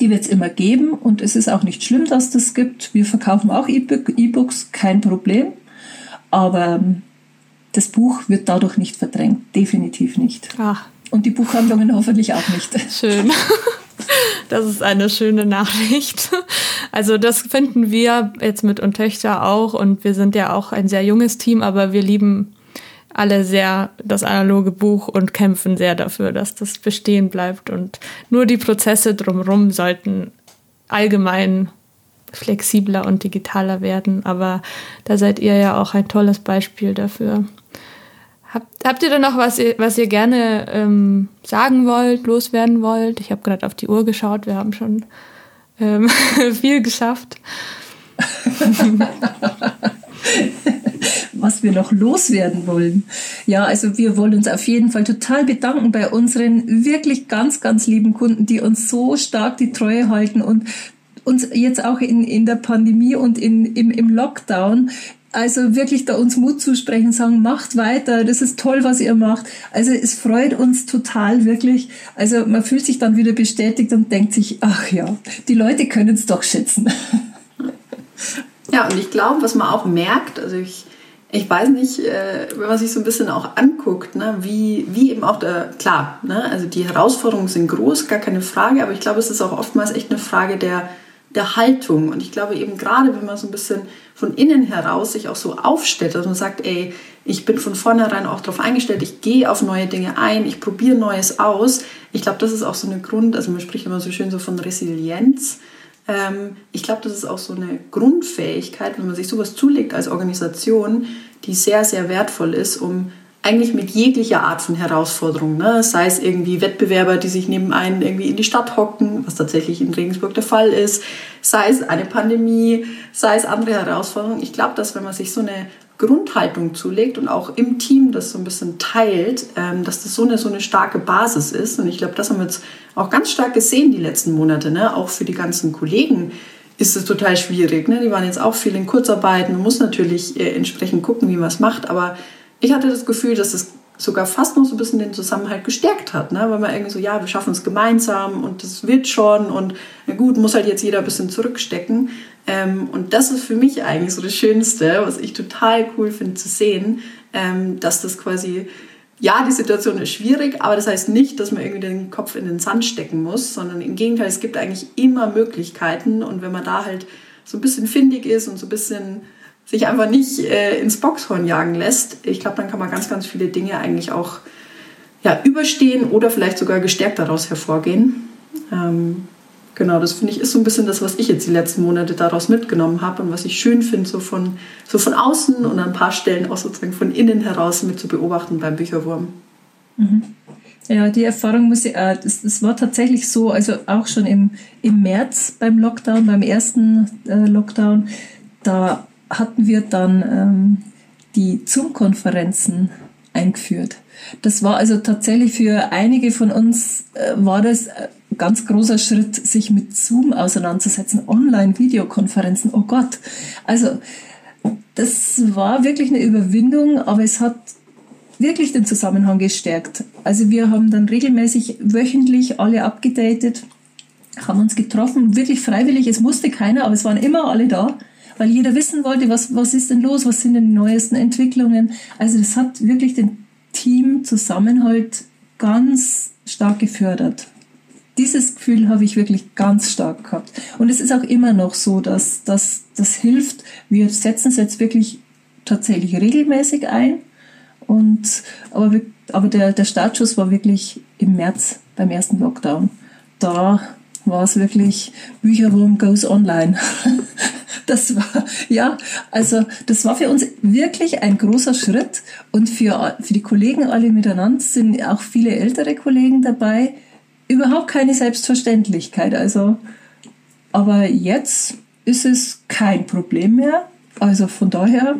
Die 0.00 0.10
wird 0.10 0.22
es 0.22 0.28
immer 0.28 0.48
geben 0.48 0.90
und 0.90 1.22
es 1.22 1.36
ist 1.36 1.48
auch 1.48 1.62
nicht 1.62 1.82
schlimm, 1.82 2.04
dass 2.04 2.30
das 2.30 2.54
gibt. 2.54 2.92
Wir 2.92 3.04
verkaufen 3.04 3.50
auch 3.50 3.68
E-Books, 3.68 4.70
kein 4.72 5.00
Problem. 5.00 5.52
Aber 6.30 6.76
ähm, 6.76 7.02
das 7.72 7.88
Buch 7.88 8.22
wird 8.28 8.48
dadurch 8.48 8.76
nicht 8.76 8.96
verdrängt, 8.96 9.54
definitiv 9.54 10.18
nicht. 10.18 10.48
Ach. 10.58 10.86
Und 11.10 11.24
die 11.24 11.30
Buchhandlungen 11.30 11.92
hoffentlich 11.94 12.34
auch 12.34 12.48
nicht. 12.48 12.74
Schön. 12.90 13.30
Das 14.48 14.64
ist 14.64 14.82
eine 14.82 15.10
schöne 15.10 15.46
Nachricht. 15.46 16.30
Also 16.92 17.18
das 17.18 17.42
finden 17.42 17.90
wir 17.90 18.32
jetzt 18.40 18.62
mit 18.62 18.80
und 18.80 18.96
Töchter 18.96 19.44
auch 19.44 19.74
und 19.74 20.04
wir 20.04 20.14
sind 20.14 20.34
ja 20.34 20.54
auch 20.54 20.72
ein 20.72 20.88
sehr 20.88 21.04
junges 21.04 21.36
Team, 21.36 21.62
aber 21.62 21.92
wir 21.92 22.02
lieben 22.02 22.54
alle 23.12 23.44
sehr 23.44 23.90
das 24.04 24.22
analoge 24.22 24.70
Buch 24.70 25.08
und 25.08 25.34
kämpfen 25.34 25.76
sehr 25.76 25.94
dafür, 25.94 26.32
dass 26.32 26.54
das 26.54 26.78
bestehen 26.78 27.30
bleibt 27.30 27.70
und 27.70 27.98
nur 28.30 28.46
die 28.46 28.58
Prozesse 28.58 29.14
drumherum 29.14 29.70
sollten 29.70 30.32
allgemein 30.88 31.70
flexibler 32.32 33.06
und 33.06 33.24
digitaler 33.24 33.80
werden, 33.80 34.24
aber 34.26 34.62
da 35.04 35.16
seid 35.16 35.38
ihr 35.38 35.56
ja 35.56 35.80
auch 35.80 35.94
ein 35.94 36.08
tolles 36.08 36.38
Beispiel 36.38 36.92
dafür. 36.94 37.44
Habt, 38.56 38.86
habt 38.86 39.02
ihr 39.02 39.10
denn 39.10 39.20
noch 39.20 39.36
was, 39.36 39.58
ihr, 39.58 39.74
was 39.76 39.98
ihr 39.98 40.06
gerne 40.06 40.64
ähm, 40.72 41.28
sagen 41.42 41.84
wollt, 41.84 42.26
loswerden 42.26 42.80
wollt? 42.80 43.20
Ich 43.20 43.30
habe 43.30 43.42
gerade 43.42 43.66
auf 43.66 43.74
die 43.74 43.86
Uhr 43.86 44.06
geschaut, 44.06 44.46
wir 44.46 44.54
haben 44.54 44.72
schon 44.72 45.04
ähm, 45.78 46.08
viel 46.54 46.80
geschafft. 46.80 47.36
was 51.34 51.62
wir 51.62 51.72
noch 51.72 51.92
loswerden 51.92 52.66
wollen. 52.66 53.04
Ja, 53.44 53.64
also 53.64 53.98
wir 53.98 54.16
wollen 54.16 54.32
uns 54.32 54.48
auf 54.48 54.66
jeden 54.66 54.90
Fall 54.90 55.04
total 55.04 55.44
bedanken 55.44 55.92
bei 55.92 56.08
unseren 56.08 56.82
wirklich 56.86 57.28
ganz, 57.28 57.60
ganz 57.60 57.86
lieben 57.86 58.14
Kunden, 58.14 58.46
die 58.46 58.62
uns 58.62 58.88
so 58.88 59.18
stark 59.18 59.58
die 59.58 59.72
Treue 59.72 60.08
halten 60.08 60.40
und 60.40 60.64
uns 61.24 61.46
jetzt 61.52 61.84
auch 61.84 62.00
in, 62.00 62.24
in 62.24 62.46
der 62.46 62.54
Pandemie 62.54 63.16
und 63.16 63.36
in, 63.36 63.76
im, 63.76 63.90
im 63.90 64.08
Lockdown 64.08 64.88
also 65.36 65.76
wirklich 65.76 66.06
da 66.06 66.16
uns 66.16 66.38
Mut 66.38 66.62
zusprechen, 66.62 67.12
sagen, 67.12 67.42
macht 67.42 67.76
weiter, 67.76 68.24
das 68.24 68.40
ist 68.40 68.58
toll, 68.58 68.84
was 68.84 69.00
ihr 69.00 69.14
macht. 69.14 69.44
Also 69.70 69.92
es 69.92 70.14
freut 70.14 70.58
uns 70.58 70.86
total 70.86 71.44
wirklich. 71.44 71.90
Also 72.14 72.46
man 72.46 72.64
fühlt 72.64 72.86
sich 72.86 72.98
dann 72.98 73.16
wieder 73.16 73.32
bestätigt 73.32 73.92
und 73.92 74.10
denkt 74.10 74.32
sich, 74.32 74.58
ach 74.62 74.90
ja, 74.90 75.14
die 75.46 75.54
Leute 75.54 75.88
können 75.88 76.14
es 76.14 76.26
doch 76.26 76.42
schätzen. 76.42 76.88
Ja, 78.72 78.86
und 78.86 78.98
ich 78.98 79.12
glaube, 79.12 79.42
was 79.42 79.54
man 79.54 79.68
auch 79.68 79.84
merkt, 79.84 80.40
also 80.40 80.56
ich, 80.56 80.86
ich 81.30 81.48
weiß 81.48 81.68
nicht, 81.68 82.00
äh, 82.00 82.48
wenn 82.56 82.66
man 82.66 82.76
sich 82.76 82.90
so 82.90 82.98
ein 82.98 83.04
bisschen 83.04 83.28
auch 83.28 83.56
anguckt, 83.56 84.16
ne, 84.16 84.38
wie, 84.40 84.86
wie 84.90 85.12
eben 85.12 85.22
auch 85.22 85.38
der, 85.38 85.70
klar, 85.78 86.18
ne, 86.22 86.50
also 86.50 86.66
die 86.66 86.84
Herausforderungen 86.84 87.46
sind 87.46 87.68
groß, 87.68 88.08
gar 88.08 88.18
keine 88.18 88.40
Frage, 88.40 88.82
aber 88.82 88.90
ich 88.90 88.98
glaube, 88.98 89.20
es 89.20 89.30
ist 89.30 89.40
auch 89.40 89.56
oftmals 89.56 89.92
echt 89.92 90.10
eine 90.10 90.18
Frage 90.18 90.56
der, 90.56 90.88
der 91.36 91.56
Haltung. 91.56 92.08
Und 92.08 92.22
ich 92.22 92.32
glaube 92.32 92.54
eben 92.54 92.76
gerade, 92.76 93.14
wenn 93.14 93.24
man 93.24 93.36
so 93.36 93.46
ein 93.46 93.52
bisschen 93.52 93.82
von 94.14 94.34
innen 94.34 94.62
heraus 94.64 95.12
sich 95.12 95.28
auch 95.28 95.36
so 95.36 95.56
aufstellt, 95.56 96.14
dass 96.14 96.26
man 96.26 96.34
sagt, 96.34 96.66
ey, 96.66 96.94
ich 97.24 97.44
bin 97.44 97.58
von 97.58 97.74
vornherein 97.74 98.26
auch 98.26 98.40
darauf 98.40 98.60
eingestellt, 98.60 99.02
ich 99.02 99.20
gehe 99.20 99.50
auf 99.50 99.62
neue 99.62 99.86
Dinge 99.86 100.16
ein, 100.16 100.46
ich 100.46 100.60
probiere 100.60 100.96
Neues 100.96 101.38
aus. 101.38 101.82
Ich 102.12 102.22
glaube, 102.22 102.38
das 102.38 102.52
ist 102.52 102.62
auch 102.62 102.74
so 102.74 102.88
eine 102.88 103.00
Grund, 103.00 103.36
also 103.36 103.50
man 103.50 103.60
spricht 103.60 103.86
immer 103.86 104.00
so 104.00 104.10
schön 104.10 104.30
so 104.30 104.38
von 104.38 104.58
Resilienz. 104.58 105.60
Ähm, 106.08 106.56
ich 106.72 106.82
glaube, 106.82 107.02
das 107.02 107.12
ist 107.12 107.24
auch 107.24 107.38
so 107.38 107.54
eine 107.54 107.78
Grundfähigkeit, 107.90 108.98
wenn 108.98 109.06
man 109.06 109.16
sich 109.16 109.28
sowas 109.28 109.54
zulegt 109.54 109.92
als 109.92 110.08
Organisation, 110.08 111.06
die 111.44 111.54
sehr, 111.54 111.84
sehr 111.84 112.08
wertvoll 112.08 112.54
ist, 112.54 112.76
um 112.76 113.12
eigentlich 113.46 113.74
mit 113.74 113.90
jeglicher 113.90 114.42
Art 114.42 114.60
von 114.60 114.74
Herausforderung, 114.74 115.56
ne? 115.56 115.84
sei 115.84 116.06
es 116.06 116.18
irgendwie 116.18 116.60
Wettbewerber, 116.60 117.16
die 117.16 117.28
sich 117.28 117.46
neben 117.46 117.72
einen 117.72 118.02
irgendwie 118.02 118.28
in 118.28 118.34
die 118.34 118.42
Stadt 118.42 118.76
hocken, 118.76 119.24
was 119.24 119.36
tatsächlich 119.36 119.80
in 119.80 119.94
Regensburg 119.94 120.34
der 120.34 120.42
Fall 120.42 120.70
ist, 120.70 121.04
sei 121.42 121.68
es 121.68 121.84
eine 121.84 122.06
Pandemie, 122.06 122.86
sei 123.12 123.36
es 123.36 123.44
andere 123.44 123.74
Herausforderungen. 123.74 124.42
Ich 124.42 124.52
glaube, 124.52 124.74
dass 124.74 124.96
wenn 124.96 125.04
man 125.04 125.12
sich 125.12 125.32
so 125.32 125.42
eine 125.42 125.68
Grundhaltung 125.96 126.74
zulegt 126.74 127.18
und 127.18 127.28
auch 127.28 127.56
im 127.56 127.78
Team 127.78 128.10
das 128.10 128.32
so 128.32 128.38
ein 128.38 128.44
bisschen 128.44 128.78
teilt, 128.78 129.46
ähm, 129.54 129.84
dass 129.84 130.02
das 130.02 130.16
so 130.16 130.24
eine, 130.24 130.38
so 130.38 130.48
eine 130.48 130.60
starke 130.60 130.98
Basis 130.98 131.52
ist. 131.52 131.78
Und 131.78 131.86
ich 131.86 131.98
glaube, 131.98 132.14
das 132.16 132.30
haben 132.30 132.38
wir 132.38 132.46
jetzt 132.46 132.64
auch 132.96 133.10
ganz 133.10 133.30
stark 133.30 133.54
gesehen 133.54 133.92
die 133.92 133.98
letzten 133.98 134.32
Monate, 134.32 134.72
ne? 134.72 134.96
auch 134.96 135.08
für 135.08 135.24
die 135.24 135.34
ganzen 135.34 135.70
Kollegen 135.70 136.32
ist 136.78 136.96
es 136.96 137.04
total 137.04 137.36
schwierig. 137.36 137.88
Ne? 137.88 138.00
Die 138.02 138.10
waren 138.10 138.24
jetzt 138.24 138.40
auch 138.40 138.54
viel 138.54 138.74
in 138.74 138.86
Kurzarbeiten. 138.86 139.54
Man 139.54 139.62
muss 139.62 139.78
natürlich 139.78 140.38
äh, 140.38 140.50
entsprechend 140.50 141.04
gucken, 141.04 141.28
wie 141.28 141.36
man 141.36 141.48
es 141.48 141.60
macht, 141.60 141.88
aber 141.88 142.16
ich 142.66 142.72
hatte 142.72 142.88
das 142.88 143.06
Gefühl, 143.06 143.36
dass 143.36 143.54
es 143.54 143.74
sogar 143.96 144.26
fast 144.26 144.56
noch 144.56 144.64
so 144.64 144.74
ein 144.74 144.76
bisschen 144.76 144.98
den 144.98 145.14
Zusammenhalt 145.14 145.64
gestärkt 145.64 146.12
hat, 146.12 146.32
ne? 146.32 146.46
weil 146.50 146.58
man 146.58 146.72
irgendwie 146.72 146.90
so, 146.90 146.98
ja, 146.98 147.20
wir 147.20 147.28
schaffen 147.28 147.52
es 147.52 147.62
gemeinsam 147.62 148.42
und 148.42 148.62
das 148.62 148.86
wird 148.86 149.06
schon 149.06 149.46
und 149.46 149.74
na 150.06 150.14
gut, 150.14 150.36
muss 150.36 150.54
halt 150.54 150.66
jetzt 150.66 150.82
jeder 150.82 150.98
ein 150.98 151.04
bisschen 151.04 151.30
zurückstecken. 151.30 152.10
Ähm, 152.48 152.88
und 152.90 153.12
das 153.12 153.30
ist 153.30 153.44
für 153.44 153.54
mich 153.54 153.84
eigentlich 153.84 154.14
so 154.14 154.20
das 154.20 154.34
Schönste, 154.34 155.00
was 155.04 155.16
ich 155.16 155.32
total 155.32 155.86
cool 155.96 156.10
finde 156.10 156.34
zu 156.34 156.48
sehen, 156.48 157.02
ähm, 157.32 157.78
dass 157.78 158.02
das 158.02 158.18
quasi, 158.18 158.68
ja, 159.20 159.44
die 159.46 159.52
Situation 159.52 159.98
ist 159.98 160.10
schwierig, 160.10 160.60
aber 160.60 160.74
das 160.74 160.88
heißt 160.88 161.08
nicht, 161.08 161.38
dass 161.38 161.52
man 161.52 161.62
irgendwie 161.62 161.80
den 161.80 162.10
Kopf 162.10 162.34
in 162.34 162.46
den 162.46 162.58
Sand 162.58 162.84
stecken 162.84 163.22
muss, 163.22 163.54
sondern 163.54 163.80
im 163.80 163.94
Gegenteil, 163.94 164.26
es 164.26 164.40
gibt 164.40 164.56
eigentlich 164.56 164.88
immer 164.96 165.28
Möglichkeiten 165.28 166.24
und 166.24 166.42
wenn 166.42 166.52
man 166.52 166.64
da 166.64 166.84
halt 166.84 167.06
so 167.44 167.58
ein 167.58 167.60
bisschen 167.60 167.86
findig 167.86 168.26
ist 168.26 168.48
und 168.48 168.58
so 168.58 168.66
ein 168.66 168.70
bisschen 168.70 169.22
sich 169.66 169.86
einfach 169.86 170.08
nicht 170.08 170.38
äh, 170.38 170.78
ins 170.78 170.98
Boxhorn 170.98 171.46
jagen 171.46 171.74
lässt, 171.74 172.18
ich 172.22 172.40
glaube, 172.40 172.56
dann 172.56 172.70
kann 172.70 172.78
man 172.78 172.90
ganz, 172.90 173.10
ganz 173.10 173.26
viele 173.26 173.48
Dinge 173.48 173.78
eigentlich 173.78 174.12
auch 174.12 174.38
ja, 175.24 175.40
überstehen 175.44 176.04
oder 176.10 176.30
vielleicht 176.30 176.56
sogar 176.56 176.78
gestärkt 176.78 177.18
daraus 177.18 177.50
hervorgehen. 177.50 178.28
Ähm, 178.72 179.26
genau, 179.74 179.98
das 179.98 180.12
finde 180.12 180.32
ich 180.32 180.40
ist 180.40 180.52
so 180.52 180.58
ein 180.58 180.64
bisschen 180.64 180.86
das, 180.86 181.02
was 181.02 181.16
ich 181.16 181.26
jetzt 181.26 181.48
die 181.48 181.52
letzten 181.52 181.82
Monate 181.82 182.14
daraus 182.14 182.48
mitgenommen 182.48 183.00
habe 183.00 183.24
und 183.24 183.32
was 183.32 183.44
ich 183.44 183.58
schön 183.58 183.82
finde, 183.82 184.08
so 184.08 184.20
von, 184.20 184.56
so 184.86 184.98
von 184.98 185.14
außen 185.14 185.56
und 185.56 185.78
an 185.80 185.88
ein 185.88 185.92
paar 185.92 186.12
Stellen 186.12 186.48
auch 186.50 186.56
sozusagen 186.56 186.92
von 186.92 187.12
innen 187.12 187.40
heraus 187.40 187.82
mit 187.82 187.98
zu 187.98 188.06
beobachten 188.06 188.60
beim 188.60 188.76
Bücherwurm. 188.76 189.28
Mhm. 189.96 190.22
Ja, 190.88 191.08
die 191.08 191.24
Erfahrung 191.24 191.62
muss 191.62 191.84
ich, 191.84 191.96
äh, 191.96 192.16
das, 192.22 192.42
das 192.42 192.62
war 192.62 192.76
tatsächlich 192.76 193.28
so, 193.28 193.50
also 193.50 193.74
auch 193.86 194.06
schon 194.06 194.26
im, 194.26 194.50
im 194.82 195.02
März 195.02 195.56
beim 195.58 195.78
Lockdown, 195.80 196.26
beim 196.26 196.42
ersten 196.42 197.10
äh, 197.26 197.46
Lockdown, 197.46 198.08
da 198.62 199.08
hatten 199.30 199.66
wir 199.66 199.80
dann 199.80 200.22
ähm, 200.22 200.76
die 201.34 201.62
Zoom-Konferenzen 201.64 202.90
eingeführt. 203.32 203.96
Das 204.42 204.62
war 204.62 204.76
also 204.76 204.96
tatsächlich 204.98 205.52
für 205.52 205.92
einige 205.92 206.30
von 206.30 206.50
uns 206.50 207.04
äh, 207.14 207.32
war 207.36 207.62
das 207.62 207.88
ein 207.88 208.38
ganz 208.38 208.66
großer 208.66 208.98
Schritt, 208.98 209.34
sich 209.34 209.70
mit 209.70 209.96
Zoom 209.96 210.32
auseinanderzusetzen, 210.32 211.22
Online-Videokonferenzen. 211.26 212.70
Oh 212.72 212.82
Gott. 212.82 213.18
Also, 213.64 213.98
das 214.94 215.54
war 215.54 215.84
wirklich 215.84 216.08
eine 216.10 216.22
Überwindung, 216.22 216.98
aber 216.98 217.22
es 217.22 217.40
hat 217.40 217.56
wirklich 218.38 218.72
den 218.72 218.86
Zusammenhang 218.86 219.38
gestärkt. 219.38 220.04
Also 220.24 220.50
wir 220.50 220.70
haben 220.70 220.90
dann 220.90 221.08
regelmäßig 221.08 221.76
wöchentlich 221.80 222.58
alle 222.60 222.84
abgedatet, 222.84 223.64
haben 224.46 224.60
uns 224.60 224.74
getroffen, 224.74 225.36
wirklich 225.36 225.60
freiwillig. 225.60 226.06
Es 226.06 226.20
musste 226.20 226.50
keiner, 226.50 226.84
aber 226.84 226.94
es 226.94 227.04
waren 227.04 227.16
immer 227.16 227.48
alle 227.48 227.68
da 227.68 227.98
weil 228.38 228.50
jeder 228.50 228.74
wissen 228.74 229.04
wollte, 229.04 229.28
was, 229.28 229.54
was 229.54 229.74
ist 229.74 229.90
denn 229.90 230.02
los, 230.02 230.26
was 230.26 230.42
sind 230.42 230.54
denn 230.54 230.68
die 230.68 230.74
neuesten 230.74 231.14
Entwicklungen. 231.14 231.92
Also 232.18 232.38
das 232.38 232.56
hat 232.56 232.84
wirklich 232.84 233.14
den 233.14 233.44
Teamzusammenhalt 233.72 235.24
ganz 235.58 236.32
stark 236.44 236.78
gefördert. 236.78 237.48
Dieses 238.18 238.54
Gefühl 238.54 238.88
habe 238.88 239.04
ich 239.04 239.16
wirklich 239.16 239.54
ganz 239.54 239.92
stark 239.92 240.24
gehabt. 240.24 240.52
Und 240.78 240.88
es 240.88 241.00
ist 241.00 241.12
auch 241.12 241.22
immer 241.22 241.52
noch 241.52 241.74
so, 241.74 242.00
dass, 242.00 242.44
dass 242.44 242.84
das 242.96 243.14
hilft. 243.14 243.64
Wir 243.90 244.08
setzen 244.08 244.48
es 244.48 244.56
jetzt 244.56 244.80
wirklich 244.80 245.18
tatsächlich 245.64 246.16
regelmäßig 246.16 246.88
ein. 246.88 247.18
Und, 247.86 248.42
aber 248.70 249.00
aber 249.32 249.48
der, 249.48 249.72
der 249.72 249.84
Startschuss 249.84 250.36
war 250.36 250.50
wirklich 250.50 251.00
im 251.18 251.36
März 251.36 251.80
beim 251.96 252.10
ersten 252.10 252.38
Lockdown. 252.38 252.90
Da 253.38 253.80
war 254.24 254.42
es 254.42 254.56
wirklich 254.56 255.12
Bücherwurm 255.42 255.98
goes 255.98 256.24
online. 256.24 256.78
Das 257.84 258.16
war, 258.16 258.44
ja, 258.68 258.96
also 259.30 259.64
das 259.86 260.04
war 260.04 260.16
für 260.16 260.28
uns 260.30 260.46
wirklich 260.62 261.22
ein 261.22 261.38
großer 261.38 261.74
Schritt 261.74 262.22
und 262.52 262.68
für, 262.68 263.16
für 263.20 263.34
die 263.34 263.42
Kollegen 263.42 263.84
alle 263.84 264.10
miteinander 264.10 264.60
sind 264.60 265.02
auch 265.06 265.20
viele 265.20 265.54
ältere 265.54 265.94
Kollegen 265.94 266.42
dabei. 266.42 266.94
Überhaupt 267.48 267.88
keine 267.88 268.14
Selbstverständlichkeit. 268.14 269.34
Also, 269.34 269.76
aber 270.72 271.06
jetzt 271.06 271.74
ist 272.04 272.24
es 272.24 272.62
kein 272.68 273.06
Problem 273.06 273.56
mehr. 273.56 273.88
Also 274.18 274.46
von 274.46 274.70
daher 274.70 275.16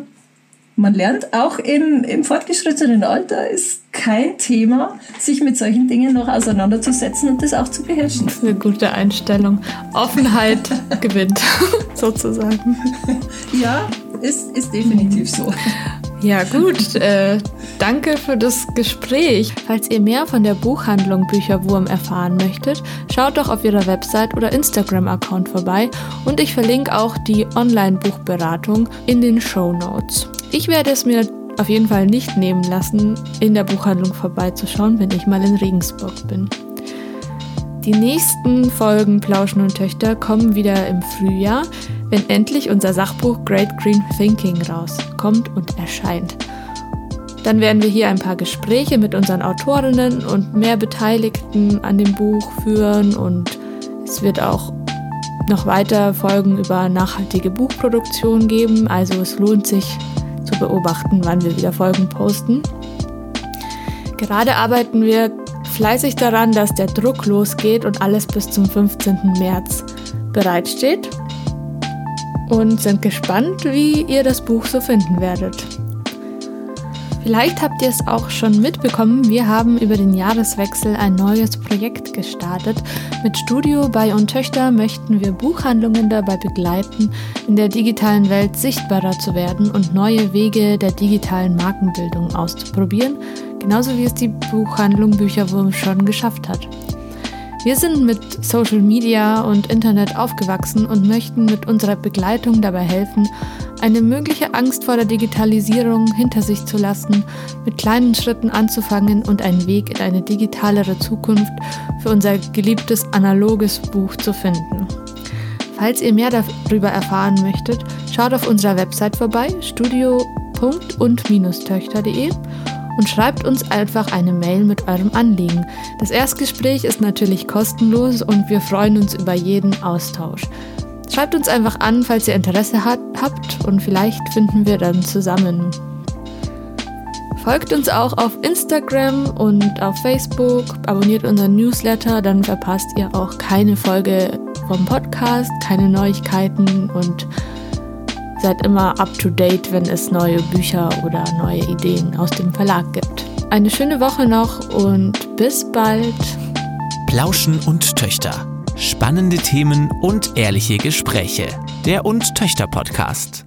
man 0.77 0.93
lernt 0.93 1.33
auch 1.33 1.57
im, 1.57 2.03
im 2.03 2.23
fortgeschrittenen 2.23 3.03
Alter 3.03 3.49
ist 3.49 3.91
kein 3.91 4.37
Thema, 4.37 4.99
sich 5.19 5.41
mit 5.41 5.57
solchen 5.57 5.87
Dingen 5.87 6.13
noch 6.13 6.27
auseinanderzusetzen 6.27 7.29
und 7.29 7.41
das 7.41 7.53
auch 7.53 7.67
zu 7.67 7.81
beherrschen. 7.81 8.31
Eine 8.41 8.53
gute 8.53 8.91
Einstellung. 8.91 9.59
Offenheit 9.93 10.69
gewinnt, 11.01 11.41
sozusagen. 11.95 12.77
Ja, 13.59 13.89
ist, 14.21 14.55
ist 14.55 14.71
definitiv 14.71 15.29
so. 15.29 15.51
Ja 16.21 16.43
gut, 16.43 16.95
äh, 16.95 17.37
danke 17.77 18.17
für 18.17 18.37
das 18.37 18.65
Gespräch. 18.73 19.53
Falls 19.67 19.89
ihr 19.91 20.01
mehr 20.01 20.25
von 20.25 20.43
der 20.43 20.55
Buchhandlung 20.55 21.27
Bücherwurm 21.27 21.85
erfahren 21.85 22.37
möchtet, 22.37 22.81
schaut 23.13 23.37
doch 23.37 23.49
auf 23.49 23.63
ihrer 23.63 23.85
Website 23.85 24.35
oder 24.35 24.51
Instagram-Account 24.51 25.49
vorbei 25.49 25.89
und 26.25 26.39
ich 26.39 26.55
verlinke 26.55 26.97
auch 26.97 27.15
die 27.27 27.45
Online-Buchberatung 27.55 28.89
in 29.05 29.21
den 29.21 29.39
Show 29.39 29.73
Notes. 29.73 30.27
Ich 30.51 30.67
werde 30.67 30.89
es 30.89 31.05
mir 31.05 31.27
auf 31.59 31.69
jeden 31.69 31.87
Fall 31.87 32.07
nicht 32.07 32.35
nehmen 32.35 32.63
lassen, 32.63 33.15
in 33.39 33.53
der 33.53 33.63
Buchhandlung 33.63 34.13
vorbeizuschauen, 34.13 34.99
wenn 34.99 35.11
ich 35.11 35.27
mal 35.27 35.43
in 35.43 35.55
Regensburg 35.55 36.27
bin. 36.27 36.49
Die 37.87 37.93
nächsten 37.93 38.69
Folgen 38.69 39.19
Plauschen 39.19 39.61
und 39.61 39.73
Töchter 39.75 40.15
kommen 40.15 40.53
wieder 40.53 40.87
im 40.87 41.01
Frühjahr 41.01 41.63
wenn 42.09 42.29
endlich 42.29 42.69
unser 42.69 42.93
Sachbuch 42.93 43.43
Great 43.45 43.69
Green 43.77 44.03
Thinking 44.17 44.61
rauskommt 44.63 45.55
und 45.55 45.77
erscheint. 45.77 46.37
Dann 47.43 47.59
werden 47.59 47.81
wir 47.81 47.89
hier 47.89 48.09
ein 48.09 48.19
paar 48.19 48.35
Gespräche 48.35 48.97
mit 48.97 49.15
unseren 49.15 49.41
Autorinnen 49.41 50.25
und 50.25 50.53
mehr 50.53 50.77
Beteiligten 50.77 51.83
an 51.83 51.97
dem 51.97 52.13
Buch 52.13 52.51
führen 52.63 53.15
und 53.15 53.57
es 54.03 54.21
wird 54.21 54.41
auch 54.41 54.73
noch 55.49 55.65
weiter 55.65 56.13
Folgen 56.13 56.57
über 56.57 56.89
nachhaltige 56.89 57.49
Buchproduktion 57.49 58.47
geben, 58.47 58.87
also 58.87 59.21
es 59.21 59.39
lohnt 59.39 59.65
sich 59.65 59.85
zu 60.43 60.59
beobachten, 60.59 61.21
wann 61.23 61.41
wir 61.41 61.55
wieder 61.55 61.71
Folgen 61.71 62.09
posten. 62.09 62.61
Gerade 64.17 64.55
arbeiten 64.55 65.03
wir 65.03 65.31
fleißig 65.77 66.15
daran, 66.15 66.51
dass 66.51 66.73
der 66.73 66.87
Druck 66.87 67.27
losgeht 67.27 67.85
und 67.85 68.01
alles 68.01 68.25
bis 68.25 68.49
zum 68.49 68.65
15. 68.65 69.35
März 69.37 69.83
bereitsteht 70.33 71.07
und 72.49 72.81
sind 72.81 73.03
gespannt, 73.03 73.63
wie 73.63 74.01
ihr 74.01 74.23
das 74.23 74.43
Buch 74.43 74.65
so 74.65 74.81
finden 74.81 75.21
werdet. 75.21 75.63
Vielleicht 77.21 77.61
habt 77.61 77.79
ihr 77.83 77.89
es 77.89 78.07
auch 78.07 78.31
schon 78.31 78.59
mitbekommen, 78.59 79.29
wir 79.29 79.47
haben 79.47 79.77
über 79.77 79.97
den 79.97 80.15
Jahreswechsel 80.15 80.95
ein 80.95 81.13
neues 81.13 81.57
Projekt 81.57 82.13
gestartet. 82.13 82.81
Mit 83.21 83.37
Studio 83.37 83.87
bei 83.87 84.15
und 84.15 84.31
Töchter 84.31 84.71
möchten 84.71 85.19
wir 85.19 85.31
Buchhandlungen 85.31 86.09
dabei 86.09 86.37
begleiten, 86.37 87.11
in 87.47 87.55
der 87.55 87.69
digitalen 87.69 88.29
Welt 88.29 88.55
sichtbarer 88.55 89.11
zu 89.19 89.35
werden 89.35 89.69
und 89.69 89.93
neue 89.93 90.33
Wege 90.33 90.79
der 90.79 90.91
digitalen 90.91 91.55
Markenbildung 91.55 92.33
auszuprobieren, 92.33 93.17
genauso 93.59 93.97
wie 93.97 94.05
es 94.05 94.13
die 94.13 94.27
Buchhandlung 94.27 95.11
Bücherwurm 95.11 95.71
schon 95.71 96.05
geschafft 96.05 96.49
hat. 96.49 96.67
Wir 97.63 97.75
sind 97.75 98.05
mit 98.05 98.45
Social 98.45 98.79
Media 98.79 99.41
und 99.41 99.71
Internet 99.71 100.15
aufgewachsen 100.15 100.85
und 100.85 101.05
möchten 101.05 101.45
mit 101.45 101.67
unserer 101.67 101.97
Begleitung 101.97 102.61
dabei 102.61 102.83
helfen, 102.83 103.27
eine 103.81 104.01
mögliche 104.01 104.53
Angst 104.53 104.85
vor 104.85 104.95
der 104.95 105.03
Digitalisierung 105.05 106.07
hinter 106.15 106.41
sich 106.41 106.65
zu 106.65 106.77
lassen, 106.77 107.23
mit 107.65 107.77
kleinen 107.77 108.15
Schritten 108.15 108.49
anzufangen 108.49 109.23
und 109.23 109.41
einen 109.41 109.67
Weg 109.67 109.89
in 109.89 109.99
eine 110.01 110.21
digitalere 110.21 110.97
Zukunft 110.99 111.51
für 112.01 112.09
unser 112.09 112.37
geliebtes 112.37 113.05
analoges 113.11 113.79
Buch 113.79 114.15
zu 114.15 114.31
finden. 114.33 114.87
Falls 115.77 116.01
ihr 116.01 116.13
mehr 116.13 116.29
darüber 116.29 116.87
erfahren 116.87 117.35
möchtet, 117.41 117.83
schaut 118.15 118.33
auf 118.33 118.47
unserer 118.47 118.77
Website 118.77 119.17
vorbei, 119.17 119.49
studio.und-töchter.de 119.61 122.31
und 122.97 123.07
schreibt 123.07 123.45
uns 123.47 123.69
einfach 123.71 124.11
eine 124.11 124.33
Mail 124.33 124.63
mit 124.63 124.87
eurem 124.87 125.11
Anliegen. 125.13 125.65
Das 125.99 126.11
Erstgespräch 126.11 126.83
ist 126.83 126.99
natürlich 126.99 127.47
kostenlos 127.47 128.21
und 128.21 128.49
wir 128.49 128.59
freuen 128.59 128.97
uns 128.97 129.13
über 129.13 129.33
jeden 129.33 129.81
Austausch. 129.83 130.41
Schreibt 131.13 131.35
uns 131.35 131.47
einfach 131.47 131.79
an, 131.79 132.03
falls 132.03 132.27
ihr 132.27 132.35
Interesse 132.35 132.83
hat, 132.83 132.99
habt 133.21 133.65
und 133.65 133.81
vielleicht 133.81 134.21
finden 134.33 134.65
wir 134.65 134.77
dann 134.77 135.01
zusammen. 135.01 135.71
Folgt 137.43 137.71
uns 137.71 137.87
auch 137.87 138.17
auf 138.17 138.37
Instagram 138.41 139.29
und 139.37 139.81
auf 139.81 139.97
Facebook, 140.01 140.65
abonniert 140.85 141.23
unseren 141.23 141.55
Newsletter, 141.55 142.21
dann 142.21 142.43
verpasst 142.43 142.87
ihr 142.97 143.09
auch 143.15 143.37
keine 143.37 143.77
Folge 143.77 144.37
vom 144.67 144.83
Podcast, 144.83 145.49
keine 145.63 145.87
Neuigkeiten 145.87 146.89
und 146.89 147.25
Seid 148.41 148.63
immer 148.65 148.99
up 148.99 149.17
to 149.17 149.29
date, 149.29 149.71
wenn 149.71 149.85
es 149.89 150.11
neue 150.11 150.41
Bücher 150.43 150.89
oder 151.03 151.23
neue 151.39 151.63
Ideen 151.65 152.15
aus 152.17 152.29
dem 152.31 152.53
Verlag 152.53 152.91
gibt. 152.93 153.25
Eine 153.49 153.69
schöne 153.69 153.99
Woche 153.99 154.27
noch 154.27 154.69
und 154.73 155.35
bis 155.37 155.69
bald. 155.71 156.13
Plauschen 157.07 157.59
und 157.65 157.95
Töchter. 157.95 158.45
Spannende 158.75 159.37
Themen 159.37 159.89
und 160.01 160.37
ehrliche 160.37 160.77
Gespräche. 160.77 161.47
Der 161.85 162.05
und 162.05 162.35
Töchter 162.35 162.67
Podcast. 162.67 163.46